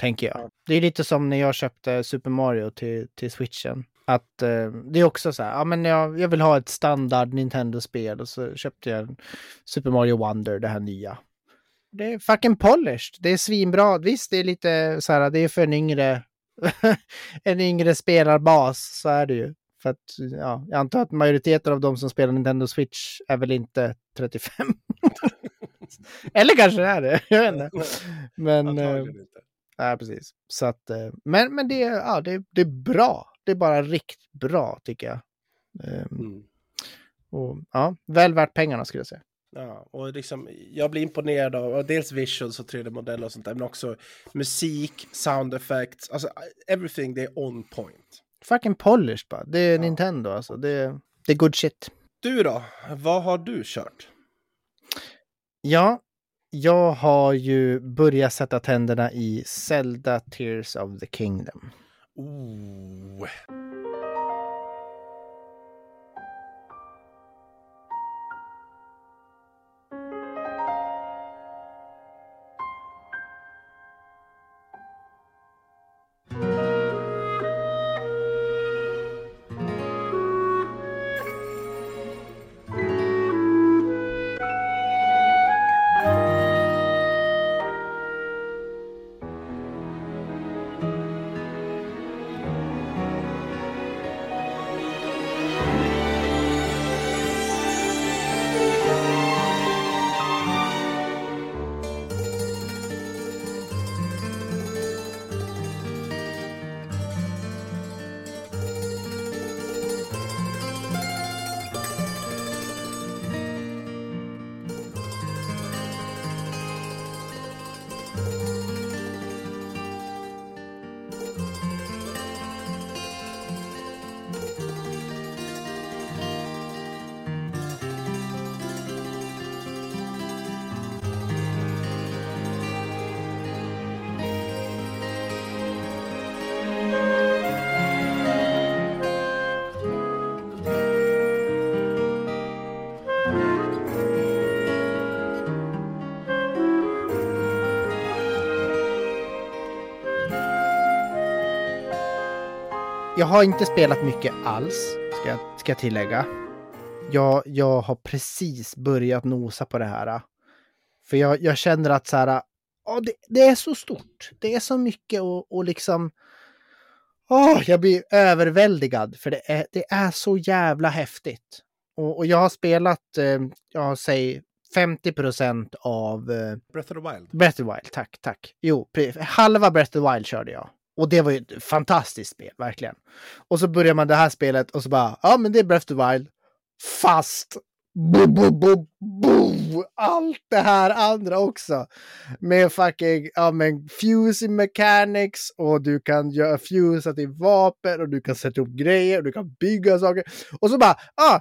tänker 0.00 0.26
jag. 0.26 0.50
Det 0.66 0.74
är 0.74 0.80
lite 0.80 1.04
som 1.04 1.28
när 1.28 1.36
jag 1.36 1.54
köpte 1.54 2.04
Super 2.04 2.30
Mario 2.30 2.70
till, 2.70 3.08
till 3.14 3.30
switchen. 3.30 3.84
Att 4.04 4.42
eh, 4.42 4.66
det 4.66 5.00
är 5.00 5.04
också 5.04 5.32
så 5.32 5.42
här, 5.42 5.52
ja 5.52 5.64
men 5.64 5.84
jag, 5.84 6.20
jag 6.20 6.28
vill 6.28 6.40
ha 6.40 6.58
ett 6.58 6.68
standard 6.68 7.34
Nintendo-spel 7.34 8.20
och 8.20 8.28
så 8.28 8.54
köpte 8.54 8.90
jag 8.90 9.20
Super 9.64 9.90
Mario 9.90 10.16
Wonder, 10.16 10.58
det 10.58 10.68
här 10.68 10.80
nya. 10.80 11.18
Det 11.92 12.12
är 12.12 12.18
fucking 12.18 12.56
polished, 12.56 13.16
det 13.20 13.28
är 13.28 13.36
svinbra. 13.36 13.98
Visst, 13.98 14.30
det 14.30 14.36
är 14.36 14.44
lite 14.44 15.00
så 15.00 15.12
här, 15.12 15.30
det 15.30 15.38
är 15.38 15.48
för 15.48 15.62
en 15.62 15.72
yngre, 15.72 16.22
en 17.44 17.60
yngre 17.60 17.94
spelarbas, 17.94 19.00
så 19.02 19.08
är 19.08 19.26
det 19.26 19.34
ju. 19.34 19.54
För 19.82 19.90
att, 19.90 20.18
ja, 20.18 20.64
jag 20.68 20.78
antar 20.78 21.02
att 21.02 21.10
majoriteten 21.10 21.72
av 21.72 21.80
de 21.80 21.96
som 21.96 22.10
spelar 22.10 22.32
Nintendo 22.32 22.66
Switch 22.66 23.20
är 23.28 23.36
väl 23.36 23.50
inte 23.50 23.96
35. 24.16 24.66
Eller 26.34 26.56
kanske 26.56 26.80
det 26.80 26.86
är 26.86 27.02
det, 27.02 27.20
jag 27.28 27.52
vet 27.52 27.54
inte. 27.54 27.86
Men... 28.36 28.78
Eh, 28.78 29.04
ja, 29.76 29.96
precis. 29.98 30.30
Så 30.48 30.66
att, 30.66 30.90
eh, 30.90 31.10
men, 31.24 31.54
men 31.54 31.68
det, 31.68 31.78
ja, 31.78 32.20
det, 32.20 32.42
det 32.50 32.60
är 32.60 32.82
bra. 32.82 33.32
Det 33.44 33.52
är 33.52 33.56
bara 33.56 33.82
riktigt 33.82 34.32
bra, 34.32 34.80
tycker 34.84 35.06
jag. 35.06 35.20
Ehm, 35.84 36.06
mm. 36.10 36.42
Och, 37.30 37.58
ja, 37.72 37.96
väl 38.06 38.34
värt 38.34 38.54
pengarna 38.54 38.84
skulle 38.84 39.00
jag 39.00 39.06
säga. 39.06 39.22
Ja, 39.54 39.88
och 39.90 40.12
liksom, 40.12 40.48
jag 40.70 40.90
blir 40.90 41.02
imponerad 41.02 41.54
av 41.54 41.86
dels 41.86 42.12
visuals 42.12 42.60
och 42.60 42.66
3D-modeller 42.66 43.24
och 43.24 43.32
sånt 43.32 43.44
där, 43.44 43.54
men 43.54 43.62
också 43.62 43.96
musik, 44.32 45.08
sound 45.12 45.54
effects, 45.54 46.10
alltså 46.10 46.28
everything, 46.68 47.14
det 47.14 47.22
är 47.22 47.38
on 47.38 47.64
point 47.64 48.22
fucking 48.44 48.74
polished 48.74 49.26
bara. 49.28 49.44
Det 49.44 49.58
är 49.58 49.74
ja. 49.74 49.80
Nintendo 49.80 50.30
alltså. 50.30 50.56
Det, 50.56 50.98
det 51.26 51.32
är 51.32 51.36
good 51.36 51.54
shit. 51.54 51.90
Du 52.20 52.42
då? 52.42 52.62
Vad 52.96 53.22
har 53.22 53.38
du 53.38 53.62
kört? 53.64 54.08
Ja, 55.60 56.00
jag 56.50 56.92
har 56.92 57.32
ju 57.32 57.80
börjat 57.80 58.32
sätta 58.32 58.60
tänderna 58.60 59.12
i 59.12 59.44
Zelda 59.46 60.20
Tears 60.20 60.76
of 60.76 61.00
the 61.00 61.06
Kingdom. 61.06 61.70
Ooh. 62.16 63.28
Jag 153.22 153.26
har 153.26 153.42
inte 153.42 153.66
spelat 153.66 154.04
mycket 154.04 154.34
alls, 154.44 154.96
ska 155.20 155.28
jag, 155.28 155.38
ska 155.60 155.72
jag 155.72 155.78
tillägga. 155.78 156.26
Jag, 157.12 157.42
jag 157.46 157.80
har 157.80 157.94
precis 157.94 158.76
börjat 158.76 159.24
nosa 159.24 159.64
på 159.64 159.78
det 159.78 159.84
här. 159.84 160.20
För 161.06 161.16
jag, 161.16 161.42
jag 161.42 161.58
känner 161.58 161.90
att 161.90 162.06
så 162.06 162.16
här, 162.16 162.42
oh, 162.84 163.00
det, 163.00 163.12
det, 163.28 163.40
är 163.40 163.54
så 163.54 163.74
stort. 163.74 164.30
Det 164.38 164.54
är 164.54 164.60
så 164.60 164.78
mycket 164.78 165.22
och, 165.22 165.52
och 165.52 165.64
liksom... 165.64 166.10
Oh, 167.28 167.70
jag 167.70 167.80
blir 167.80 168.02
överväldigad 168.10 169.16
för 169.16 169.30
det 169.30 169.50
är, 169.50 169.66
det 169.72 169.84
är 169.90 170.10
så 170.10 170.36
jävla 170.36 170.88
häftigt. 170.88 171.60
Och, 171.96 172.16
och 172.18 172.26
jag 172.26 172.38
har 172.38 172.48
spelat, 172.48 173.18
eh, 173.18 173.40
jag 173.72 173.98
säger 173.98 174.42
50 174.74 175.12
procent 175.12 175.74
av... 175.80 176.30
Eh, 176.30 176.56
Breath 176.72 176.92
of 176.92 177.04
the 177.04 177.10
Wild. 177.12 177.28
Breath 177.30 177.60
of 177.60 177.66
the 177.66 177.72
Wild, 177.74 177.92
tack, 177.92 178.16
tack. 178.20 178.54
Jo, 178.60 178.88
halva 179.20 179.70
Breath 179.70 179.88
of 179.88 179.92
the 180.04 180.12
Wild 180.12 180.26
körde 180.26 180.52
jag. 180.52 180.70
Och 180.96 181.08
det 181.08 181.20
var 181.20 181.30
ju 181.30 181.38
ett 181.38 181.62
fantastiskt 181.64 182.30
spel, 182.30 182.52
verkligen. 182.58 182.94
Och 183.48 183.60
så 183.60 183.68
börjar 183.68 183.94
man 183.94 184.08
det 184.08 184.14
här 184.14 184.28
spelet 184.28 184.70
och 184.70 184.82
så 184.82 184.88
bara, 184.88 185.18
ja 185.22 185.36
men 185.38 185.52
det 185.52 185.58
är 185.58 185.64
Breath 185.64 185.92
of 185.92 185.98
the 185.98 186.12
Wild. 186.12 186.28
Fast 187.02 187.56
bo, 187.94 188.26
bo, 188.26 188.50
bo, 188.50 188.86
bo, 189.00 189.84
allt 189.94 190.40
det 190.50 190.56
här 190.56 191.12
andra 191.12 191.38
också. 191.38 191.86
Med 192.40 192.72
fucking, 192.72 193.28
ja 193.34 193.52
men 193.52 193.88
fusing 193.88 194.56
mechanics 194.56 195.40
och 195.56 195.82
du 195.82 196.00
kan 196.00 196.30
göra 196.30 196.58
fusa 196.58 197.14
till 197.14 197.28
vapen 197.28 198.00
och 198.00 198.08
du 198.08 198.20
kan 198.20 198.34
sätta 198.34 198.60
upp 198.60 198.68
grejer 198.68 199.18
och 199.18 199.24
du 199.24 199.32
kan 199.32 199.54
bygga 199.60 199.98
saker. 199.98 200.24
Och 200.60 200.70
så 200.70 200.78
bara, 200.78 200.96
ah, 201.14 201.40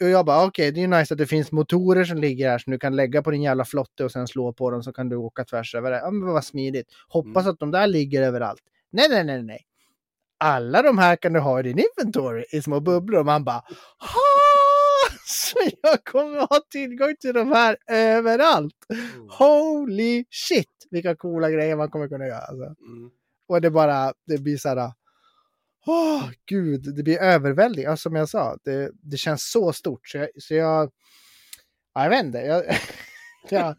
och 0.00 0.10
jag 0.10 0.26
bara 0.26 0.38
okej, 0.38 0.48
okay, 0.48 0.70
det 0.70 0.80
är 0.80 0.82
ju 0.82 0.98
nice 0.98 1.14
att 1.14 1.18
det 1.18 1.26
finns 1.26 1.52
motorer 1.52 2.04
som 2.04 2.18
ligger 2.18 2.50
här 2.50 2.58
som 2.58 2.70
du 2.70 2.78
kan 2.78 2.96
lägga 2.96 3.22
på 3.22 3.30
din 3.30 3.42
jävla 3.42 3.64
flotte 3.64 4.04
och 4.04 4.12
sen 4.12 4.26
slå 4.26 4.52
på 4.52 4.70
dem 4.70 4.82
så 4.82 4.92
kan 4.92 5.08
du 5.08 5.16
åka 5.16 5.44
tvärs 5.44 5.74
över 5.74 5.90
det. 5.90 5.98
Ja 5.98 6.10
men 6.10 6.28
vad 6.28 6.44
smidigt. 6.44 6.86
Hoppas 7.08 7.42
mm. 7.42 7.52
att 7.52 7.58
de 7.58 7.70
där 7.70 7.86
ligger 7.86 8.22
överallt. 8.22 8.62
Nej, 8.96 9.08
nej, 9.08 9.24
nej, 9.24 9.42
nej. 9.42 9.60
Alla 10.38 10.82
de 10.82 10.98
här 10.98 11.16
kan 11.16 11.32
du 11.32 11.40
ha 11.40 11.60
i 11.60 11.62
din 11.62 11.78
inventory 11.78 12.44
i 12.52 12.62
små 12.62 12.80
bubblor. 12.80 13.20
Och 13.20 13.26
man 13.26 13.44
bara 13.44 13.62
ha! 13.98 15.16
Så 15.26 15.58
jag 15.82 16.04
kommer 16.04 16.40
ha 16.40 16.60
tillgång 16.70 17.14
till 17.20 17.32
de 17.34 17.52
här 17.52 17.76
överallt. 17.90 18.74
Mm. 18.90 19.28
Holy 19.28 20.24
shit! 20.30 20.86
Vilka 20.90 21.16
coola 21.16 21.50
grejer 21.50 21.76
man 21.76 21.90
kommer 21.90 22.08
kunna 22.08 22.26
göra. 22.26 22.38
Alltså. 22.38 22.64
Mm. 22.64 23.10
Och 23.48 23.60
det 23.60 23.70
bara, 23.70 24.12
det 24.26 24.38
blir 24.38 24.56
så 24.56 24.68
här. 24.68 24.92
Åh, 25.86 26.16
oh, 26.16 26.30
gud, 26.46 26.94
det 26.96 27.02
blir 27.02 27.18
överväldigande. 27.18 27.90
Alltså, 27.90 28.02
som 28.02 28.16
jag 28.16 28.28
sa, 28.28 28.58
det, 28.64 28.90
det 29.02 29.16
känns 29.16 29.50
så 29.50 29.72
stort. 29.72 30.08
Så 30.08 30.18
jag, 30.18 30.28
så 30.38 30.54
jag, 30.54 30.90
jag 31.94 32.10
vet 32.10 32.24
inte. 32.24 32.38
Jag, 32.38 32.64
jag, 33.52 33.76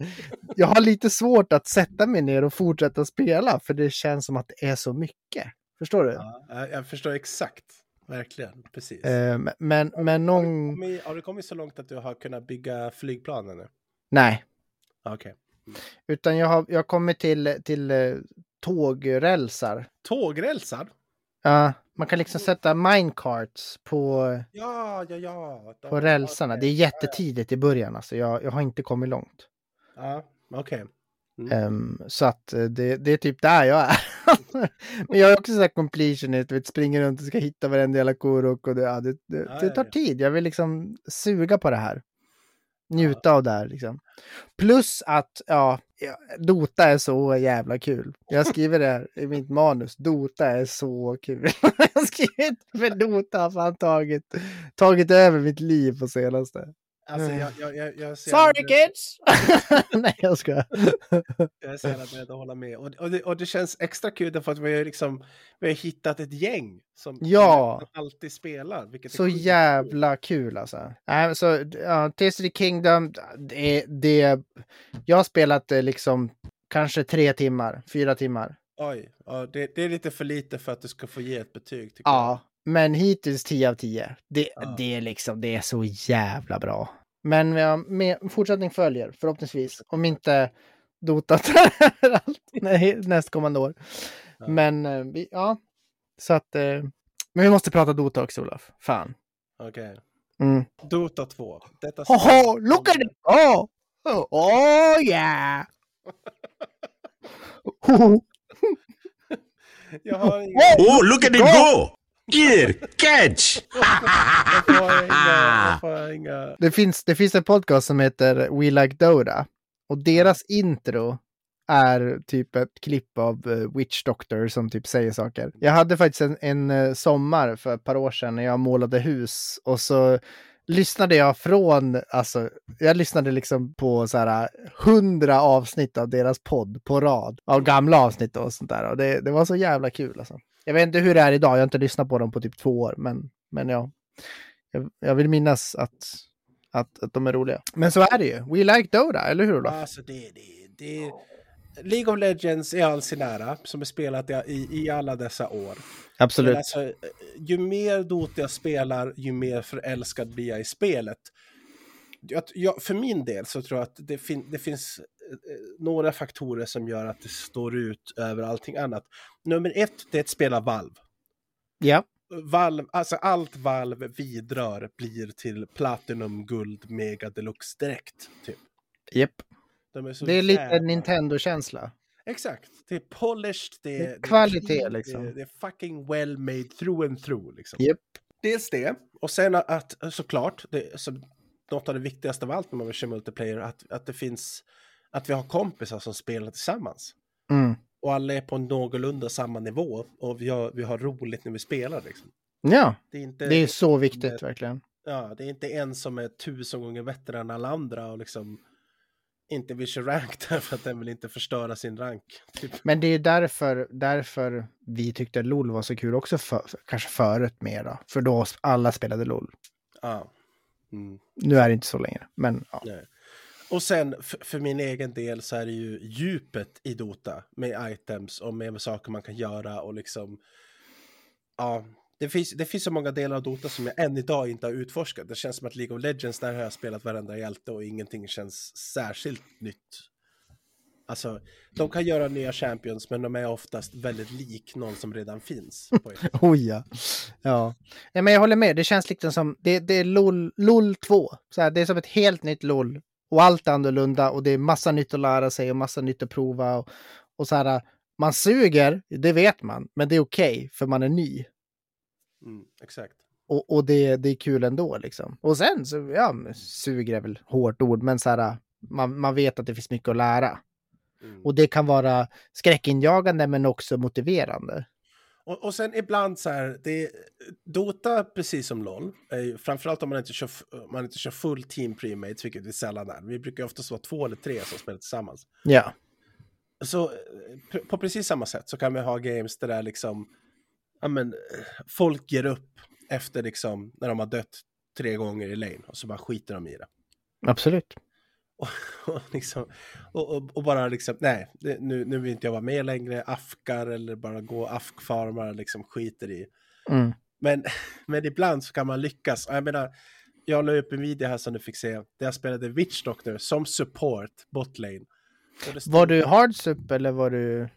jag 0.55 0.67
har 0.67 0.81
lite 0.81 1.09
svårt 1.09 1.53
att 1.53 1.67
sätta 1.67 2.07
mig 2.07 2.21
ner 2.21 2.43
och 2.43 2.53
fortsätta 2.53 3.05
spela 3.05 3.59
för 3.59 3.73
det 3.73 3.89
känns 3.89 4.25
som 4.25 4.37
att 4.37 4.47
det 4.47 4.65
är 4.65 4.75
så 4.75 4.93
mycket. 4.93 5.47
Förstår 5.79 6.03
du? 6.03 6.11
Ja, 6.49 6.67
jag 6.67 6.87
förstår 6.87 7.11
exakt. 7.11 7.65
Verkligen, 8.07 8.63
precis. 8.73 9.03
Eh, 9.03 9.39
men, 9.59 9.91
men 9.97 10.25
någon... 10.25 10.45
Har 10.45 10.71
du, 10.71 10.71
kommit, 10.71 11.03
har 11.03 11.15
du 11.15 11.21
kommit 11.21 11.45
så 11.45 11.55
långt 11.55 11.79
att 11.79 11.89
du 11.89 11.95
har 11.95 12.13
kunnat 12.13 12.47
bygga 12.47 12.91
flygplanen 12.91 13.57
nu? 13.57 13.67
Nej. 14.09 14.45
Okej. 15.03 15.15
Okay. 15.15 15.31
Mm. 15.67 15.79
Utan 16.07 16.37
jag 16.37 16.47
har, 16.47 16.65
jag 16.67 16.77
har 16.77 16.83
kommit 16.83 17.19
till, 17.19 17.61
till 17.63 17.91
eh, 17.91 18.15
tågrälsar. 18.59 19.85
Tågrälsar? 20.01 20.89
Ja, 21.43 21.73
man 21.97 22.07
kan 22.07 22.19
liksom 22.19 22.39
sätta 22.39 22.73
minecarts 22.73 23.79
på, 23.83 24.23
Ja, 24.51 25.05
ja, 25.09 25.15
ja. 25.15 25.73
På 25.89 25.99
rälsarna. 26.01 26.57
Det 26.57 26.65
är 26.65 26.71
jättetidigt 26.71 27.51
i 27.51 27.57
början, 27.57 27.95
alltså. 27.95 28.15
Jag, 28.15 28.43
jag 28.43 28.51
har 28.51 28.61
inte 28.61 28.83
kommit 28.83 29.09
långt. 29.09 29.47
Ja, 29.97 30.23
okej. 30.53 30.85
Ehm, 31.51 32.01
så 32.07 32.25
att 32.25 32.53
eh, 32.53 32.63
det, 32.63 32.97
det 32.97 33.11
är 33.11 33.17
typ 33.17 33.41
där 33.41 33.63
jag 33.63 33.79
är. 33.79 33.97
Men 35.09 35.19
jag 35.19 35.31
är 35.31 35.37
också 35.37 35.53
så 35.53 35.61
här 35.61 35.67
completionist, 35.67 36.51
vet, 36.51 36.67
springer 36.67 37.01
runt 37.01 37.19
och 37.19 37.25
ska 37.25 37.37
hitta 37.37 37.67
varenda 37.67 37.97
jävla 37.97 38.13
korok 38.13 38.67
och 38.67 38.75
det, 38.75 38.81
ja, 38.81 39.01
det, 39.01 39.17
det, 39.27 39.37
Ja, 39.37 39.59
det 39.61 39.69
tar 39.69 39.85
ja. 39.85 39.91
tid. 39.91 40.21
Jag 40.21 40.31
vill 40.31 40.43
liksom 40.43 40.97
suga 41.07 41.57
på 41.57 41.69
det 41.69 41.75
här. 41.75 42.01
Njuta 42.89 43.31
av 43.31 43.43
det 43.43 43.51
här 43.51 43.67
liksom. 43.67 43.99
Plus 44.57 45.03
att, 45.05 45.41
ja, 45.47 45.79
Dota 46.37 46.83
är 46.83 46.97
så 46.97 47.37
jävla 47.37 47.79
kul. 47.79 48.13
Jag 48.27 48.47
skriver 48.47 48.79
det 48.79 48.85
här 48.85 49.07
i 49.15 49.27
mitt 49.27 49.49
manus. 49.49 49.95
Dota 49.95 50.47
är 50.47 50.65
så 50.65 51.17
kul. 51.21 51.49
jag 51.61 51.89
har 51.93 52.05
skrivit 52.05 52.59
för 52.71 52.95
Dota 52.95 53.39
har 53.39 53.51
fan 53.51 53.75
tagit, 53.75 54.35
tagit 54.75 55.11
över 55.11 55.39
mitt 55.39 55.59
liv 55.59 55.99
på 55.99 56.07
senaste. 56.07 56.73
Alltså, 57.09 57.31
jag, 57.31 57.51
jag, 57.59 57.75
jag, 57.75 57.97
jag, 57.97 58.17
Sorry 58.17 58.63
kids! 58.67 59.17
Nej, 59.93 60.15
jag 60.17 60.37
ska. 60.37 60.51
Jag 61.59 61.73
är 61.73 61.77
så 61.77 61.87
jävla 61.87 62.05
beredd 62.05 62.31
att 62.31 62.37
hålla 62.37 62.55
med. 62.55 62.77
Och, 62.77 62.95
och, 62.95 63.11
det, 63.11 63.21
och 63.23 63.37
det 63.37 63.45
känns 63.45 63.77
extra 63.79 64.11
kul 64.11 64.31
därför 64.31 64.51
att 64.51 64.57
vi 64.59 64.77
har, 64.77 64.85
liksom, 64.85 65.23
vi 65.59 65.67
har 65.67 65.75
hittat 65.75 66.19
ett 66.19 66.33
gäng 66.33 66.79
som 66.95 67.17
Ja. 67.21 67.81
alltid 67.93 68.31
spelar. 68.31 68.85
Vilket 68.85 69.11
Så 69.11 69.27
jävla 69.27 70.17
kul 70.17 70.57
alltså. 70.57 70.93
Nej, 71.07 71.35
så 71.35 71.45
ja, 71.71 72.11
Tears 72.15 72.39
of 72.39 72.43
the 72.43 72.51
Kingdom, 72.55 73.13
det, 73.37 73.85
det, 73.87 74.39
jag 75.05 75.17
har 75.17 75.23
spelat 75.23 75.67
det 75.67 75.81
liksom 75.81 76.29
kanske 76.69 77.03
tre 77.03 77.33
timmar, 77.33 77.81
fyra 77.93 78.15
timmar. 78.15 78.55
Oj, 78.77 79.11
ja, 79.25 79.45
det, 79.53 79.75
det 79.75 79.83
är 79.83 79.89
lite 79.89 80.11
för 80.11 80.25
lite 80.25 80.59
för 80.59 80.71
att 80.71 80.81
du 80.81 80.87
ska 80.87 81.07
få 81.07 81.21
ge 81.21 81.37
ett 81.37 81.53
betyg. 81.53 81.89
Tycker 81.95 82.09
Ja, 82.09 82.39
men 82.67 82.93
hittills 82.93 83.43
10 83.43 83.69
av 83.69 83.75
10. 83.75 84.15
Det, 84.29 84.49
Ja. 84.55 84.75
det 84.77 84.95
är 84.95 85.01
liksom, 85.01 85.41
det 85.41 85.55
är 85.55 85.61
så 85.61 85.83
jävla 85.83 86.59
bra. 86.59 86.89
Men 87.23 87.53
ja, 87.53 87.77
med, 87.77 88.17
fortsättning 88.31 88.69
följer 88.71 89.11
förhoppningsvis. 89.11 89.81
Om 89.87 90.05
inte 90.05 90.51
Dota 91.01 91.37
tar 91.37 91.71
nä- 92.61 92.95
nästkommande 93.07 93.59
år. 93.59 93.73
Ja. 94.39 94.47
Men 94.47 94.85
eh, 94.85 95.03
vi, 95.03 95.27
ja, 95.31 95.57
så 96.17 96.33
att. 96.33 96.55
eh, 96.55 96.61
Men 97.33 97.43
vi 97.43 97.49
måste 97.49 97.71
prata 97.71 97.93
Dota 97.93 98.23
också 98.23 98.41
Olof. 98.41 98.71
Fan. 98.79 99.13
Okej. 99.63 99.97
Mm. 100.39 100.65
Dota 100.89 101.25
2. 101.25 101.61
Detta 101.81 102.03
Hoho, 102.07 102.57
look 102.57 102.89
at 102.89 102.95
it! 102.95 103.11
Oh! 103.23 103.65
Oh, 104.31 105.01
yeah! 105.03 105.65
Jag 110.03 110.17
har 110.17 110.41
inga... 110.41 110.59
Oh, 110.77 111.05
look 111.09 111.25
at 111.25 111.35
it 111.35 111.41
go! 111.41 111.96
Gir! 112.31 112.73
catch! 112.97 113.59
Det 116.59 116.71
finns, 116.71 117.03
det 117.03 117.15
finns 117.15 117.35
en 117.35 117.43
podcast 117.43 117.87
som 117.87 117.99
heter 117.99 118.35
We 118.59 118.71
Like 118.71 118.95
Dota. 118.95 119.45
Och 119.89 120.03
deras 120.03 120.41
intro 120.49 121.17
är 121.67 122.19
typ 122.27 122.55
ett 122.55 122.81
klipp 122.81 123.17
av 123.17 123.51
eh, 123.51 123.77
Witch 123.77 124.03
Doctor 124.03 124.47
som 124.47 124.69
typ 124.69 124.87
säger 124.87 125.11
saker. 125.11 125.51
Jag 125.59 125.71
hade 125.71 125.97
faktiskt 125.97 126.21
en, 126.21 126.37
en 126.41 126.71
eh, 126.71 126.93
sommar 126.93 127.55
för 127.55 127.75
ett 127.75 127.83
par 127.83 127.95
år 127.95 128.11
sedan 128.11 128.35
när 128.35 128.43
jag 128.43 128.59
målade 128.59 128.99
hus 128.99 129.59
och 129.63 129.81
så 129.81 130.19
lyssnade 130.67 131.15
jag 131.15 131.37
från, 131.37 132.01
alltså, 132.09 132.49
jag 132.79 132.97
lyssnade 132.97 133.31
liksom 133.31 133.73
på 133.73 134.07
så 134.07 134.17
här 134.17 134.41
eh, 134.41 134.47
hundra 134.85 135.41
avsnitt 135.41 135.97
av 135.97 136.09
deras 136.09 136.39
podd 136.43 136.83
på 136.83 137.01
rad. 137.01 137.39
Av 137.45 137.61
gamla 137.61 137.99
avsnitt 137.99 138.37
och 138.37 138.53
sånt 138.53 138.69
där. 138.69 138.89
Och 138.89 138.97
det, 138.97 139.21
det 139.21 139.31
var 139.31 139.45
så 139.45 139.55
jävla 139.55 139.89
kul 139.89 140.19
alltså. 140.19 140.39
Jag 140.67 140.73
vet 140.73 140.87
inte 140.87 140.99
hur 140.99 141.13
det 141.13 141.21
är 141.21 141.31
idag, 141.31 141.51
jag 141.51 141.57
har 141.57 141.63
inte 141.63 141.77
lyssnat 141.77 142.09
på 142.09 142.17
dem 142.17 142.31
på 142.31 142.41
typ 142.41 142.57
två 142.57 142.81
år, 142.81 142.95
men, 142.97 143.29
men 143.51 143.69
ja. 143.69 143.91
Jag, 144.71 144.89
jag 144.99 145.15
vill 145.15 145.29
minnas 145.29 145.75
att, 145.75 146.13
att, 146.71 147.03
att 147.03 147.13
de 147.13 147.27
är 147.27 147.33
roliga. 147.33 147.61
Men 147.75 147.91
så 147.91 148.01
är 148.01 148.17
det 148.17 148.25
ju. 148.25 148.43
We 148.53 148.63
like 148.63 148.97
Dota, 148.97 149.19
eller 149.19 149.45
hur 149.45 149.57
Olof? 149.57 149.73
Alltså 149.73 150.01
det, 150.01 150.31
det, 150.35 150.67
det... 150.77 151.11
League 151.83 152.13
of 152.13 152.19
Legends 152.19 152.73
i 152.73 152.81
all 152.81 153.01
sin 153.01 153.21
ära, 153.21 153.57
som 153.63 153.81
är 153.81 153.85
spelat 153.85 154.29
i, 154.29 154.67
i, 154.71 154.89
alla 154.89 155.15
dessa 155.15 155.49
år. 155.49 155.77
Absolut. 156.17 156.49
Men 156.49 156.57
alltså, 156.57 156.93
ju 157.37 157.57
mer 157.57 158.03
Dota 158.03 158.41
jag 158.41 158.51
spelar, 158.51 159.13
ju 159.17 159.31
mer 159.31 159.61
förälskad 159.61 160.27
blir 160.27 160.47
jag 160.47 160.59
i 160.59 160.65
spelet. 160.65 161.19
Jag, 162.21 162.43
jag, 162.55 162.83
för 162.83 162.93
min 162.93 163.25
del 163.25 163.45
så 163.45 163.61
tror 163.61 163.79
jag 163.79 163.83
att 163.83 163.95
det, 163.97 164.17
fin, 164.17 164.51
det 164.51 164.59
finns 164.59 164.99
några 165.79 166.11
faktorer 166.11 166.65
som 166.65 166.87
gör 166.87 167.05
att 167.05 167.21
det 167.21 167.29
står 167.29 167.77
ut 167.77 168.13
över 168.17 168.43
allting 168.43 168.77
annat. 168.77 169.03
Nummer 169.45 169.73
ett, 169.75 170.05
det 170.11 170.17
är 170.17 170.21
ett 170.21 170.29
spel 170.29 170.53
av 170.53 170.63
Valve. 170.63 170.95
Ja, 171.79 172.03
Valve, 172.29 172.87
alltså 172.91 173.15
allt 173.15 173.55
Valve 173.55 174.07
vidrör 174.07 174.89
blir 174.97 175.27
till 175.27 175.67
Platinum, 175.67 176.45
Guld, 176.45 176.89
Mega 176.89 177.29
Deluxe 177.29 177.77
direkt. 177.79 178.29
Typ. 178.45 178.57
Japp. 179.11 179.41
De 179.93 180.05
är 180.05 180.25
Det 180.25 180.33
är 180.33 180.41
lite 180.41 180.79
Nintendo-känsla. 180.79 181.91
Exakt. 182.25 182.71
Det 182.89 182.95
är 182.95 182.99
polished, 182.99 183.77
det 183.81 183.97
är, 183.97 184.07
Det 184.07 184.21
kvalitet, 184.21 184.67
clean, 184.67 184.93
liksom. 184.93 185.23
Det 185.23 185.29
är, 185.29 185.33
det 185.33 185.41
är 185.41 185.49
fucking 185.59 186.07
well 186.07 186.37
made 186.37 186.63
through 186.63 187.05
and 187.05 187.23
through. 187.23 187.55
Liksom. 187.55 187.85
Japp. 187.85 187.99
Dels 188.41 188.69
det, 188.69 188.95
och 189.21 189.31
sen 189.31 189.55
att 189.55 189.97
såklart, 190.11 190.65
det, 190.69 190.99
så, 190.99 191.11
något 191.71 191.89
av 191.89 191.95
det 191.95 192.01
viktigaste 192.01 192.45
av 192.45 192.51
allt 192.51 192.71
när 192.71 192.77
man 192.77 192.87
vill 192.87 192.93
köra 192.93 193.09
multiplayer, 193.09 193.57
att, 193.57 193.91
att 193.91 194.05
det 194.05 194.13
finns, 194.13 194.63
att 195.17 195.29
vi 195.29 195.33
har 195.33 195.43
kompisar 195.43 195.99
som 195.99 196.13
spelar 196.13 196.51
tillsammans. 196.51 197.15
Mm. 197.49 197.75
Och 198.01 198.13
alla 198.13 198.33
är 198.33 198.41
på 198.41 198.57
någorlunda 198.57 199.29
samma 199.29 199.59
nivå 199.59 200.05
och 200.19 200.41
vi 200.41 200.49
har, 200.49 200.71
vi 200.73 200.83
har 200.83 200.97
roligt 200.97 201.45
när 201.45 201.51
vi 201.51 201.59
spelar. 201.59 202.01
Liksom. 202.01 202.31
Ja, 202.61 202.95
Det 203.11 203.17
är 203.17 203.21
inte, 203.21 203.47
det 203.47 203.55
är 203.55 203.67
så 203.67 203.97
viktigt 203.97 204.43
verkligen. 204.43 204.81
ja, 205.05 205.33
det 205.37 205.43
är 205.43 205.47
inte 205.49 205.67
en 205.67 205.95
som 205.95 206.17
är 206.17 206.27
tusen 206.27 206.81
gånger 206.81 207.03
bättre 207.03 207.39
än 207.39 207.51
alla 207.51 207.69
andra 207.69 208.11
och 208.11 208.17
liksom 208.17 208.57
inte 209.49 209.73
vill 209.73 209.87
köra 209.87 210.05
rank 210.05 210.49
därför 210.49 210.75
att 210.75 210.83
den 210.83 210.99
vill 210.99 211.09
inte 211.09 211.29
förstöra 211.29 211.75
sin 211.75 211.97
rank. 211.97 212.23
Typ. 212.53 212.71
Men 212.83 212.99
det 212.99 213.07
är 213.07 213.19
därför, 213.19 213.87
därför 213.91 214.67
vi 214.85 215.13
tyckte 215.13 215.43
LOL 215.43 215.71
var 215.71 215.81
så 215.81 215.95
kul 215.95 216.15
också, 216.15 216.37
för, 216.37 216.61
kanske 216.85 217.09
förut 217.09 217.61
mera. 217.61 217.99
För 218.07 218.21
då 218.21 218.45
alla 218.61 218.91
spelade 218.91 219.25
LOL. 219.25 219.51
Ja. 220.01 220.31
Mm. 220.91 221.19
Nu 221.35 221.57
är 221.57 221.67
det 221.67 221.73
inte 221.73 221.87
så 221.87 221.97
längre, 221.97 222.27
men 222.35 222.65
ja. 222.71 222.83
Nej. 222.85 223.05
Och 223.69 223.83
sen 223.83 224.15
för, 224.21 224.59
min 224.59 224.79
egen 224.79 225.13
del 225.13 225.41
så 225.41 225.55
är 225.55 225.65
det 225.65 225.71
ju 225.71 225.99
djupet 226.01 226.81
i 226.83 226.93
Dota 226.93 227.43
med 227.55 227.91
items 227.91 228.41
och 228.41 228.53
med 228.53 228.81
saker 228.81 229.11
man 229.11 229.21
kan 229.21 229.35
göra 229.35 229.81
och 229.81 229.93
liksom. 229.93 230.37
Ja, 231.57 231.85
det 232.19 232.29
finns, 232.29 232.51
det 232.51 232.65
finns 232.65 232.83
så 232.83 232.91
många 232.91 233.11
delar 233.11 233.35
av 233.35 233.43
Dota 233.43 233.69
som 233.69 233.85
jag 233.85 233.99
än 233.99 234.17
idag 234.17 234.49
inte 234.49 234.65
har 234.65 234.73
utforskat. 234.73 235.27
Det 235.27 235.35
känns 235.35 235.55
som 235.55 235.67
att 235.67 235.75
League 235.75 235.95
of 235.95 236.03
Legends, 236.03 236.39
där 236.39 236.53
har 236.53 236.61
jag 236.61 236.73
spelat 236.73 237.05
varenda 237.05 237.37
hjälte 237.37 237.71
och 237.71 237.83
ingenting 237.83 238.27
känns 238.27 238.77
särskilt 238.77 239.61
nytt. 239.61 240.09
Alltså, 241.09 241.39
de 241.75 241.89
kan 241.89 242.05
göra 242.05 242.27
nya 242.27 242.53
champions, 242.53 243.09
men 243.09 243.21
de 243.21 243.35
är 243.35 243.47
oftast 243.47 243.95
väldigt 243.95 244.31
lik 244.31 244.75
någon 244.75 244.95
som 244.95 245.13
redan 245.13 245.41
finns. 245.41 245.89
Oh 246.41 246.57
ja. 246.57 246.83
Ja. 247.41 247.75
ja 248.13 248.21
men 248.21 248.33
jag 248.33 248.39
håller 248.39 248.55
med. 248.55 248.75
Det 248.75 248.83
känns 248.83 249.09
liksom 249.09 249.31
som, 249.31 249.55
det, 249.59 249.79
det 249.79 249.93
är 249.93 250.03
LOL, 250.03 250.53
LOL 250.57 250.95
2. 250.95 251.29
Så 251.49 251.61
här, 251.61 251.71
det 251.71 251.81
är 251.81 251.85
som 251.85 251.97
ett 251.97 252.05
helt 252.05 252.43
nytt 252.43 252.63
LOL. 252.63 253.01
Och 253.29 253.43
allt 253.43 253.67
är 253.67 253.71
annorlunda 253.71 254.29
och 254.29 254.43
det 254.43 254.51
är 254.51 254.57
massa 254.57 254.91
nytt 254.91 255.13
att 255.13 255.19
lära 255.19 255.49
sig 255.49 255.69
och 255.69 255.75
massa 255.75 256.01
nytt 256.01 256.23
att 256.23 256.29
prova. 256.29 256.77
Och, 256.77 256.89
och 257.37 257.47
så 257.47 257.55
här, 257.55 257.81
man 258.17 258.33
suger, 258.33 259.01
det 259.09 259.33
vet 259.33 259.63
man, 259.63 259.87
men 259.95 260.09
det 260.09 260.15
är 260.15 260.19
okej 260.19 260.69
för 260.73 260.87
man 260.87 261.03
är 261.03 261.09
ny. 261.09 261.45
Mm, 262.45 262.65
exakt. 262.81 263.13
Och, 263.47 263.69
och 263.69 263.85
det, 263.85 264.15
det 264.15 264.29
är 264.29 264.35
kul 264.35 264.63
ändå 264.63 264.97
liksom. 264.97 265.37
Och 265.41 265.57
sen 265.57 265.85
så, 265.85 265.97
ja, 265.97 266.35
suger 266.55 267.15
är 267.15 267.21
väl 267.21 267.39
hårt 267.45 267.81
ord, 267.81 268.03
men 268.03 268.19
så 268.19 268.29
här, 268.29 268.57
man, 268.89 269.19
man 269.19 269.35
vet 269.35 269.59
att 269.59 269.65
det 269.65 269.75
finns 269.75 269.89
mycket 269.89 270.09
att 270.09 270.17
lära. 270.17 270.59
Mm. 271.23 271.41
Och 271.45 271.55
det 271.55 271.67
kan 271.67 271.85
vara 271.85 272.27
skräckinjagande 272.53 273.47
men 273.47 273.65
också 273.65 273.97
motiverande. 273.97 274.85
Och, 275.47 275.63
och 275.63 275.75
sen 275.75 275.95
ibland 275.95 276.39
så 276.39 276.49
här, 276.49 276.79
det 276.83 277.03
är, 277.03 277.11
Dota, 277.65 278.23
precis 278.23 278.67
som 278.67 278.83
LOL, 278.83 279.13
är 279.29 279.57
framförallt 279.57 280.03
om 280.03 280.09
man 280.09 280.17
inte, 280.17 280.33
kör, 280.33 280.49
man 280.91 281.05
inte 281.05 281.17
kör 281.17 281.31
full 281.31 281.63
team 281.63 281.95
premates, 281.95 282.45
vilket 282.45 282.63
det 282.63 282.73
sällan 282.73 283.09
är. 283.09 283.21
Vi 283.21 283.39
brukar 283.39 283.63
oftast 283.63 283.91
vara 283.91 284.01
två 284.01 284.25
eller 284.25 284.35
tre 284.35 284.61
som 284.61 284.77
spelar 284.77 284.97
tillsammans. 284.97 285.47
Ja. 285.63 285.93
Så 286.85 287.11
eh, 287.71 287.79
på 287.89 287.97
precis 287.97 288.27
samma 288.27 288.45
sätt 288.45 288.69
så 288.69 288.77
kan 288.77 288.93
vi 288.93 288.99
ha 288.99 289.17
games 289.17 289.57
där 289.57 289.83
liksom, 289.83 290.29
ja 291.01 291.07
men, 291.07 291.33
folk 291.87 292.31
ger 292.31 292.45
upp 292.45 292.69
efter 293.09 293.43
liksom, 293.43 293.91
när 293.97 294.07
de 294.07 294.19
har 294.19 294.25
dött 294.25 294.61
tre 294.97 295.15
gånger 295.15 295.47
i 295.47 295.55
lane 295.55 295.81
och 295.87 295.97
så 295.97 296.07
bara 296.07 296.17
skiter 296.17 296.53
de 296.53 296.67
i 296.67 296.77
det. 296.77 296.87
Absolut. 297.47 297.95
Och, 298.57 298.67
och, 299.15 299.21
liksom, 299.33 299.65
och, 300.11 300.57
och, 300.57 300.63
bara 300.63 300.87
liksom, 300.87 301.17
nej, 301.19 301.51
nu, 301.79 302.05
nu 302.05 302.19
vill 302.19 302.31
inte 302.31 302.47
jag 302.47 302.51
vara 302.51 302.61
med 302.61 302.85
längre, 302.85 303.23
afkar 303.27 303.87
eller 303.87 304.15
bara 304.15 304.41
gå 304.41 304.67
afkfarmar, 304.67 305.53
liksom 305.53 305.83
skiter 305.83 306.31
i. 306.31 306.45
Mm. 306.89 307.13
Men, 307.39 307.63
men 308.07 308.25
ibland 308.25 308.63
så 308.63 308.73
kan 308.73 308.87
man 308.87 309.01
lyckas. 309.01 309.47
Jag 309.49 309.63
menar, 309.63 309.89
jag 310.45 310.65
la 310.65 310.71
upp 310.71 310.93
en 310.93 311.01
video 311.01 311.27
här 311.27 311.37
som 311.37 311.53
du 311.53 311.59
fick 311.59 311.77
se, 311.77 311.93
där 311.93 312.05
jag 312.17 312.33
spelade 312.33 312.69
Witch 312.69 313.03
Doctor 313.03 313.37
som 313.37 313.65
support 313.65 314.31
botlane. 314.51 315.05
Stod 315.77 315.93
Var 315.93 316.05
du 316.05 316.25
hardsup 316.25 316.91
eller 316.91 317.11
var 317.11 317.29
du... 317.29 317.69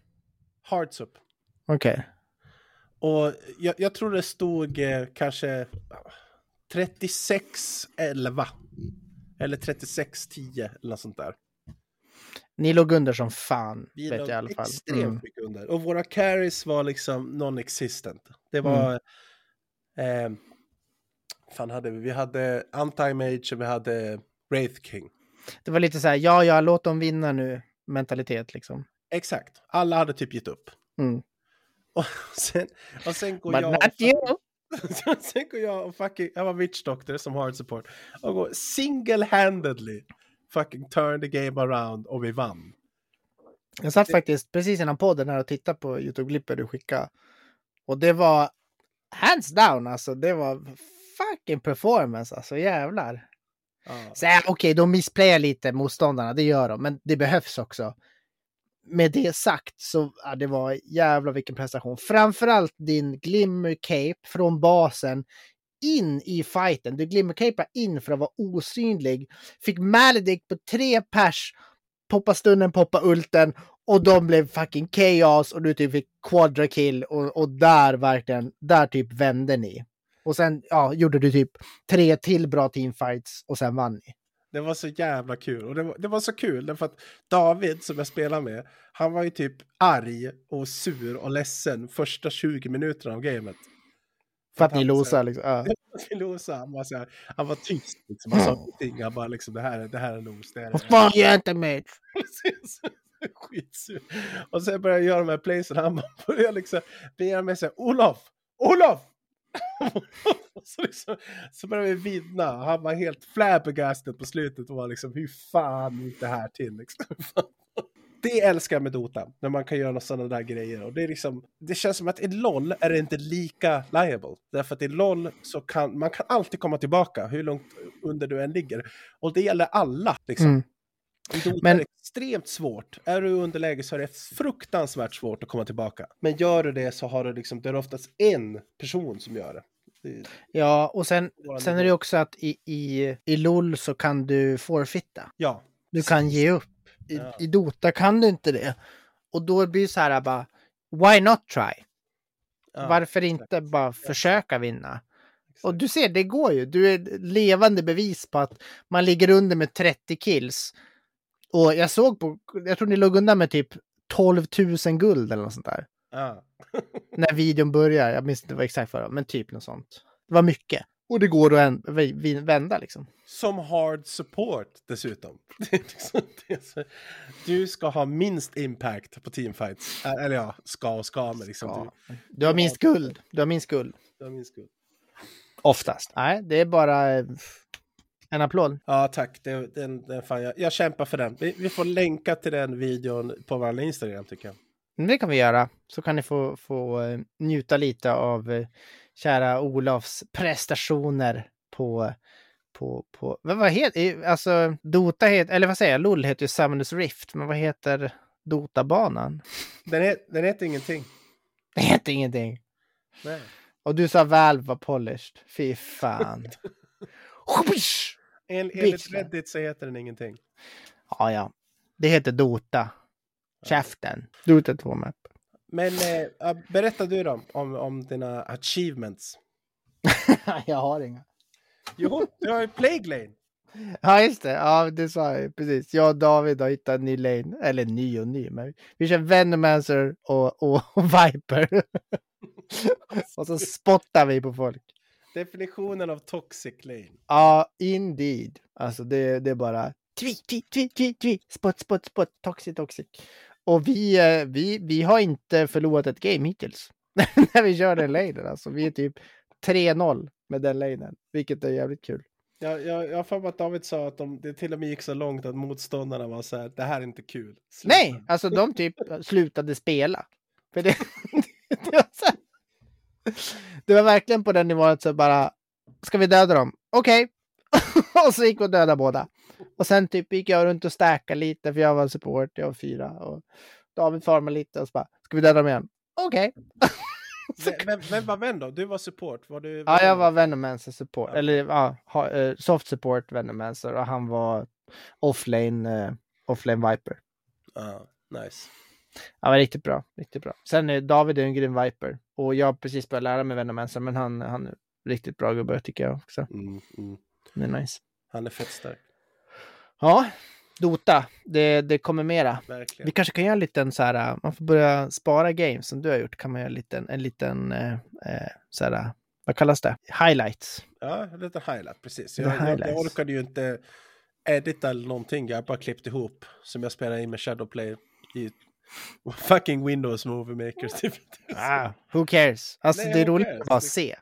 Hearts 0.63 1.01
up. 1.01 1.11
Okej. 1.67 2.09
Och 2.99 3.33
jag, 3.59 3.75
jag 3.79 3.95
tror 3.95 4.11
det 4.11 4.23
stod 4.23 4.79
eh, 4.79 5.07
kanske 5.15 5.67
36-11. 6.73 8.47
Eller 9.41 9.57
36-10 9.57 10.61
eller 10.61 10.91
något 10.91 11.01
sånt 11.01 11.17
där. 11.17 11.35
Ni 12.57 12.73
låg 12.73 12.93
under 12.93 13.13
som 13.13 13.31
fan, 13.31 13.91
Vi 13.95 14.11
vet 14.11 14.19
låg 14.19 14.29
jag 14.29 14.51
i 14.51 14.53
extremt 14.53 15.03
Mm. 15.03 15.21
mycket 15.23 15.45
under. 15.45 15.71
Och 15.71 15.83
våra 15.83 16.05
carries 16.05 16.67
var 16.67 16.85
liksom 16.85 17.43
non-existent. 17.43 18.21
Det 18.53 18.61
var... 18.61 19.01
Mm. 19.97 20.33
Eh, 20.35 20.39
fan 21.57 21.71
hade 21.71 21.91
vi? 21.91 21.99
Vi 21.99 22.11
hade 22.11 22.65
Anti-Mage 22.73 23.53
och 23.55 23.61
vi 23.61 23.65
hade 23.65 24.21
Wraith 24.51 24.81
King. 24.83 25.11
Det 25.65 25.71
var 25.71 25.81
lite 25.81 26.01
så 26.01 26.09
här, 26.09 26.17
ja, 26.17 26.45
ja, 26.45 26.61
låt 26.61 26.85
dem 26.85 26.99
vinna 26.99 27.33
nu, 27.33 27.63
mentalitet 27.87 28.55
liksom. 28.55 28.85
Exakt. 29.11 29.63
Alla 29.69 29.97
hade 29.97 30.13
typ 30.13 30.35
gett 30.35 30.49
upp. 30.49 30.71
Mm. 30.99 31.23
Och 31.93 32.05
sen, 32.37 32.67
och 33.07 33.17
sen 33.17 33.39
går 33.39 33.53
But 33.53 33.61
jag... 33.61 33.73
not 33.73 33.85
och 33.85 34.01
you! 34.01 34.37
sen 35.21 35.49
går 35.51 35.61
jag 35.61 35.87
och 35.87 35.97
fucking... 35.97 36.29
Jag 36.35 36.45
var 36.45 36.53
witch 36.53 36.83
doctor 36.83 37.17
som 37.17 37.35
hard 37.35 37.55
support. 37.55 37.89
Och 38.23 38.35
går 38.35 38.51
single-handedly 38.53 40.05
fucking 40.53 40.89
turn 40.89 41.21
the 41.21 41.29
game 41.29 41.61
around 41.61 42.07
och 42.07 42.25
vi 42.25 42.33
vann. 42.33 42.73
Jag 43.83 43.93
satt 43.93 44.11
faktiskt 44.11 44.53
precis 44.53 44.81
innan 44.81 44.97
podden 44.97 45.29
här 45.29 45.39
och 45.39 45.47
tittade 45.47 45.79
på 45.79 46.01
Youtube-klippet 46.01 46.57
du 46.57 46.67
skickade. 46.67 47.09
Och 47.87 47.99
det 47.99 48.13
var 48.13 48.51
hands 49.11 49.49
down 49.49 49.87
alltså. 49.87 50.15
Det 50.15 50.35
var 50.35 50.77
fucking 51.19 51.61
performance 51.61 52.37
alltså, 52.37 52.59
jävlar. 52.59 53.27
Ja. 54.21 54.43
Okej, 54.47 54.75
de 54.75 54.91
missplayar 54.91 55.39
lite 55.39 55.73
motståndarna, 55.73 56.35
det 56.35 56.43
gör 56.43 56.69
de, 56.69 56.83
men 56.83 57.01
det 57.05 57.17
behövs 57.17 57.59
också. 57.59 57.95
Med 58.91 59.13
det 59.13 59.37
sagt 59.37 59.81
så 59.81 60.13
ja, 60.25 60.37
det 60.37 60.47
var 60.47 60.79
jävla 60.85 61.33
vilken 61.33 61.55
prestation. 61.55 61.97
Framförallt 61.97 62.75
din 62.79 63.19
glimmer 63.19 63.77
cape 63.81 64.21
från 64.27 64.61
basen 64.61 65.25
in 65.85 66.21
i 66.25 66.43
fighten. 66.43 66.97
Du 66.97 67.07
glimmercapade 67.07 67.69
in 67.75 68.01
för 68.01 68.13
att 68.13 68.19
vara 68.19 68.31
osynlig. 68.37 69.29
Fick 69.61 69.79
Maledict 69.79 70.49
på 70.49 70.57
tre 70.71 71.03
pers, 71.03 71.53
poppa 72.11 72.35
stunden, 72.35 72.73
poppa 72.73 73.01
ulten 73.03 73.53
och 73.87 74.03
de 74.03 74.27
blev 74.27 74.49
fucking 74.49 74.89
chaos 74.89 75.53
och 75.53 75.63
du 75.63 75.75
typ 75.75 75.93
fick 75.93 76.07
quadra 76.29 76.67
kill 76.67 77.05
och, 77.05 77.37
och 77.37 77.49
där 77.49 77.95
verkligen, 77.95 78.53
där 78.61 78.87
typ 78.87 79.13
vände 79.13 79.57
ni. 79.57 79.85
Och 80.25 80.37
sen 80.37 80.63
ja, 80.71 80.95
gjorde 80.95 81.19
du 81.19 81.33
typ 81.33 81.51
tre 81.91 82.17
till 82.17 82.49
bra 82.49 82.69
teamfights 82.69 83.45
och 83.47 83.59
sen 83.59 83.77
vann 83.77 83.95
ni. 83.95 84.13
Det 84.53 84.61
var 84.61 84.75
så 84.75 84.89
jävla 84.89 85.37
kul. 85.37 85.65
Och 85.65 85.75
det 85.75 85.83
var, 85.83 85.97
det 85.99 86.09
var 86.09 86.21
så 86.21 86.33
kul 86.33 86.67
därför 86.67 86.87
att 86.87 87.01
David 87.31 87.83
som 87.83 87.99
jag 87.99 88.07
spelar 88.07 88.41
med, 88.41 88.67
han 88.93 89.13
var 89.13 89.23
ju 89.23 89.31
typ 89.31 89.57
arg 89.79 90.31
och 90.51 90.69
sur 90.69 91.17
och 91.17 91.31
ledsen 91.31 91.89
första 91.89 92.31
20 92.31 92.69
minuterna 92.69 93.15
av 93.15 93.21
gamet. 93.21 93.57
För 94.59 94.65
att 94.65 94.73
ni 94.73 94.79
han 94.79 94.89
var 94.89 94.95
så 94.95 94.99
losar 95.01 95.25
liksom. 95.25 95.45
Ja. 95.47 95.67
Vi 96.11 96.17
losade, 96.17 96.59
han 96.59 96.73
var, 96.73 96.85
så 96.85 96.97
här, 96.97 97.09
han 97.37 97.47
var 97.47 97.55
tyst 97.55 97.99
liksom. 98.09 98.33
Han 98.33 98.41
sa 98.45 98.53
ingenting. 98.81 99.03
Han 99.03 99.15
bara 99.15 99.29
liksom 99.29 99.55
det 99.55 99.61
här, 99.61 99.81
är- 99.81 99.89
det 99.89 99.99
här 99.99 100.13
är 100.17 100.21
los. 100.23 100.53
Det 100.53 100.61
här 100.61 100.67
är 100.67 100.73
Vad 100.73 100.83
fan 100.83 101.11
gör 101.15 101.27
jag 101.27 101.35
inte 101.35 101.55
med? 101.55 101.85
Precis. 102.15 102.81
Skitsur. 103.35 104.03
Och 104.51 104.63
sen 104.63 104.81
började 104.83 105.01
jag 105.03 105.09
göra 105.09 105.19
de 105.19 105.29
här 105.29 105.39
placen. 105.39 105.77
Han 105.77 105.95
bara 105.97 106.07
började 106.27 106.53
liksom 106.53 106.81
begära 107.19 107.43
mig 107.43 107.57
säga 107.57 107.73
Olof! 107.77 108.19
Olof! 108.59 108.99
så, 110.65 110.83
liksom, 110.83 111.17
så 111.53 111.67
började 111.67 111.95
vi 111.95 112.11
vinna. 112.11 112.45
Han 112.45 112.83
var 112.83 112.95
helt 112.95 113.25
flabbergasted 113.25 114.19
på 114.19 114.25
slutet 114.25 114.71
och 114.71 114.77
var 114.77 114.89
liksom 114.89 115.13
hur 115.15 115.29
fan 115.53 116.01
gick 116.01 116.21
det 116.21 116.27
här 116.27 116.49
till? 116.49 116.77
Liksom. 116.77 117.07
Det 118.23 118.41
älskar 118.41 118.77
jag 118.77 118.83
med 118.83 118.93
Dota, 118.93 119.29
när 119.41 119.49
man 119.49 119.65
kan 119.65 119.79
göra 119.79 120.01
sådana 120.01 120.29
där 120.29 120.43
grejer. 120.43 120.83
Och 120.83 120.93
det, 120.93 121.03
är 121.03 121.09
liksom, 121.09 121.45
det 121.59 121.75
känns 121.75 121.97
som 121.97 122.09
att 122.09 122.21
i 122.21 122.29
LOL 122.29 122.75
är 122.81 122.91
det 122.91 122.99
inte 122.99 123.17
lika 123.17 123.85
liable. 123.91 124.37
Därför 124.53 124.75
att 124.75 124.83
i 124.83 124.89
LOL 124.89 125.31
så 125.43 125.61
kan 125.61 125.99
man 125.99 126.11
kan 126.11 126.27
alltid 126.29 126.61
komma 126.61 126.79
tillbaka 126.79 127.27
hur 127.27 127.43
långt 127.43 127.63
under 128.03 128.27
du 128.27 128.43
än 128.43 128.53
ligger. 128.53 128.93
Och 129.21 129.33
det 129.33 129.41
gäller 129.41 129.67
alla. 129.67 130.17
Liksom. 130.27 130.47
Mm. 130.47 130.63
I 131.35 131.39
Dota 131.45 131.59
Men- 131.63 131.81
är 131.81 131.85
extremt 132.01 132.49
svårt. 132.49 132.99
Är 133.05 133.21
du 133.23 133.29
i 133.29 133.33
underläge 133.33 133.83
så 133.83 133.95
är 133.95 133.99
det 133.99 134.17
fruktansvärt 134.17 135.15
svårt 135.15 135.43
att 135.43 135.49
komma 135.49 135.65
tillbaka. 135.65 136.07
Men 136.21 136.37
gör 136.37 136.63
du 136.63 136.73
det 136.73 136.93
så 136.95 137.07
har 137.07 137.25
du 137.25 137.33
liksom, 137.33 137.61
det 137.61 137.69
är 137.69 137.75
oftast 137.75 138.11
en 138.19 138.61
person 138.79 139.21
som 139.21 139.37
gör 139.37 139.55
det. 139.55 139.63
det 140.09 140.29
Ja, 140.53 140.89
och 140.95 141.07
sen, 141.07 141.31
sen 141.61 141.79
är 141.79 141.85
det 141.85 141.93
också 141.93 142.17
att 142.17 142.35
i, 142.39 142.57
i, 142.65 143.17
i 143.25 143.37
LOL 143.37 143.77
så 143.77 143.95
kan 143.95 144.27
du 144.27 144.59
forfitta. 144.59 145.33
ja, 145.37 145.63
Du 145.91 146.03
kan 146.03 146.29
ge 146.29 146.51
upp. 146.51 146.65
I, 147.09 147.17
Ja. 147.17 147.35
I 147.39 147.47
Dota 147.47 147.93
kan 147.93 148.21
du 148.21 148.29
inte 148.29 148.53
det. 148.53 148.75
Och 149.33 149.43
då 149.43 149.67
blir 149.67 149.83
det 149.83 149.89
så 149.89 150.01
här 150.01 150.21
bara, 150.21 150.47
why 150.91 151.21
not 151.21 151.49
try? 151.49 151.85
ja, 152.73 152.87
Varför 152.89 153.25
inte 153.25 153.61
bara 153.61 153.93
försöka 153.93 154.59
vinna? 154.59 155.01
Och 155.63 155.75
du 155.75 155.89
ser, 155.89 156.09
det 156.09 156.23
går 156.23 156.53
ju. 156.53 156.67
Du 156.67 156.89
är 156.89 157.19
levande 157.19 157.83
bevis 157.83 158.27
på 158.27 158.39
att 158.39 158.63
man 158.89 159.05
ligger 159.05 159.31
under 159.31 159.57
med 159.57 159.75
30 159.75 160.17
kills. 160.17 160.75
Och 161.53 161.75
jag 161.75 161.91
såg 161.91 162.19
på, 162.21 162.39
jag 162.65 162.79
tror 162.79 162.89
ni 162.89 162.97
låg 162.97 163.17
undan 163.17 163.39
med 163.39 163.51
typ 163.51 163.69
12 164.09 164.47
000 164.87 164.99
guld 164.99 165.33
eller 165.33 165.43
något 165.43 165.53
sånt 165.53 165.67
där. 165.67 165.87
Ja. 166.11 166.45
När 167.17 167.35
videon 167.35 167.73
börjar. 167.73 168.11
Jag 168.11 168.27
minns 168.27 168.43
inte 168.43 168.55
vad 168.55 168.65
exakt 168.65 168.93
var, 168.93 169.09
men 169.09 169.25
typ 169.25 169.53
något 169.53 169.63
sånt. 169.63 170.05
Det 170.29 170.35
var 170.35 170.43
mycket. 170.43 170.83
Och 171.09 171.21
det 171.21 171.29
går 171.29 171.59
att 171.59 171.81
vända 172.43 172.79
liksom. 172.79 173.07
Som 173.27 173.59
hard 173.59 174.07
support 174.07 174.69
dessutom. 174.89 175.39
Liksom, 175.71 176.21
du 177.47 177.67
ska 177.67 177.89
ha 177.89 178.05
minst 178.05 178.57
impact 178.57 179.23
på 179.23 179.31
teamfights. 179.31 180.05
Eller 180.05 180.37
ja, 180.37 180.55
ska 180.65 180.95
och 180.95 181.07
ska, 181.07 181.33
men 181.33 181.47
liksom. 181.47 181.69
Ja. 181.69 181.93
Du, 182.09 182.17
Du 182.31 182.47
har 182.47 182.55
minst 182.55 182.79
guld. 182.79 183.19
Du 183.31 183.41
har 183.41 183.47
minst 183.47 183.67
guld. 183.67 183.97
du 184.19 184.25
har 184.25 184.31
minst 184.33 184.55
guld. 184.55 184.69
Oftast. 185.63 186.13
Nej, 186.17 186.43
det 186.43 186.61
är 186.61 186.67
bara 186.67 187.19
eh, 187.19 187.25
en 188.31 188.43
applåd. 188.43 188.79
Ja, 188.87 189.09
tack. 189.09 189.41
Det, 189.43 189.75
den, 189.75 190.03
den, 190.07 190.23
fan, 190.23 190.43
jag, 190.43 190.53
jag 190.57 190.73
kämpar 190.73 191.05
för 191.05 191.19
den. 191.19 191.37
Vi, 191.41 191.55
vi 191.59 191.69
får 191.69 191.85
länka 191.85 192.35
till 192.35 192.53
den 192.53 192.79
videon 192.79 193.35
på 193.47 193.59
vår 193.59 193.81
Instagram 193.81 194.25
tycker 194.25 194.49
jag. 194.49 194.57
Men 194.97 195.07
Det 195.07 195.19
kan 195.19 195.29
vi 195.29 195.37
göra. 195.37 195.69
Så 195.87 196.03
kan 196.03 196.17
ni 196.17 196.23
få, 196.23 196.57
få 196.57 197.01
eh, 197.01 197.21
njuta 197.39 197.77
lite 197.77 198.13
av 198.13 198.53
eh, 198.53 198.67
kära 199.15 199.61
Olofs 199.61 200.25
prestationer 200.33 201.49
på 201.71 202.13
på, 202.81 203.05
på 203.13 203.39
vad, 203.43 203.57
vad 203.57 203.71
heter, 203.71 204.23
alltså 204.23 204.77
Dota 204.83 205.27
heter, 205.27 205.55
eller 205.55 205.67
vad 205.67 205.79
säger 205.79 205.93
jag, 205.93 206.01
LOL 206.01 206.25
heter 206.25 206.43
ju 206.45 206.49
Summoners 206.49 206.93
Rift, 206.93 207.35
men 207.35 207.47
vad 207.47 207.57
heter 207.57 208.13
Dota-banan? 208.45 209.43
Den, 209.85 210.03
het, 210.03 210.27
den 210.29 210.45
heter 210.45 210.67
ingenting. 210.67 211.05
Det 211.75 211.81
heter 211.81 212.13
ingenting. 212.13 212.61
Nej. 213.25 213.41
Och 213.83 213.95
du 213.95 214.09
sa 214.09 214.25
Valve 214.25 214.63
var 214.63 214.77
polished. 214.77 215.39
Fy 215.57 215.75
fan. 215.75 216.47
En, 218.51 218.71
enligt. 218.75 219.15
Reddit 219.15 219.49
så 219.49 219.59
heter 219.59 219.87
den 219.87 219.97
ingenting. 219.97 220.39
ja, 221.19 221.33
ja. 221.33 221.53
Det 221.97 222.09
heter 222.09 222.33
Dota. 222.33 222.91
Käften. 223.67 224.27
Dota 224.45 224.75
2 224.75 224.95
map. 224.95 225.17
Men 225.73 225.93
eh, 225.93 226.57
berätta 226.69 227.07
du 227.07 227.23
då 227.23 227.43
om, 227.53 227.75
om 227.75 228.05
dina 228.05 228.43
achievements. 228.43 229.39
jag 230.67 230.77
har 230.77 231.01
inga. 231.01 231.21
Jo, 231.97 232.27
du 232.41 232.51
har 232.51 232.61
ju 232.61 232.69
Plague 232.69 233.07
Lane. 233.07 233.31
Ja, 234.01 234.23
just 234.23 234.43
det. 234.43 234.53
Ja, 234.53 234.91
det 234.91 235.09
sa 235.09 235.33
jag 235.33 235.43
ju 235.43 235.53
precis. 235.53 235.95
Jag 235.95 236.09
och 236.09 236.17
David 236.17 236.61
har 236.61 236.71
hittat 236.71 236.99
en 236.99 237.05
ny 237.05 237.17
lane. 237.17 237.57
Eller 237.63 237.85
ny 237.85 238.21
och 238.21 238.29
ny, 238.29 238.51
men 238.51 238.75
vi 238.99 239.09
kör 239.09 239.19
Venomancer 239.19 240.17
och, 240.23 240.63
och, 240.63 240.83
och 240.95 241.05
Viper. 241.15 241.69
och 243.37 243.47
så 243.47 243.59
spottar 243.59 244.27
vi 244.27 244.41
på 244.41 244.53
folk. 244.53 244.83
Definitionen 245.35 246.11
av 246.11 246.19
toxic 246.19 246.85
lane. 246.85 247.11
Ja, 247.29 247.75
indeed. 247.79 248.59
Alltså 248.75 249.05
det, 249.05 249.41
det 249.41 249.51
är 249.51 249.55
bara 249.55 249.93
tvi, 250.21 250.35
tvi, 250.35 250.63
tvi, 250.63 250.89
tvi, 250.89 251.15
tvi, 251.15 251.41
spot, 251.49 251.79
spot, 251.79 252.07
spot, 252.07 252.29
toxic, 252.41 252.75
toxic. 252.75 253.07
Och 253.65 253.89
vi, 253.89 254.19
eh, 254.19 254.47
vi, 254.47 254.79
vi 254.79 255.03
har 255.03 255.19
inte 255.19 255.67
förlorat 255.67 256.07
ett 256.07 256.21
game 256.21 256.49
hittills. 256.49 256.91
När 257.55 257.63
vi 257.63 257.79
kör 257.79 257.97
den 257.97 258.13
lanen. 258.13 258.47
Alltså 258.47 258.71
vi 258.71 258.87
är 258.87 258.91
typ 258.91 259.15
3-0 259.67 260.29
med 260.49 260.63
den 260.63 260.79
lanen, 260.79 261.15
vilket 261.33 261.65
är 261.65 261.71
jävligt 261.71 262.05
kul. 262.05 262.23
Jag, 262.59 262.87
jag, 262.87 263.11
jag 263.11 263.27
för 263.27 263.41
mig 263.41 263.49
att 263.49 263.59
David 263.59 263.85
sa 263.85 264.09
att 264.09 264.19
de, 264.19 264.41
det 264.41 264.53
till 264.53 264.73
och 264.73 264.79
med 264.79 264.89
gick 264.89 265.03
så 265.03 265.15
långt 265.15 265.47
att 265.47 265.55
motståndarna 265.55 266.27
var 266.27 266.43
så 266.43 266.57
här, 266.57 266.73
det 266.77 266.83
här 266.83 267.01
är 267.01 267.05
inte 267.05 267.23
kul. 267.23 267.57
Sluta." 267.73 267.97
Nej, 267.97 268.25
alltså 268.29 268.51
de 268.51 268.75
typ 268.75 268.95
slutade 269.23 269.75
spela. 269.75 270.27
För 270.75 270.83
det, 270.83 270.97
det, 271.69 271.93
var 271.93 272.07
så 272.13 272.27
här, 272.27 272.35
det 273.85 273.95
var 273.95 274.03
verkligen 274.03 274.45
på 274.45 274.53
den 274.53 274.69
nivån 274.69 274.89
att 274.89 275.03
så 275.03 275.13
bara, 275.13 275.51
ska 276.03 276.19
vi 276.19 276.27
döda 276.27 276.55
dem? 276.55 276.73
Okej. 276.91 277.29
och 278.27 278.35
så 278.35 278.45
gick 278.45 278.61
och 278.61 278.71
dödade 278.71 278.97
båda. 278.97 279.29
Och 279.79 279.87
sen 279.87 280.09
typ 280.09 280.33
gick 280.33 280.49
jag 280.49 280.65
runt 280.65 280.85
och 280.85 280.93
stackade 280.93 281.41
lite, 281.41 281.73
för 281.73 281.81
jag 281.81 281.95
var 281.95 282.09
support, 282.09 282.51
jag 282.55 282.67
var 282.67 282.75
fyra. 282.75 283.11
Och 283.11 283.43
David 283.97 284.25
farmade 284.25 284.55
lite 284.55 284.81
och 284.81 284.89
så 284.89 284.93
bara, 284.93 285.07
ska 285.25 285.37
vi 285.37 285.41
döda 285.41 285.55
dem 285.55 285.69
igen? 285.69 285.89
Okej. 286.27 286.53
Men, 287.65 287.75
men, 287.87 288.01
men 288.11 288.27
vad 288.27 288.41
vän 288.41 288.59
då? 288.59 288.71
Du 288.71 288.85
var 288.85 288.99
support? 288.99 289.49
Var 289.49 289.61
du 289.61 289.85
Ja, 289.87 290.03
jag 290.03 290.17
var 290.17 290.31
Venomancer 290.31 290.93
support, 290.93 291.31
eller 291.35 291.65
ja, 291.65 292.29
eh, 292.29 292.55
soft 292.59 292.87
support 292.87 293.33
Venomancer 293.33 293.93
och 293.93 294.07
han 294.07 294.29
var 294.29 294.67
offlane, 295.21 296.07
eh, 296.07 296.13
offlane 296.45 296.91
Viper. 296.91 297.19
Ja, 297.75 298.07
nice. 298.31 298.69
Ja, 299.41 299.51
men 299.51 299.59
riktigt 299.59 299.83
bra. 299.83 300.05
Riktigt 300.17 300.43
bra. 300.43 300.55
Sen 300.69 300.91
är 300.91 301.01
David 301.01 301.39
är 301.39 301.43
en 301.43 301.55
grym 301.55 301.83
viper. 301.83 302.19
Och 302.37 302.55
jag 302.55 302.67
har 302.67 302.73
precis 302.73 303.09
börjat 303.09 303.23
lära 303.23 303.45
mig 303.45 303.57
Venomancer, 303.57 304.01
men 304.01 304.17
han, 304.17 304.41
han 304.41 304.67
är 304.67 304.75
riktigt 305.09 305.37
bra 305.37 305.53
gubbe 305.53 305.81
tycker 305.81 306.05
jag 306.05 306.15
också. 306.15 306.47
Mm, 306.51 306.81
mm. 306.99 307.17
Det 307.55 307.65
är 307.65 307.69
nice. 307.81 307.99
Han 308.33 308.47
är 308.47 308.51
fett 308.51 308.69
stark. 308.69 308.99
Ja, 310.01 310.31
Dota. 310.81 311.27
Det, 311.45 311.81
det 311.81 311.99
kommer 311.99 312.23
mera. 312.23 312.59
Verkligen. 312.69 313.07
Vi 313.07 313.13
kanske 313.13 313.33
kan 313.33 313.45
göra 313.45 313.53
en 313.53 313.59
liten 313.59 313.93
så 313.93 314.03
här, 314.03 314.39
man 314.43 314.53
får 314.53 314.65
börja 314.65 315.11
spara 315.11 315.53
games 315.53 315.89
som 315.89 316.03
du 316.03 316.09
har 316.09 316.17
gjort. 316.17 316.37
Kan 316.37 316.51
man 316.51 316.61
göra 316.61 316.69
en 316.69 316.75
liten, 316.75 317.09
en 317.09 317.23
liten 317.23 317.73
eh, 317.73 317.93
eh, 317.93 318.49
så 318.71 318.85
här, 318.85 319.11
vad 319.45 319.57
kallas 319.57 319.81
det? 319.81 319.97
Highlights. 320.27 320.85
Ja, 321.01 321.25
en 321.33 321.41
liten 321.41 321.63
highlight, 321.67 322.03
precis. 322.03 322.39
Lite 322.39 322.51
Jag, 322.51 322.59
jag, 322.59 322.63
jag 322.63 322.69
highlights. 322.77 323.07
orkade 323.07 323.33
ju 323.33 323.41
inte 323.41 323.79
edita 324.49 324.91
eller 324.91 325.09
någonting. 325.09 325.49
Jag 325.49 325.57
har 325.57 325.63
bara 325.63 325.79
klippt 325.79 326.07
ihop 326.07 326.45
som 326.63 326.83
jag 326.83 326.93
spelade 326.93 327.23
in 327.23 327.31
med 327.31 327.41
Shadowplay 327.41 327.97
i 328.35 328.51
fucking 329.37 329.87
Windows 329.87 330.27
Movie 330.27 330.67
Maker. 330.67 330.89
Typ. 330.89 331.15
Ah, 331.57 331.89
who 332.13 332.27
cares? 332.27 332.79
Alltså 332.81 333.03
Nej, 333.03 333.13
det 333.15 333.21
är 333.21 333.27
roligt 333.27 333.47
cares? 333.47 333.61
att 333.61 333.67
bara 333.67 333.81
se. 333.81 334.17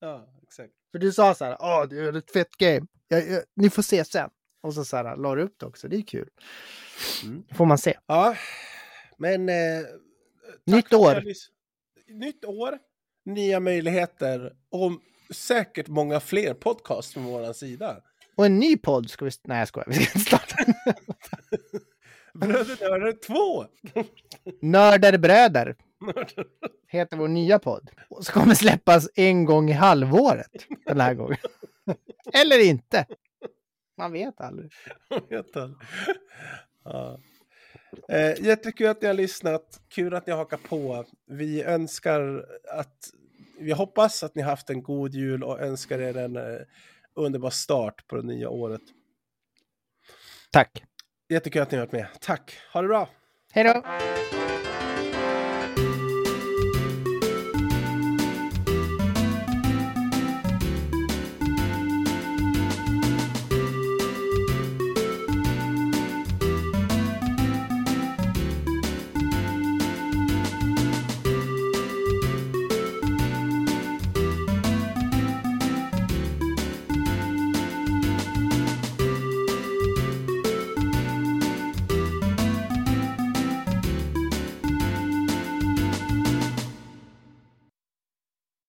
Ja, 0.00 0.28
exakt. 0.42 0.72
För 0.92 0.98
du 0.98 1.12
sa 1.12 1.34
så 1.34 1.44
här, 1.44 1.56
åh, 1.60 1.88
det 1.88 1.98
är 1.98 2.16
ett 2.16 2.30
fett 2.30 2.56
game. 2.56 2.86
Jag, 3.08 3.28
jag, 3.28 3.42
ni 3.56 3.70
får 3.70 3.82
se 3.82 4.04
sen. 4.04 4.30
Och 4.62 4.74
så, 4.74 4.84
så 4.84 4.96
här, 4.96 5.16
la 5.16 5.34
du 5.34 5.42
upp 5.42 5.54
det 5.58 5.66
också, 5.66 5.88
det 5.88 5.96
är 5.96 6.02
kul. 6.02 6.28
Mm. 7.24 7.44
får 7.54 7.66
man 7.66 7.78
se. 7.78 7.98
Ja, 8.06 8.36
men... 9.18 9.48
Eh, 9.48 9.84
Nytt 10.66 10.92
år. 10.92 11.22
Nytt 12.08 12.44
år, 12.44 12.78
nya 13.24 13.60
möjligheter 13.60 14.52
och 14.70 14.92
säkert 15.34 15.88
många 15.88 16.20
fler 16.20 16.54
podcast 16.54 17.12
från 17.12 17.24
vår 17.24 17.52
sida. 17.52 17.96
Och 18.36 18.46
en 18.46 18.58
ny 18.58 18.76
podd 18.76 19.10
ska 19.10 19.24
vi... 19.24 19.30
Nej, 19.44 19.58
jag 19.58 19.68
skojar. 19.68 19.86
Vi 19.88 19.94
ska 19.94 20.02
inte 20.02 20.18
starta. 20.18 20.56
Bröder 22.34 22.90
Nördar 22.90 23.12
2! 23.12 23.66
Nördar 24.60 25.18
bröder 25.18 25.76
heter 26.88 27.16
vår 27.16 27.28
nya 27.28 27.58
podd. 27.58 27.90
Och 28.08 28.26
så 28.26 28.32
kommer 28.32 28.54
släppas 28.54 29.08
en 29.14 29.44
gång 29.44 29.70
i 29.70 29.72
halvåret 29.72 30.66
den 30.86 31.00
här 31.00 31.14
gången. 31.14 31.38
Eller 32.32 32.64
inte. 32.64 33.06
Man 33.98 34.12
vet 34.12 34.40
aldrig. 34.40 34.72
Vet 35.28 35.54
han. 35.54 35.78
Ja. 36.84 37.20
Eh, 38.08 38.44
jättekul 38.44 38.86
att 38.86 39.02
ni 39.02 39.06
har 39.06 39.14
lyssnat. 39.14 39.80
Kul 39.88 40.14
att 40.14 40.26
ni 40.26 40.30
har 40.30 40.38
hakat 40.38 40.62
på. 40.62 41.04
Vi 41.26 41.62
önskar 41.62 42.46
att... 42.70 43.10
Vi 43.58 43.72
hoppas 43.72 44.22
att 44.22 44.34
ni 44.34 44.42
haft 44.42 44.70
en 44.70 44.82
god 44.82 45.14
jul 45.14 45.44
och 45.44 45.60
önskar 45.60 45.98
er 45.98 46.16
en 46.16 46.36
eh, 46.36 46.60
underbar 47.14 47.50
start 47.50 48.06
på 48.06 48.16
det 48.16 48.22
nya 48.22 48.48
året. 48.48 48.82
Tack. 50.50 50.84
Jättekul 51.28 51.62
att 51.62 51.70
ni 51.70 51.76
har 51.78 51.86
varit 51.86 51.92
med. 51.92 52.06
Tack. 52.20 52.58
Ha 52.72 52.82
det 52.82 52.88
bra. 52.88 53.08
Hej 53.52 53.64
då! 53.64 53.82